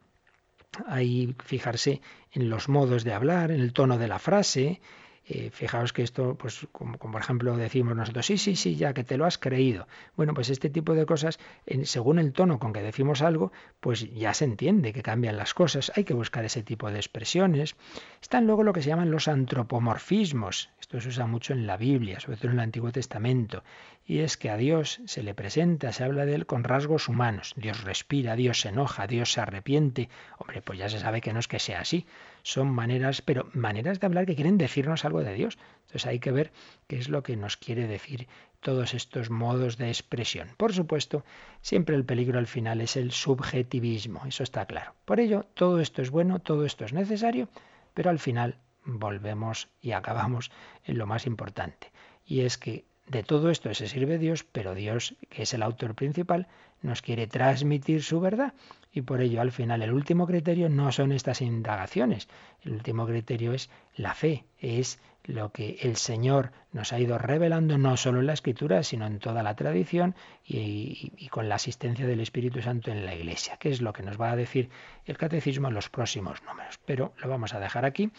Hay 0.86 1.34
fijarse 1.44 2.00
en 2.32 2.50
los 2.50 2.68
modos 2.68 3.04
de 3.04 3.12
hablar, 3.12 3.50
en 3.50 3.60
el 3.60 3.72
tono 3.72 3.98
de 3.98 4.08
la 4.08 4.18
frase, 4.18 4.80
Eh, 5.26 5.50
fijaos 5.50 5.94
que 5.94 6.02
esto, 6.02 6.34
pues 6.36 6.66
como, 6.70 6.98
por 6.98 7.20
ejemplo 7.20 7.56
decimos 7.56 7.96
nosotros, 7.96 8.26
sí, 8.26 8.36
sí, 8.36 8.56
sí, 8.56 8.76
ya 8.76 8.92
que 8.92 9.04
te 9.04 9.16
lo 9.16 9.24
has 9.24 9.38
creído. 9.38 9.86
Bueno, 10.16 10.34
pues 10.34 10.50
este 10.50 10.68
tipo 10.68 10.94
de 10.94 11.06
cosas, 11.06 11.38
según 11.84 12.18
el 12.18 12.32
tono 12.32 12.58
con 12.58 12.74
que 12.74 12.82
decimos 12.82 13.22
algo, 13.22 13.50
pues 13.80 14.12
ya 14.12 14.34
se 14.34 14.44
entiende 14.44 14.92
que 14.92 15.02
cambian 15.02 15.38
las 15.38 15.54
cosas. 15.54 15.92
Hay 15.96 16.04
que 16.04 16.12
buscar 16.12 16.44
ese 16.44 16.62
tipo 16.62 16.90
de 16.90 16.98
expresiones. 16.98 17.74
Están 18.20 18.46
luego 18.46 18.64
lo 18.64 18.74
que 18.74 18.82
se 18.82 18.88
llaman 18.88 19.10
los 19.10 19.28
antropomorfismos. 19.28 20.68
Esto 20.78 21.00
se 21.00 21.08
usa 21.08 21.26
mucho 21.26 21.54
en 21.54 21.66
la 21.66 21.78
Biblia, 21.78 22.20
sobre 22.20 22.36
todo 22.36 22.48
en 22.48 22.58
el 22.58 22.60
Antiguo 22.60 22.92
Testamento. 22.92 23.64
Y 24.06 24.18
es 24.18 24.36
que 24.36 24.50
a 24.50 24.58
Dios 24.58 25.00
se 25.06 25.22
le 25.22 25.34
presenta, 25.34 25.92
se 25.92 26.04
habla 26.04 26.26
de 26.26 26.34
él 26.34 26.44
con 26.44 26.64
rasgos 26.64 27.08
humanos. 27.08 27.54
Dios 27.56 27.82
respira, 27.84 28.36
Dios 28.36 28.60
se 28.60 28.68
enoja, 28.68 29.06
Dios 29.06 29.32
se 29.32 29.40
arrepiente. 29.40 30.10
Hombre, 30.36 30.60
pues 30.60 30.78
ya 30.78 30.90
se 30.90 30.98
sabe 30.98 31.22
que 31.22 31.32
no 31.32 31.38
es 31.40 31.48
que 31.48 31.58
sea 31.58 31.80
así. 31.80 32.06
Son 32.46 32.68
maneras, 32.68 33.22
pero 33.22 33.48
maneras 33.54 34.00
de 34.00 34.06
hablar 34.06 34.26
que 34.26 34.34
quieren 34.34 34.58
decirnos 34.58 35.06
algo 35.06 35.24
de 35.24 35.32
Dios. 35.32 35.56
Entonces 35.80 36.04
hay 36.04 36.18
que 36.18 36.30
ver 36.30 36.52
qué 36.86 36.98
es 36.98 37.08
lo 37.08 37.22
que 37.22 37.38
nos 37.38 37.56
quiere 37.56 37.86
decir 37.86 38.28
todos 38.60 38.92
estos 38.92 39.30
modos 39.30 39.78
de 39.78 39.88
expresión. 39.88 40.50
Por 40.58 40.74
supuesto, 40.74 41.24
siempre 41.62 41.96
el 41.96 42.04
peligro 42.04 42.38
al 42.38 42.46
final 42.46 42.82
es 42.82 42.96
el 42.96 43.12
subjetivismo, 43.12 44.26
eso 44.26 44.42
está 44.42 44.66
claro. 44.66 44.94
Por 45.06 45.20
ello, 45.20 45.46
todo 45.54 45.80
esto 45.80 46.02
es 46.02 46.10
bueno, 46.10 46.38
todo 46.38 46.66
esto 46.66 46.84
es 46.84 46.92
necesario, 46.92 47.48
pero 47.94 48.10
al 48.10 48.18
final 48.18 48.58
volvemos 48.84 49.68
y 49.80 49.92
acabamos 49.92 50.50
en 50.84 50.98
lo 50.98 51.06
más 51.06 51.26
importante. 51.26 51.92
Y 52.26 52.40
es 52.40 52.58
que 52.58 52.84
de 53.06 53.22
todo 53.22 53.48
esto 53.48 53.72
se 53.72 53.88
sirve 53.88 54.18
Dios, 54.18 54.44
pero 54.44 54.74
Dios, 54.74 55.14
que 55.30 55.44
es 55.44 55.54
el 55.54 55.62
autor 55.62 55.94
principal, 55.94 56.46
nos 56.84 57.02
quiere 57.02 57.26
transmitir 57.26 58.02
su 58.02 58.20
verdad. 58.20 58.54
Y 58.92 59.02
por 59.02 59.20
ello, 59.20 59.40
al 59.40 59.50
final, 59.50 59.82
el 59.82 59.92
último 59.92 60.26
criterio 60.26 60.68
no 60.68 60.92
son 60.92 61.10
estas 61.10 61.40
indagaciones. 61.40 62.28
El 62.62 62.72
último 62.72 63.06
criterio 63.06 63.52
es 63.52 63.70
la 63.96 64.14
fe, 64.14 64.44
es 64.60 65.00
lo 65.24 65.50
que 65.50 65.78
el 65.80 65.96
Señor 65.96 66.52
nos 66.72 66.92
ha 66.92 67.00
ido 67.00 67.16
revelando 67.16 67.78
no 67.78 67.96
solo 67.96 68.20
en 68.20 68.26
la 68.26 68.34
Escritura, 68.34 68.82
sino 68.82 69.06
en 69.06 69.18
toda 69.18 69.42
la 69.42 69.56
tradición 69.56 70.14
y, 70.44 71.12
y, 71.16 71.28
con 71.28 71.48
la 71.48 71.54
asistencia 71.54 72.06
del 72.06 72.20
Espíritu 72.20 72.60
Santo 72.60 72.90
en 72.90 73.06
la 73.06 73.14
Iglesia, 73.14 73.56
que 73.56 73.70
es 73.70 73.80
lo 73.80 73.92
que 73.92 74.02
nos 74.02 74.20
va 74.20 74.30
a 74.30 74.36
decir 74.36 74.68
el 75.06 75.16
Catecismo 75.16 75.68
en 75.68 75.74
los 75.74 75.88
próximos 75.88 76.42
números. 76.42 76.78
Pero 76.84 77.14
lo 77.16 77.28
vamos 77.28 77.54
a 77.54 77.60
dejar 77.60 77.86
aquí. 77.86 78.12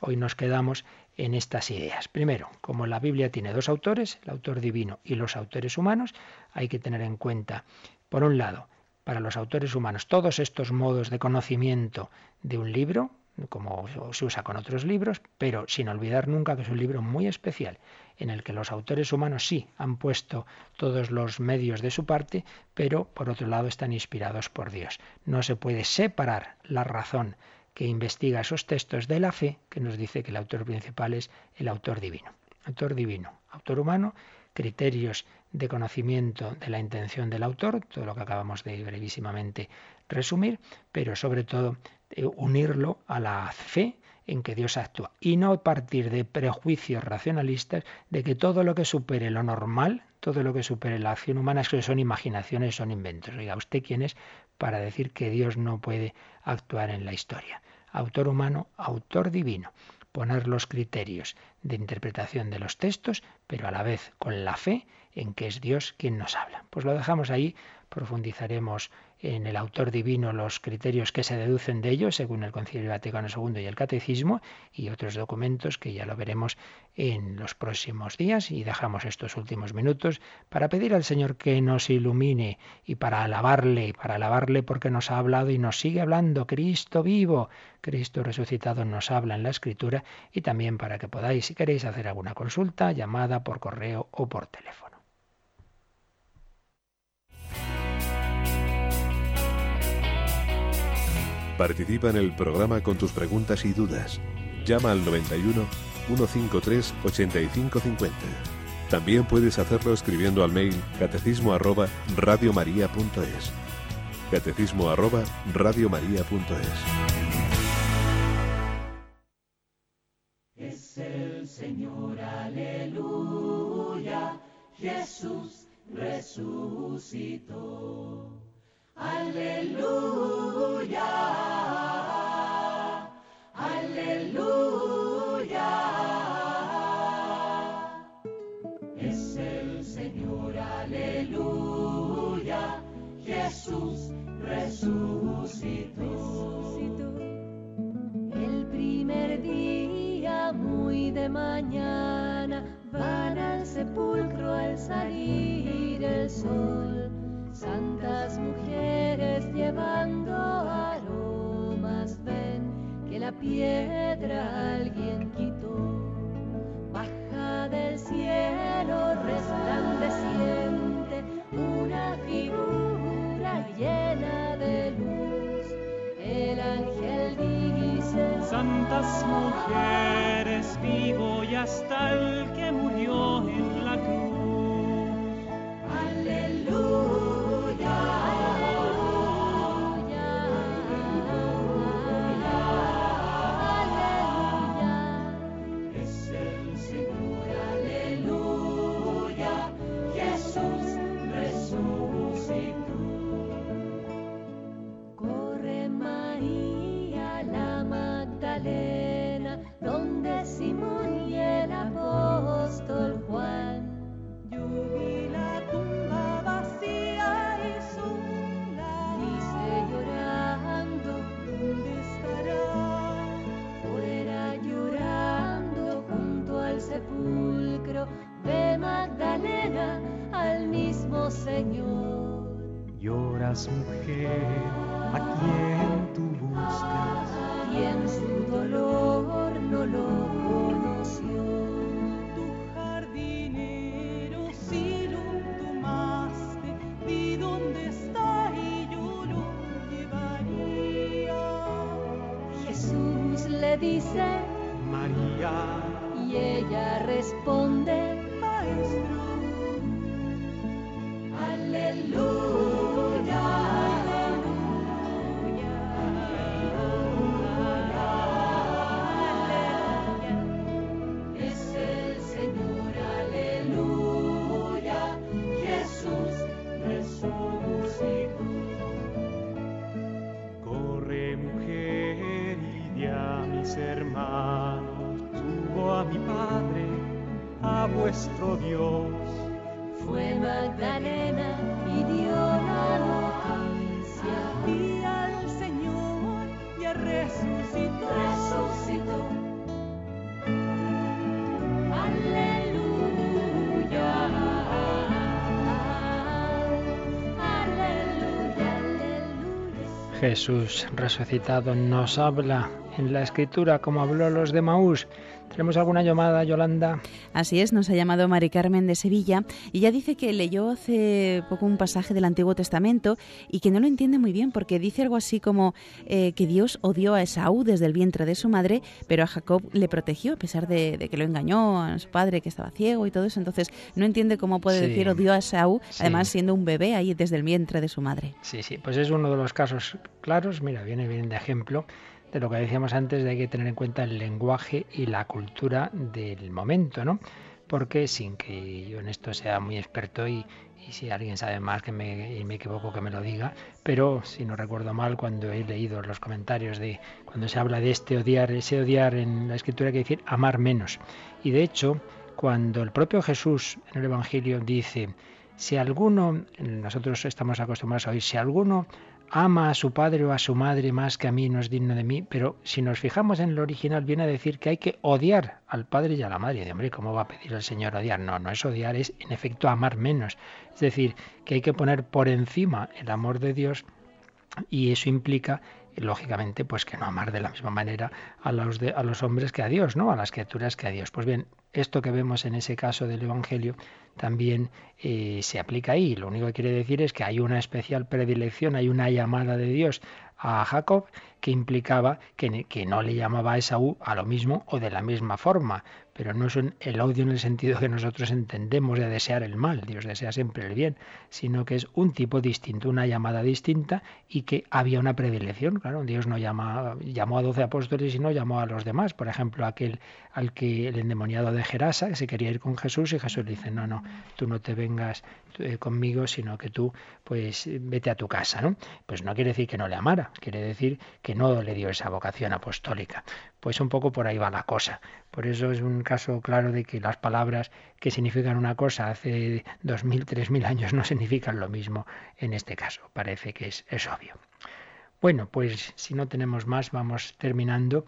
Hoy 0.00 0.16
nos 0.16 0.36
quedamos 0.36 0.84
en 1.16 1.34
estas 1.34 1.70
ideas. 1.70 2.08
Primero, 2.08 2.48
como 2.60 2.86
la 2.86 3.00
Biblia 3.00 3.30
tiene 3.30 3.52
dos 3.52 3.68
autores, 3.68 4.18
el 4.22 4.30
autor 4.30 4.60
divino 4.60 5.00
y 5.04 5.16
los 5.16 5.36
autores 5.36 5.76
humanos, 5.78 6.14
hay 6.52 6.68
que 6.68 6.78
tener 6.78 7.02
en 7.02 7.16
cuenta, 7.16 7.64
por 8.12 8.24
un 8.24 8.36
lado, 8.36 8.68
para 9.04 9.20
los 9.20 9.38
autores 9.38 9.74
humanos, 9.74 10.06
todos 10.06 10.38
estos 10.38 10.70
modos 10.70 11.08
de 11.08 11.18
conocimiento 11.18 12.10
de 12.42 12.58
un 12.58 12.70
libro, 12.70 13.10
como 13.48 13.86
se 14.12 14.26
usa 14.26 14.42
con 14.42 14.58
otros 14.58 14.84
libros, 14.84 15.22
pero 15.38 15.64
sin 15.66 15.88
olvidar 15.88 16.28
nunca 16.28 16.54
que 16.54 16.60
es 16.60 16.68
un 16.68 16.76
libro 16.76 17.00
muy 17.00 17.26
especial, 17.26 17.78
en 18.18 18.28
el 18.28 18.42
que 18.42 18.52
los 18.52 18.70
autores 18.70 19.14
humanos 19.14 19.46
sí 19.46 19.66
han 19.78 19.96
puesto 19.96 20.44
todos 20.76 21.10
los 21.10 21.40
medios 21.40 21.80
de 21.80 21.90
su 21.90 22.04
parte, 22.04 22.44
pero 22.74 23.06
por 23.06 23.30
otro 23.30 23.46
lado 23.46 23.66
están 23.66 23.94
inspirados 23.94 24.50
por 24.50 24.70
Dios. 24.70 25.00
No 25.24 25.42
se 25.42 25.56
puede 25.56 25.84
separar 25.84 26.56
la 26.64 26.84
razón 26.84 27.36
que 27.72 27.86
investiga 27.86 28.42
esos 28.42 28.66
textos 28.66 29.08
de 29.08 29.20
la 29.20 29.32
fe, 29.32 29.58
que 29.70 29.80
nos 29.80 29.96
dice 29.96 30.22
que 30.22 30.32
el 30.32 30.36
autor 30.36 30.66
principal 30.66 31.14
es 31.14 31.30
el 31.56 31.66
autor 31.66 31.98
divino. 31.98 32.30
Autor 32.66 32.94
divino, 32.94 33.32
autor 33.52 33.80
humano, 33.80 34.14
criterios 34.52 35.24
de 35.52 35.68
conocimiento 35.68 36.56
de 36.60 36.70
la 36.70 36.78
intención 36.78 37.30
del 37.30 37.42
autor, 37.42 37.84
todo 37.86 38.06
lo 38.06 38.14
que 38.14 38.22
acabamos 38.22 38.64
de 38.64 38.82
brevísimamente 38.82 39.68
resumir, 40.08 40.58
pero 40.90 41.14
sobre 41.16 41.44
todo 41.44 41.76
eh, 42.10 42.24
unirlo 42.24 42.98
a 43.06 43.20
la 43.20 43.50
fe 43.52 43.96
en 44.26 44.42
que 44.42 44.54
Dios 44.54 44.76
actúa 44.76 45.10
y 45.20 45.36
no 45.36 45.62
partir 45.62 46.10
de 46.10 46.24
prejuicios 46.24 47.02
racionalistas 47.02 47.84
de 48.10 48.22
que 48.22 48.34
todo 48.34 48.62
lo 48.62 48.74
que 48.74 48.84
supere 48.84 49.30
lo 49.30 49.42
normal, 49.42 50.04
todo 50.20 50.42
lo 50.42 50.54
que 50.54 50.62
supere 50.62 50.98
la 50.98 51.12
acción 51.12 51.38
humana 51.38 51.62
es 51.62 51.68
que 51.68 51.82
son 51.82 51.98
imaginaciones, 51.98 52.76
son 52.76 52.90
inventos. 52.90 53.34
Oiga, 53.34 53.56
¿usted 53.56 53.82
quién 53.82 54.02
es 54.02 54.16
para 54.58 54.78
decir 54.78 55.12
que 55.12 55.30
Dios 55.30 55.56
no 55.56 55.80
puede 55.80 56.14
actuar 56.44 56.90
en 56.90 57.04
la 57.04 57.12
historia? 57.12 57.62
Autor 57.90 58.28
humano, 58.28 58.68
autor 58.76 59.30
divino. 59.30 59.72
Poner 60.12 60.46
los 60.46 60.66
criterios 60.66 61.36
de 61.62 61.76
interpretación 61.76 62.50
de 62.50 62.58
los 62.58 62.76
textos, 62.76 63.22
pero 63.46 63.66
a 63.66 63.70
la 63.70 63.82
vez 63.82 64.12
con 64.18 64.44
la 64.44 64.56
fe 64.56 64.86
en 65.14 65.34
que 65.34 65.46
es 65.46 65.60
Dios 65.60 65.94
quien 65.96 66.18
nos 66.18 66.36
habla. 66.36 66.64
Pues 66.70 66.84
lo 66.84 66.94
dejamos 66.94 67.30
ahí, 67.30 67.54
profundizaremos 67.88 68.90
en 69.22 69.46
el 69.46 69.56
autor 69.56 69.92
divino 69.92 70.32
los 70.32 70.58
criterios 70.58 71.12
que 71.12 71.22
se 71.22 71.36
deducen 71.36 71.80
de 71.80 71.90
ello, 71.90 72.10
según 72.10 72.42
el 72.42 72.50
Concilio 72.50 72.90
Vaticano 72.90 73.28
II 73.28 73.60
y 73.60 73.66
el 73.66 73.76
Catecismo, 73.76 74.42
y 74.72 74.88
otros 74.88 75.14
documentos 75.14 75.78
que 75.78 75.92
ya 75.92 76.06
lo 76.06 76.16
veremos 76.16 76.58
en 76.96 77.36
los 77.36 77.54
próximos 77.54 78.16
días. 78.16 78.50
Y 78.50 78.64
dejamos 78.64 79.04
estos 79.04 79.36
últimos 79.36 79.74
minutos 79.74 80.20
para 80.48 80.68
pedir 80.68 80.92
al 80.92 81.04
Señor 81.04 81.36
que 81.36 81.60
nos 81.60 81.88
ilumine 81.88 82.58
y 82.84 82.96
para 82.96 83.22
alabarle, 83.22 83.94
para 83.94 84.16
alabarle 84.16 84.64
porque 84.64 84.90
nos 84.90 85.12
ha 85.12 85.18
hablado 85.18 85.50
y 85.50 85.58
nos 85.58 85.78
sigue 85.78 86.00
hablando. 86.00 86.48
Cristo 86.48 87.04
vivo, 87.04 87.48
Cristo 87.80 88.24
resucitado 88.24 88.84
nos 88.84 89.12
habla 89.12 89.36
en 89.36 89.44
la 89.44 89.50
Escritura 89.50 90.02
y 90.32 90.40
también 90.40 90.78
para 90.78 90.98
que 90.98 91.06
podáis, 91.06 91.46
si 91.46 91.54
queréis 91.54 91.84
hacer 91.84 92.08
alguna 92.08 92.34
consulta, 92.34 92.90
llamada 92.90 93.44
por 93.44 93.60
correo 93.60 94.08
o 94.10 94.28
por 94.28 94.48
teléfono. 94.48 94.91
Participa 101.58 102.10
en 102.10 102.16
el 102.16 102.34
programa 102.34 102.82
con 102.82 102.96
tus 102.96 103.12
preguntas 103.12 103.64
y 103.64 103.72
dudas. 103.72 104.20
Llama 104.64 104.92
al 104.92 105.04
91 105.04 105.66
153 106.06 106.94
8550. 107.04 108.16
También 108.90 109.24
puedes 109.24 109.58
hacerlo 109.58 109.92
escribiendo 109.92 110.44
al 110.44 110.52
mail 110.52 110.74
catecismo 110.98 111.52
arroba 111.52 111.88
radiomaria.es. 112.16 113.52
Catecismo 114.30 114.90
arroba 114.90 115.24
radiomaria.es. 115.52 116.68
Es 120.56 120.98
el 120.98 121.46
Señor, 121.48 122.20
aleluya, 122.20 123.30
Jesús 124.78 125.66
resucitó. 125.94 127.52
Aleluya, 128.94 130.20
aleluya. 133.54 134.82
Es 138.98 139.36
el 139.36 139.82
Señor, 139.84 140.56
aleluya. 140.58 141.82
Jesús 143.24 144.12
resucitó. 144.40 146.02
El 148.34 148.66
primer 148.66 149.40
día, 149.42 150.52
muy 150.52 151.10
de 151.12 151.28
mañana, 151.28 152.64
van 152.92 153.38
al 153.38 153.64
sepulcro 153.64 154.52
al 154.52 154.76
salir 154.76 156.04
el 156.04 156.28
sol 156.28 157.11
Santas 157.62 158.38
mujeres 158.40 159.46
llevando 159.54 160.34
aromas, 160.34 162.18
ven 162.24 163.06
que 163.08 163.20
la 163.20 163.30
piedra 163.30 164.78
alguien 164.78 165.30
quitó. 165.30 165.76
Baja 166.92 167.68
del 167.68 167.96
cielo 168.00 169.14
resplandeciente 169.22 171.22
una 171.52 172.16
figura 172.26 173.64
llena 173.78 174.56
de 174.56 174.90
luz. 174.98 175.66
El 176.18 176.58
ángel 176.58 177.36
dice, 177.36 178.42
Santas 178.42 179.24
mujeres, 179.24 180.76
vivo 180.82 181.44
y 181.44 181.54
hasta 181.54 182.10
el 182.10 182.52
que 182.54 182.72
murió 182.72 183.48
en 183.48 183.84
la 183.84 183.96
cruz. 183.98 184.32
Aleluya. 186.08 187.31
María 206.42 207.42
la 207.44 207.84
Magdalena, 207.84 209.60
donde 209.80 210.44
Simón 210.44 211.28
y 211.28 211.36
el 211.36 211.70
apóstol 211.72 213.22
Juan. 213.28 213.88
Yo 214.50 214.66
vi 214.66 215.28
la 215.28 215.60
tumba 215.70 216.42
vacía 216.44 217.58
y 217.68 217.72
sola, 217.94 219.16
dice 219.20 219.64
llorando, 219.90 221.12
¿dónde 221.46 222.00
estará? 222.00 222.64
Fuera 223.82 224.56
llorando 224.56 226.02
junto 226.08 226.60
al 226.60 226.80
sepulcro, 226.80 228.06
ve 228.44 228.78
Magdalena 228.78 230.00
al 230.32 230.66
mismo 230.66 231.30
Señor. 231.30 232.32
Lloras 232.98 233.68
mujer, 233.68 234.62
¿a 235.12 235.18
quién 235.40 236.01
tú 236.14 236.22
buscas. 236.40 237.28
Y 237.72 237.82
en 237.84 238.08
su 238.08 238.50
dolor 238.50 239.60
no 239.60 239.86
lo 239.86 240.06
conoció. 240.48 241.42
Tu 242.36 242.44
jardinero 242.74 244.40
si 244.52 245.08
lo 245.08 245.22
tomaste, 245.58 246.68
di 247.06 247.36
dónde 247.36 247.86
está 247.86 248.52
y 248.54 248.88
yo 248.92 249.24
lo 249.24 249.42
llevaría. 249.90 251.42
Jesús 252.66 253.48
le 253.48 253.78
dice 253.78 254.24
María, 254.90 255.52
y 256.26 256.36
ella 256.36 256.98
responde, 257.06 257.96
maestro, 258.40 259.22
aleluya, 261.50 262.61
a 288.02 288.04
vuestro 288.04 288.56
Dios. 288.56 289.06
Fue 290.04 290.34
Magdalena 290.34 291.56
y 291.86 292.02
dio 292.12 292.34
la 292.34 292.98
noticia. 292.98 294.38
Y 294.66 295.04
al 295.04 295.48
Señor 295.48 296.46
ya 296.80 296.92
resucitó. 296.94 298.08
Resucitó. 298.18 299.28
Aleluya. 302.02 303.28
Aleluya, 307.38 308.72
aleluya. 308.72 308.72
Jesús 310.20 310.88
resucitado 310.96 311.74
nos 311.76 312.18
habla 312.18 312.68
en 312.98 313.12
la 313.12 313.22
escritura 313.22 313.78
como 313.80 314.00
habló 314.02 314.30
los 314.30 314.52
de 314.52 314.62
Maús. 314.62 315.06
¿Tenemos 315.50 315.76
alguna 315.76 316.02
llamada, 316.02 316.42
Yolanda? 316.44 317.02
Así 317.34 317.60
es, 317.60 317.74
nos 317.74 317.90
ha 317.90 317.94
llamado 317.94 318.26
Mari 318.26 318.48
Carmen 318.48 318.86
de 318.86 318.94
Sevilla 318.94 319.44
y 319.70 319.80
ella 319.80 319.90
dice 319.92 320.16
que 320.16 320.32
leyó 320.32 320.70
hace 320.70 321.42
poco 321.50 321.66
un 321.66 321.76
pasaje 321.76 322.14
del 322.14 322.24
Antiguo 322.24 322.54
Testamento 322.54 323.18
y 323.50 323.60
que 323.60 323.70
no 323.70 323.78
lo 323.78 323.86
entiende 323.86 324.18
muy 324.18 324.32
bien 324.32 324.50
porque 324.50 324.78
dice 324.78 325.02
algo 325.02 325.16
así 325.16 325.40
como 325.40 325.74
eh, 326.06 326.32
que 326.32 326.46
Dios 326.46 326.78
odió 326.80 327.12
a 327.12 327.20
Esaú 327.20 327.64
desde 327.64 327.84
el 327.84 327.92
vientre 327.92 328.24
de 328.24 328.34
su 328.34 328.48
madre, 328.48 328.80
pero 329.08 329.24
a 329.24 329.26
Jacob 329.26 329.62
le 329.74 329.88
protegió 329.90 330.32
a 330.32 330.36
pesar 330.36 330.66
de, 330.68 330.96
de 330.96 331.10
que 331.10 331.18
lo 331.18 331.24
engañó 331.24 331.82
a 331.82 331.98
su 331.98 332.08
padre 332.08 332.40
que 332.40 332.48
estaba 332.48 332.70
ciego 332.70 333.06
y 333.06 333.10
todo 333.10 333.24
eso. 333.26 333.38
Entonces 333.38 333.68
no 333.94 334.06
entiende 334.06 334.38
cómo 334.38 334.58
puede 334.58 334.80
Sí. 334.80 334.86
decir 334.86 335.10
odió 335.10 335.34
a 335.34 335.36
Esaú, 335.38 335.82
Sí. 335.90 335.98
además 336.00 336.28
siendo 336.28 336.54
un 336.54 336.64
bebé 336.64 336.94
ahí 336.94 337.12
desde 337.12 337.36
el 337.36 337.42
vientre 337.42 337.82
de 337.82 337.88
su 337.88 338.00
madre. 338.00 338.32
Sí, 338.40 338.62
sí, 338.62 338.78
pues 338.78 338.96
es 338.96 339.10
uno 339.10 339.30
de 339.30 339.36
los 339.36 339.52
casos 339.52 339.98
claros, 340.22 340.62
mira, 340.62 340.82
viene 340.82 341.06
bien 341.08 341.28
de 341.28 341.36
ejemplo 341.36 341.84
de 342.32 342.40
lo 342.40 342.48
que 342.48 342.56
decíamos 342.56 342.94
antes 342.94 343.22
de 343.22 343.30
hay 343.30 343.38
que 343.38 343.48
tener 343.48 343.66
en 343.66 343.74
cuenta 343.74 344.04
el 344.04 344.18
lenguaje 344.18 344.86
y 344.92 345.06
la 345.06 345.26
cultura 345.26 345.90
del 345.92 346.50
momento, 346.50 347.04
¿no? 347.04 347.20
Porque 347.66 348.08
sin 348.08 348.36
que 348.36 348.88
yo 348.88 349.00
en 349.00 349.08
esto 349.08 349.32
sea 349.34 349.60
muy 349.60 349.78
experto 349.78 350.26
y, 350.26 350.44
y 350.88 350.92
si 350.92 351.10
alguien 351.10 351.36
sabe 351.36 351.60
más 351.60 351.82
que 351.82 351.92
me, 351.92 352.36
y 352.36 352.44
me 352.44 352.54
equivoco 352.54 352.92
que 352.92 353.00
me 353.00 353.10
lo 353.10 353.20
diga, 353.20 353.52
pero 353.82 354.22
si 354.24 354.44
no 354.44 354.56
recuerdo 354.56 354.94
mal 354.94 355.16
cuando 355.16 355.52
he 355.52 355.64
leído 355.64 356.02
los 356.02 356.20
comentarios 356.20 356.78
de 356.78 357.00
cuando 357.24 357.48
se 357.48 357.58
habla 357.58 357.80
de 357.80 357.90
este 357.90 358.16
odiar, 358.16 358.50
ese 358.50 358.80
odiar 358.80 359.14
en 359.14 359.48
la 359.48 359.54
escritura 359.54 359.88
hay 359.88 359.92
que 359.92 359.98
decir 360.00 360.22
amar 360.26 360.58
menos. 360.58 361.00
Y 361.44 361.50
de 361.50 361.62
hecho, 361.62 362.00
cuando 362.34 362.82
el 362.82 362.92
propio 362.92 363.22
Jesús 363.22 363.78
en 363.92 364.00
el 364.00 364.06
Evangelio 364.06 364.60
dice, 364.60 365.10
si 365.56 365.76
alguno, 365.76 366.44
nosotros 366.58 367.24
estamos 367.24 367.60
acostumbrados 367.60 368.06
a 368.08 368.10
oír, 368.10 368.22
si 368.22 368.36
alguno 368.36 368.86
ama 369.34 369.70
a 369.70 369.74
su 369.74 369.92
padre 369.92 370.26
o 370.26 370.32
a 370.32 370.38
su 370.38 370.54
madre 370.54 370.92
más 370.92 371.16
que 371.16 371.26
a 371.26 371.32
mí, 371.32 371.48
no 371.48 371.58
es 371.58 371.70
digno 371.70 371.94
de 371.94 372.04
mí, 372.04 372.20
pero 372.20 372.56
si 372.64 372.82
nos 372.82 373.00
fijamos 373.00 373.40
en 373.40 373.48
el 373.48 373.58
original 373.58 374.04
viene 374.04 374.24
a 374.24 374.26
decir 374.26 374.58
que 374.58 374.68
hay 374.68 374.76
que 374.76 374.98
odiar 375.00 375.60
al 375.66 375.86
padre 375.86 376.14
y 376.14 376.22
a 376.22 376.28
la 376.28 376.38
madre. 376.38 376.66
De, 376.66 376.72
hombre, 376.72 376.90
¿cómo 376.90 377.14
va 377.14 377.22
a 377.22 377.28
pedir 377.28 377.54
el 377.54 377.62
Señor 377.62 377.96
odiar? 377.96 378.20
No, 378.20 378.38
no 378.38 378.50
es 378.50 378.62
odiar, 378.62 378.94
es 378.94 379.14
en 379.20 379.32
efecto 379.32 379.70
amar 379.70 379.96
menos. 379.96 380.36
Es 380.74 380.80
decir, 380.80 381.14
que 381.46 381.54
hay 381.54 381.60
que 381.62 381.72
poner 381.72 382.04
por 382.04 382.28
encima 382.28 382.90
el 383.00 383.10
amor 383.10 383.38
de 383.38 383.54
Dios 383.54 383.86
y 384.68 384.92
eso 384.92 385.08
implica 385.08 385.62
lógicamente 385.96 386.64
pues 386.64 386.84
que 386.84 386.96
no 386.96 387.06
amar 387.06 387.32
de 387.32 387.40
la 387.40 387.50
misma 387.50 387.70
manera 387.70 388.10
a 388.42 388.52
los 388.52 388.78
de, 388.78 388.90
a 388.90 389.02
los 389.02 389.22
hombres 389.22 389.52
que 389.52 389.62
a 389.62 389.68
Dios, 389.68 389.96
¿no? 389.96 390.10
A 390.10 390.16
las 390.16 390.30
criaturas 390.30 390.76
que 390.76 390.86
a 390.86 390.90
Dios. 390.90 391.10
Pues 391.10 391.26
bien, 391.26 391.46
esto 391.72 392.02
que 392.02 392.10
vemos 392.10 392.44
en 392.44 392.54
ese 392.54 392.76
caso 392.76 393.06
del 393.06 393.22
evangelio 393.22 393.74
también 394.16 394.70
eh, 394.98 395.40
se 395.42 395.58
aplica 395.58 395.92
ahí. 395.92 396.16
Lo 396.16 396.28
único 396.28 396.46
que 396.46 396.52
quiere 396.52 396.72
decir 396.72 397.02
es 397.02 397.12
que 397.12 397.24
hay 397.24 397.40
una 397.40 397.58
especial 397.58 398.06
predilección, 398.06 398.76
hay 398.76 398.88
una 398.88 399.10
llamada 399.10 399.56
de 399.56 399.66
Dios 399.66 400.02
a 400.36 400.64
Jacob 400.64 401.06
que 401.42 401.50
implicaba 401.50 402.20
que, 402.36 402.86
no 402.86 403.02
le 403.02 403.16
llamaba 403.16 403.54
a 403.54 403.58
Esaú 403.58 403.98
a 404.00 404.14
lo 404.14 404.24
mismo 404.24 404.62
o 404.68 404.78
de 404.78 404.90
la 404.90 405.02
misma 405.02 405.36
forma, 405.36 405.82
pero 406.12 406.34
no 406.34 406.46
es 406.46 406.56
el 406.56 407.00
odio 407.00 407.24
en 407.24 407.30
el 407.30 407.40
sentido 407.40 407.80
que 407.80 407.88
nosotros 407.88 408.30
entendemos 408.30 408.98
de 408.98 409.08
desear 409.08 409.42
el 409.42 409.56
mal, 409.56 409.80
Dios 409.80 410.04
desea 410.04 410.30
siempre 410.30 410.66
el 410.66 410.74
bien, 410.74 410.96
sino 411.30 411.64
que 411.64 411.74
es 411.74 411.88
un 411.94 412.12
tipo 412.12 412.40
distinto, 412.40 412.88
una 412.88 413.06
llamada 413.06 413.42
distinta 413.42 414.04
y 414.28 414.42
que 414.42 414.64
había 414.70 415.00
una 415.00 415.16
predilección, 415.16 415.80
claro, 415.80 416.04
Dios 416.04 416.28
no 416.28 416.38
llama, 416.38 416.96
llamó 417.00 417.38
a 417.38 417.42
doce 417.42 417.64
apóstoles 417.64 418.14
y 418.14 418.20
no 418.20 418.30
llamó 418.30 418.60
a 418.60 418.66
los 418.66 418.84
demás, 418.84 419.12
por 419.12 419.26
ejemplo, 419.26 419.66
aquel 419.66 419.98
al 420.32 420.52
que 420.52 420.88
el 420.88 420.98
endemoniado 420.98 421.52
de 421.52 421.64
Gerasa, 421.64 422.08
que 422.08 422.16
se 422.16 422.28
quería 422.28 422.50
ir 422.50 422.60
con 422.60 422.76
Jesús 422.76 423.12
y 423.12 423.18
Jesús 423.18 423.44
le 423.44 423.50
dice, 423.50 423.70
no, 423.72 423.88
no, 423.88 424.04
tú 424.36 424.46
no 424.46 424.60
te 424.60 424.74
vengas 424.74 425.24
eh, 425.58 425.76
conmigo, 425.78 426.26
sino 426.26 426.56
que 426.56 426.70
tú 426.70 426.92
pues 427.24 427.68
vete 427.68 428.10
a 428.10 428.14
tu 428.14 428.28
casa, 428.28 428.60
¿no? 428.60 428.76
Pues 429.06 429.22
no 429.22 429.34
quiere 429.34 429.50
decir 429.50 429.66
que 429.66 429.76
no 429.76 429.88
le 429.88 429.96
amara, 429.96 430.30
quiere 430.40 430.62
decir 430.62 430.98
que 431.20 431.31
no 431.34 431.62
le 431.62 431.74
dio 431.74 431.88
esa 431.88 432.08
vocación 432.08 432.52
apostólica. 432.52 433.24
Pues 433.60 433.80
un 433.80 433.88
poco 433.88 434.12
por 434.12 434.26
ahí 434.26 434.38
va 434.38 434.50
la 434.50 434.64
cosa. 434.64 435.00
Por 435.30 435.46
eso 435.46 435.70
es 435.72 435.80
un 435.80 436.02
caso 436.02 436.40
claro 436.40 436.72
de 436.72 436.84
que 436.84 437.00
las 437.00 437.16
palabras 437.16 437.70
que 437.98 438.10
significan 438.10 438.56
una 438.56 438.74
cosa 438.74 439.10
hace 439.10 439.64
dos 439.82 440.04
mil, 440.04 440.24
tres 440.26 440.50
mil 440.50 440.64
años 440.64 440.92
no 440.92 441.04
significan 441.04 441.60
lo 441.60 441.68
mismo 441.68 442.06
en 442.36 442.52
este 442.52 442.76
caso. 442.76 443.02
Parece 443.12 443.52
que 443.52 443.68
es, 443.68 443.84
es 443.88 444.06
obvio. 444.08 444.34
Bueno, 445.20 445.48
pues 445.48 445.92
si 445.94 446.14
no 446.14 446.26
tenemos 446.26 446.66
más, 446.66 446.90
vamos 446.90 447.34
terminando 447.38 448.04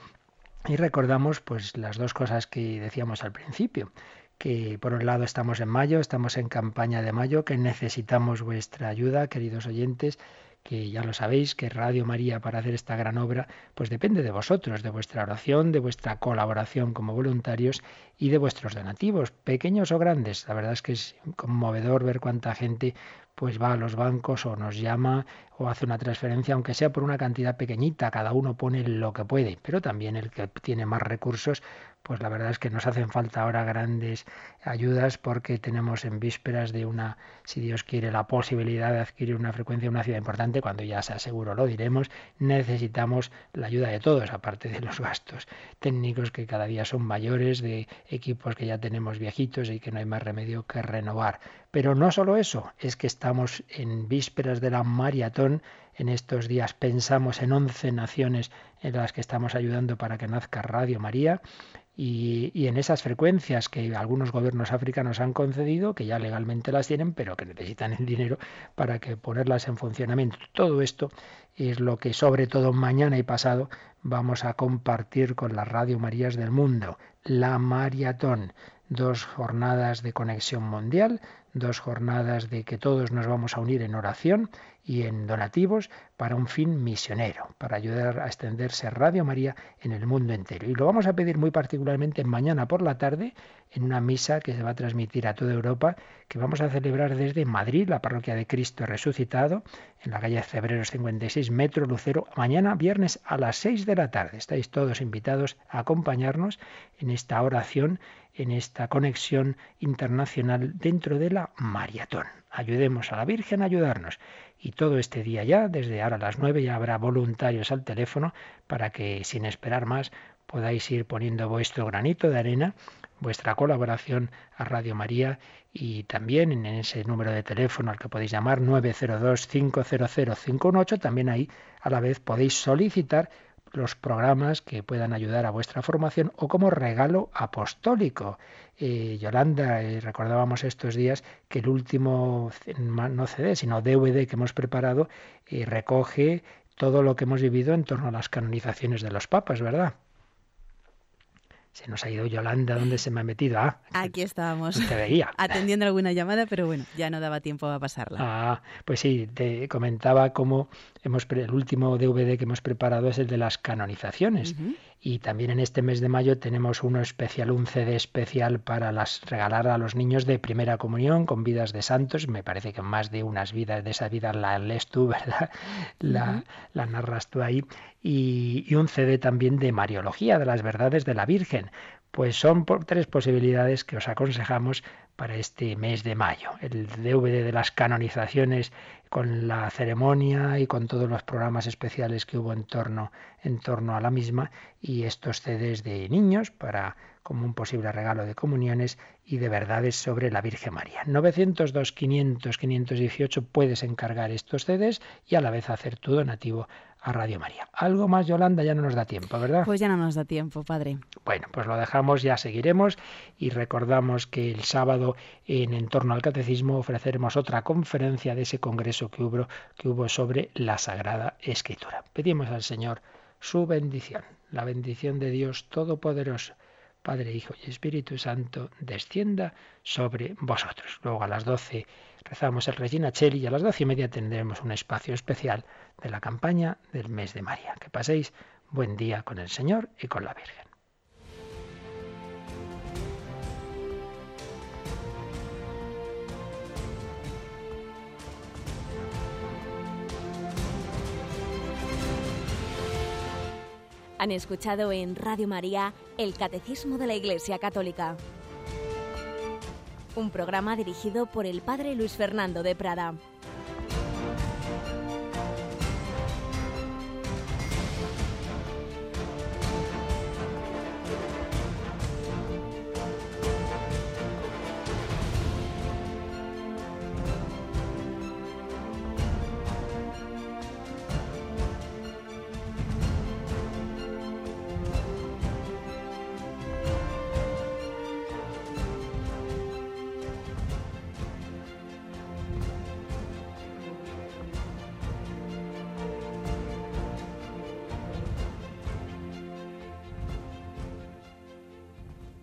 y 0.67 0.77
recordamos 0.77 1.41
pues 1.41 1.77
las 1.77 1.97
dos 1.97 2.15
cosas 2.15 2.47
que 2.47 2.81
decíamos 2.81 3.23
al 3.23 3.33
principio, 3.33 3.93
que 4.39 4.79
por 4.81 4.95
un 4.95 5.07
lado 5.07 5.23
estamos 5.23 5.61
en 5.61 5.69
mayo, 5.69 6.01
estamos 6.01 6.37
en 6.37 6.49
campaña 6.49 7.03
de 7.03 7.13
mayo, 7.13 7.45
que 7.45 7.57
necesitamos 7.57 8.43
vuestra 8.43 8.89
ayuda, 8.89 9.29
queridos 9.29 9.67
oyentes, 9.67 10.19
que 10.65 10.91
ya 10.91 11.05
lo 11.05 11.13
sabéis, 11.13 11.55
que 11.55 11.69
Radio 11.69 12.07
María 12.07 12.41
para 12.41 12.59
hacer 12.59 12.73
esta 12.73 12.97
gran 12.97 13.19
obra, 13.19 13.49
pues 13.75 13.91
depende 13.91 14.23
de 14.23 14.31
vosotros, 14.31 14.83
de 14.83 14.89
vuestra 14.89 15.23
oración, 15.23 15.73
de 15.73 15.79
vuestra 15.79 16.19
colaboración 16.19 16.95
como 16.95 17.13
voluntarios 17.13 17.83
y 18.19 18.31
de 18.31 18.39
vuestros 18.39 18.75
donativos, 18.75 19.31
pequeños 19.31 19.93
o 19.93 19.99
grandes. 19.99 20.49
La 20.49 20.55
verdad 20.55 20.73
es 20.73 20.81
que 20.81 20.93
es 20.93 21.17
conmovedor 21.37 22.03
ver 22.03 22.19
cuánta 22.19 22.55
gente 22.55 22.95
pues 23.35 23.61
va 23.61 23.73
a 23.73 23.77
los 23.77 23.97
bancos 23.97 24.47
o 24.47 24.57
nos 24.57 24.77
llama 24.79 25.27
o 25.59 25.69
hace 25.69 25.85
una 25.85 25.99
transferencia, 25.99 26.55
aunque 26.55 26.75
sea 26.75 26.91
por 26.93 27.05
una 27.05 27.19
cantidad 27.19 27.57
pequeñita, 27.57 28.11
cada 28.11 28.33
uno 28.33 28.57
pone 28.57 28.83
lo 28.87 29.13
que 29.13 29.25
puede, 29.25 29.59
pero 29.63 29.81
también 29.81 30.17
el 30.17 30.31
que 30.31 30.49
tiene 30.49 30.85
más 30.85 31.03
recursos, 31.03 31.63
pues 32.03 32.21
la 32.21 32.29
verdad 32.29 32.51
es 32.51 32.59
que 32.59 32.71
nos 32.71 32.87
hacen 32.87 33.09
falta 33.09 33.43
ahora 33.43 33.65
grandes 33.65 34.27
ayudas 34.63 35.17
porque 35.17 35.59
tenemos 35.59 36.05
en 36.05 36.19
vísperas 36.19 36.73
de 36.73 36.87
una, 36.87 37.19
si 37.45 37.61
Dios 37.61 37.85
quiere, 37.85 38.11
la 38.11 38.27
posibilidad 38.27 38.93
de 38.93 38.99
adquirir 39.01 39.37
una 39.37 39.53
frecuencia 39.53 39.87
en 39.87 39.95
una 39.95 40.03
ciudad 40.03 40.19
importante, 40.19 40.61
cuando 40.61 40.83
ya 40.83 41.03
sea 41.03 41.19
seguro 41.19 41.55
lo 41.55 41.67
diremos, 41.67 42.11
necesitamos 42.39 43.31
la 43.53 43.69
ayuda 43.69 43.89
de 43.89 44.01
todos, 44.01 44.33
aparte 44.33 44.69
de 44.69 44.81
los 44.81 45.01
gastos 45.01 45.47
técnicos 45.79 46.31
que 46.33 46.47
cada 46.47 46.67
día 46.67 46.85
son 46.85 47.03
mayores, 47.03 47.63
de 47.63 47.89
equipos 48.09 48.57
que 48.57 48.67
ya 48.67 48.79
tenemos 48.79 49.19
viejitos 49.19 49.71
y 49.71 49.79
que 49.79 49.93
no 49.93 49.99
hay 49.99 50.05
más 50.05 50.23
remedio 50.23 50.67
que 50.67 50.83
renovar. 50.83 51.39
Pero 51.75 51.97
no 51.97 52.13
solo 52.13 52.37
eso, 52.37 52.73
es 52.79 52.95
que 52.95 53.09
estamos 53.09 53.65
en 53.69 54.07
vísperas 54.07 54.61
de 54.61 54.71
la 54.71 54.85
maratón. 54.85 55.61
En 55.97 56.09
estos 56.09 56.47
días 56.47 56.73
pensamos 56.73 57.43
en 57.43 57.51
11 57.51 57.91
naciones 57.91 58.53
en 58.81 58.95
las 58.95 59.13
que 59.13 59.21
estamos 59.21 59.57
ayudando 59.57 59.99
para 59.99 60.17
que 60.17 60.29
nazca 60.29 60.63
Radio 60.63 61.01
María 61.01 61.43
y, 61.97 62.53
y, 62.55 62.69
en 62.69 62.77
esas 62.77 63.03
frecuencias 63.03 63.69
que 63.69 63.97
algunos 63.97 64.31
gobiernos 64.31 64.71
africanos 64.71 65.19
han 65.19 65.33
concedido, 65.33 65.97
que 65.97 66.07
ya 66.07 66.21
legalmente 66.21 66.71
las 66.71 66.87
tienen, 66.87 67.13
pero 67.13 67.37
que 67.37 67.45
necesitan 67.45 67.93
el 67.93 68.07
dinero 68.07 68.39
para 68.77 69.01
que 69.01 69.17
ponerlas 69.17 69.67
en 69.67 69.77
funcionamiento. 69.77 70.39
Todo 70.53 70.81
esto 70.81 71.11
es 71.57 71.81
lo 71.81 71.99
que 71.99 72.13
sobre 72.13 72.47
todo 72.47 72.73
mañana 72.73 73.19
y 73.19 73.25
pasado 73.25 73.69
vamos 74.01 74.45
a 74.45 74.55
compartir 74.55 75.35
con 75.35 75.57
las 75.57 75.67
Radio 75.67 75.99
Marías 75.99 76.37
del 76.37 76.53
mundo. 76.53 76.99
La 77.25 77.59
maratón 77.59 78.53
dos 78.89 79.25
jornadas 79.25 80.03
de 80.03 80.13
conexión 80.13 80.63
mundial, 80.63 81.21
dos 81.55 81.81
jornadas 81.81 82.51
de 82.51 82.65
que 82.65 82.79
todos 82.79 83.13
nos 83.13 83.27
vamos 83.27 83.57
a 83.57 83.61
unir 83.61 83.83
en 83.83 83.95
oración 83.95 84.51
y 84.85 85.03
en 85.03 85.27
donativos 85.27 85.91
para 86.17 86.37
un 86.37 86.47
fin 86.47 86.85
misionero, 86.85 87.49
para 87.59 87.77
ayudar 87.77 88.21
a 88.21 88.27
extenderse 88.27 88.91
Radio 88.91 89.25
María 89.25 89.57
en 89.81 89.93
el 89.93 90.07
mundo 90.07 90.35
entero. 90.35 90.69
Y 90.69 90.75
lo 90.75 90.87
vamos 90.87 91.07
a 91.07 91.15
pedir 91.15 91.39
muy 91.39 91.51
particularmente 91.51 92.23
mañana 92.25 92.69
por 92.69 92.83
la 92.83 92.99
tarde 92.99 93.35
en 93.71 93.83
una 93.83 94.01
misa 94.01 94.41
que 94.41 94.53
se 94.55 94.63
va 94.63 94.71
a 94.71 94.75
transmitir 94.75 95.27
a 95.27 95.35
toda 95.35 95.53
Europa, 95.53 95.97
que 96.29 96.39
vamos 96.39 96.61
a 96.61 96.69
celebrar 96.69 97.17
desde 97.17 97.45
Madrid, 97.45 97.89
la 97.89 98.01
parroquia 98.01 98.35
de 98.35 98.47
Cristo 98.47 98.87
resucitado, 98.87 99.65
en 100.03 100.13
la 100.13 100.21
calle 100.21 100.43
Febreros 100.43 100.91
56, 100.91 101.51
Metro 101.51 101.87
Lucero, 101.87 102.27
mañana 102.37 102.75
viernes 102.75 103.21
a 103.25 103.37
las 103.37 103.57
6 103.57 103.87
de 103.87 103.97
la 103.97 104.11
tarde. 104.11 104.39
Estáis 104.39 104.71
todos 104.71 105.01
invitados 105.01 105.57
a 105.69 105.81
acompañarnos 105.81 106.61
en 106.99 107.11
esta 107.11 107.43
oración, 107.43 107.99
en 108.35 108.51
esta 108.53 108.89
conexión 108.89 109.57
internacional 109.81 110.79
dentro 110.79 111.19
de 111.19 111.31
la 111.31 111.51
maratón. 111.57 112.27
Ayudemos 112.51 113.13
a 113.13 113.17
la 113.17 113.25
Virgen 113.25 113.63
a 113.63 113.65
ayudarnos. 113.65 114.21
Y 114.65 114.73
todo 114.73 114.99
este 114.99 115.23
día 115.23 115.45
ya, 115.45 115.69
desde 115.69 116.01
ahora 116.01 116.17
a 116.17 116.21
las 116.21 116.39
9, 116.39 116.63
ya 116.63 116.75
habrá 116.75 116.97
voluntarios 116.97 117.71
al 117.71 117.85
teléfono 117.85 118.33
para 118.67 118.89
que 118.89 119.23
sin 119.23 119.45
esperar 119.45 119.85
más 119.85 120.11
podáis 120.47 120.91
ir 120.91 121.05
poniendo 121.05 121.51
vuestro 121.51 121.85
granito 121.85 122.31
de 122.31 122.39
arena, 122.39 122.75
vuestra 123.21 123.57
colaboración 123.57 124.31
a 124.57 124.65
Radio 124.65 124.95
María 124.95 125.39
y 125.71 126.05
también 126.05 126.51
en 126.51 126.65
ese 126.65 127.05
número 127.05 127.31
de 127.31 127.43
teléfono 127.43 127.91
al 127.91 127.99
que 127.99 128.09
podéis 128.09 128.31
llamar 128.31 128.63
902-500-518, 128.63 130.99
también 130.99 131.29
ahí 131.29 131.51
a 131.83 131.91
la 131.91 132.01
vez 132.01 132.21
podéis 132.21 132.55
solicitar 132.55 133.29
los 133.77 133.95
programas 133.95 134.63
que 134.63 134.83
puedan 134.83 135.13
ayudar 135.13 135.47
a 135.47 135.51
vuestra 135.51 135.83
formación 135.83 136.33
o 136.37 136.49
como 136.49 136.71
regalo 136.71 137.31
apostólico. 137.35 138.39
Eh, 138.79 139.19
Yolanda, 139.21 139.83
eh, 139.83 140.01
recordábamos 140.01 140.65
estos 140.65 140.95
días 140.95 141.25
que 141.49 141.61
el 141.61 141.69
último, 141.69 142.51
no 142.79 143.27
CD, 143.27 143.57
sino 143.57 143.83
DVD 143.83 144.27
que 144.27 144.37
hemos 144.37 144.53
preparado, 144.53 145.09
eh, 145.47 145.65
recoge 145.65 146.43
todo 146.77 147.03
lo 147.03 147.17
que 147.17 147.25
hemos 147.25 147.41
vivido 147.41 147.75
en 147.75 147.85
torno 147.85 148.09
a 148.09 148.13
las 148.13 148.29
canonizaciones 148.29 149.03
de 149.03 149.11
los 149.11 149.29
papas, 149.29 149.61
¿verdad? 149.61 149.95
Se 151.75 151.89
nos 151.89 152.05
ha 152.05 152.11
ido 152.11 152.25
Yolanda, 152.25 152.77
¿dónde 152.77 152.99
se 152.99 153.11
me 153.11 153.21
ha 153.21 153.25
metido? 153.25 153.59
Ah, 153.59 153.81
aquí 153.93 154.23
estábamos. 154.23 154.81
Te 154.89 154.95
veía. 154.95 155.33
Atendiendo 155.37 155.85
alguna 155.85 156.13
llamada, 156.13 156.47
pero 156.47 156.67
bueno, 156.67 156.85
ya 156.97 157.11
no 157.11 157.19
daba 157.19 157.41
tiempo 157.41 157.67
a 157.67 157.81
pasarla. 157.81 158.19
Ah, 158.21 158.63
pues 158.85 159.01
sí, 159.01 159.29
te 159.35 159.69
comentaba 159.69 160.33
cómo 160.33 160.69
hemos 161.03 161.27
el 161.31 161.51
último 161.51 161.99
DVD 161.99 162.39
que 162.39 162.45
hemos 162.45 162.61
preparado 162.61 163.09
es 163.09 163.19
el 163.19 163.27
de 163.27 163.39
las 163.39 163.59
canonizaciones. 163.59 164.55
Y 165.01 165.19
también 165.19 165.51
en 165.51 165.61
este 165.61 165.83
mes 165.83 166.01
de 166.01 166.09
mayo 166.09 166.39
tenemos 166.39 166.83
uno 166.83 167.03
especial, 167.03 167.51
un 167.51 167.67
CD 167.67 167.95
especial 167.95 168.61
para 168.61 168.91
las 168.91 169.21
regalar 169.27 169.69
a 169.69 169.77
los 169.77 169.95
niños 169.95 170.25
de 170.25 170.39
primera 170.39 170.79
comunión 170.79 171.27
con 171.27 171.45
vidas 171.45 171.75
de 171.75 171.83
santos. 171.83 172.27
Me 172.27 172.43
parece 172.43 172.73
que 172.73 172.81
más 172.81 173.11
de 173.11 173.23
unas 173.23 173.53
vidas 173.53 173.85
de 173.85 173.91
esa 173.91 174.09
vida 174.09 174.33
la 174.33 174.59
lees 174.59 174.87
tú, 174.87 175.07
¿verdad? 175.09 175.51
La, 175.99 176.45
la 176.73 176.87
narras 176.87 177.29
tú 177.29 177.43
ahí. 177.43 177.65
Y, 178.03 178.65
y 178.67 178.75
un 178.77 178.89
CD 178.89 179.19
también 179.19 179.59
de 179.59 179.73
Mariología, 179.73 180.39
de 180.39 180.47
las 180.47 180.63
verdades 180.63 181.05
de 181.05 181.15
la 181.15 181.27
Virgen. 181.27 181.64
Pues 182.11 182.37
son 182.37 182.65
tres 182.87 183.07
posibilidades 183.07 183.83
que 183.83 183.97
os 183.97 184.07
aconsejamos 184.07 184.85
para 185.17 185.37
este 185.37 185.77
mes 185.77 186.05
de 186.05 186.15
mayo. 186.15 186.51
El 186.61 186.87
DVD 186.87 187.45
de 187.45 187.53
las 187.53 187.71
canonizaciones 187.71 188.73
con 189.09 189.49
la 189.49 189.71
ceremonia 189.71 190.59
y 190.59 190.67
con 190.67 190.87
todos 190.87 191.09
los 191.09 191.23
programas 191.23 191.67
especiales 191.67 192.27
que 192.27 192.39
hubo 192.39 192.53
en 192.53 192.65
torno, 192.65 193.13
en 193.43 193.59
torno 193.59 193.97
a 193.97 194.01
la 194.01 194.11
misma 194.11 194.51
y 194.81 195.05
estos 195.05 195.41
CDs 195.41 195.83
de 195.83 196.09
niños 196.09 196.51
para 196.51 196.97
como 197.25 197.47
un 197.47 197.55
posible 197.55 197.91
regalo 197.91 198.27
de 198.27 198.35
comuniones 198.35 198.99
y 199.25 199.39
de 199.39 199.49
verdades 199.49 199.97
sobre 199.97 200.31
la 200.31 200.43
Virgen 200.43 200.75
María. 200.75 201.03
902 201.07 201.93
500 201.93 202.59
518 202.59 203.43
puedes 203.43 203.83
encargar 203.83 204.31
estos 204.31 204.67
CDs 204.67 205.01
y 205.27 205.37
a 205.37 205.41
la 205.41 205.51
vez 205.51 205.71
hacer 205.71 205.97
tu 205.97 206.13
donativo 206.13 206.69
a 207.05 207.13
Radio 207.13 207.39
María. 207.39 207.69
Algo 207.75 208.09
más, 208.09 208.27
Yolanda, 208.27 208.63
ya 208.65 208.75
no 208.75 208.81
nos 208.81 208.95
da 208.95 209.05
tiempo, 209.05 209.39
¿verdad? 209.39 209.65
Pues 209.67 209.79
ya 209.79 209.89
no 209.89 209.97
nos 209.99 210.15
da 210.15 210.25
tiempo, 210.25 210.65
padre. 210.65 210.99
Bueno, 211.27 211.49
pues 211.53 211.67
lo 211.67 211.77
dejamos, 211.77 212.23
ya 212.23 212.39
seguiremos 212.39 212.97
y 213.39 213.51
recordamos 213.51 214.27
que 214.27 214.51
el 214.51 214.65
sábado 214.65 215.15
en 215.47 215.75
Entorno 215.75 216.15
al 216.15 216.23
Catecismo 216.23 216.79
ofreceremos 216.79 217.37
otra 217.37 217.61
conferencia 217.61 218.35
de 218.35 218.43
ese 218.43 218.59
congreso 218.59 219.11
que 219.11 219.23
hubo, 219.23 219.49
que 219.77 219.89
hubo 219.89 220.09
sobre 220.09 220.51
la 220.55 220.79
Sagrada 220.79 221.37
Escritura. 221.43 222.05
Pedimos 222.15 222.49
al 222.49 222.63
Señor 222.63 223.03
su 223.39 223.67
bendición, 223.67 224.23
la 224.51 224.65
bendición 224.65 225.19
de 225.19 225.31
Dios 225.31 225.69
Todopoderoso. 225.69 226.55
Padre, 227.03 227.33
Hijo 227.33 227.53
y 227.63 227.69
Espíritu 227.69 228.17
Santo, 228.17 228.71
descienda 228.81 229.53
sobre 229.83 230.37
vosotros. 230.41 231.01
Luego 231.03 231.23
a 231.23 231.29
las 231.29 231.45
doce 231.45 231.87
rezamos 232.25 232.67
el 232.69 232.77
Regina 232.77 233.13
Cheli 233.13 233.41
y 233.41 233.47
a 233.47 233.51
las 233.51 233.61
doce 233.61 233.83
y 233.83 233.87
media 233.87 234.09
tendremos 234.09 234.63
un 234.63 234.73
espacio 234.73 235.13
especial 235.13 235.67
de 236.03 236.11
la 236.11 236.21
campaña 236.21 236.79
del 236.93 237.09
mes 237.09 237.35
de 237.35 237.43
María. 237.43 237.75
Que 237.81 237.91
paséis 237.91 238.33
buen 238.71 238.97
día 238.97 239.23
con 239.23 239.39
el 239.39 239.49
Señor 239.49 239.89
y 239.99 240.09
con 240.09 240.25
la 240.25 240.35
Virgen. 240.35 240.65
Han 254.25 254.31
escuchado 254.31 254.91
en 254.91 255.17
Radio 255.17 255.47
María 255.47 255.93
el 256.17 256.35
Catecismo 256.35 256.97
de 256.97 257.07
la 257.07 257.15
Iglesia 257.15 257.59
Católica, 257.59 258.17
un 260.17 260.31
programa 260.31 260.77
dirigido 260.77 261.27
por 261.27 261.45
el 261.45 261.61
Padre 261.61 261.95
Luis 261.95 262.13
Fernando 262.13 262.63
de 262.63 262.75
Prada. 262.75 263.15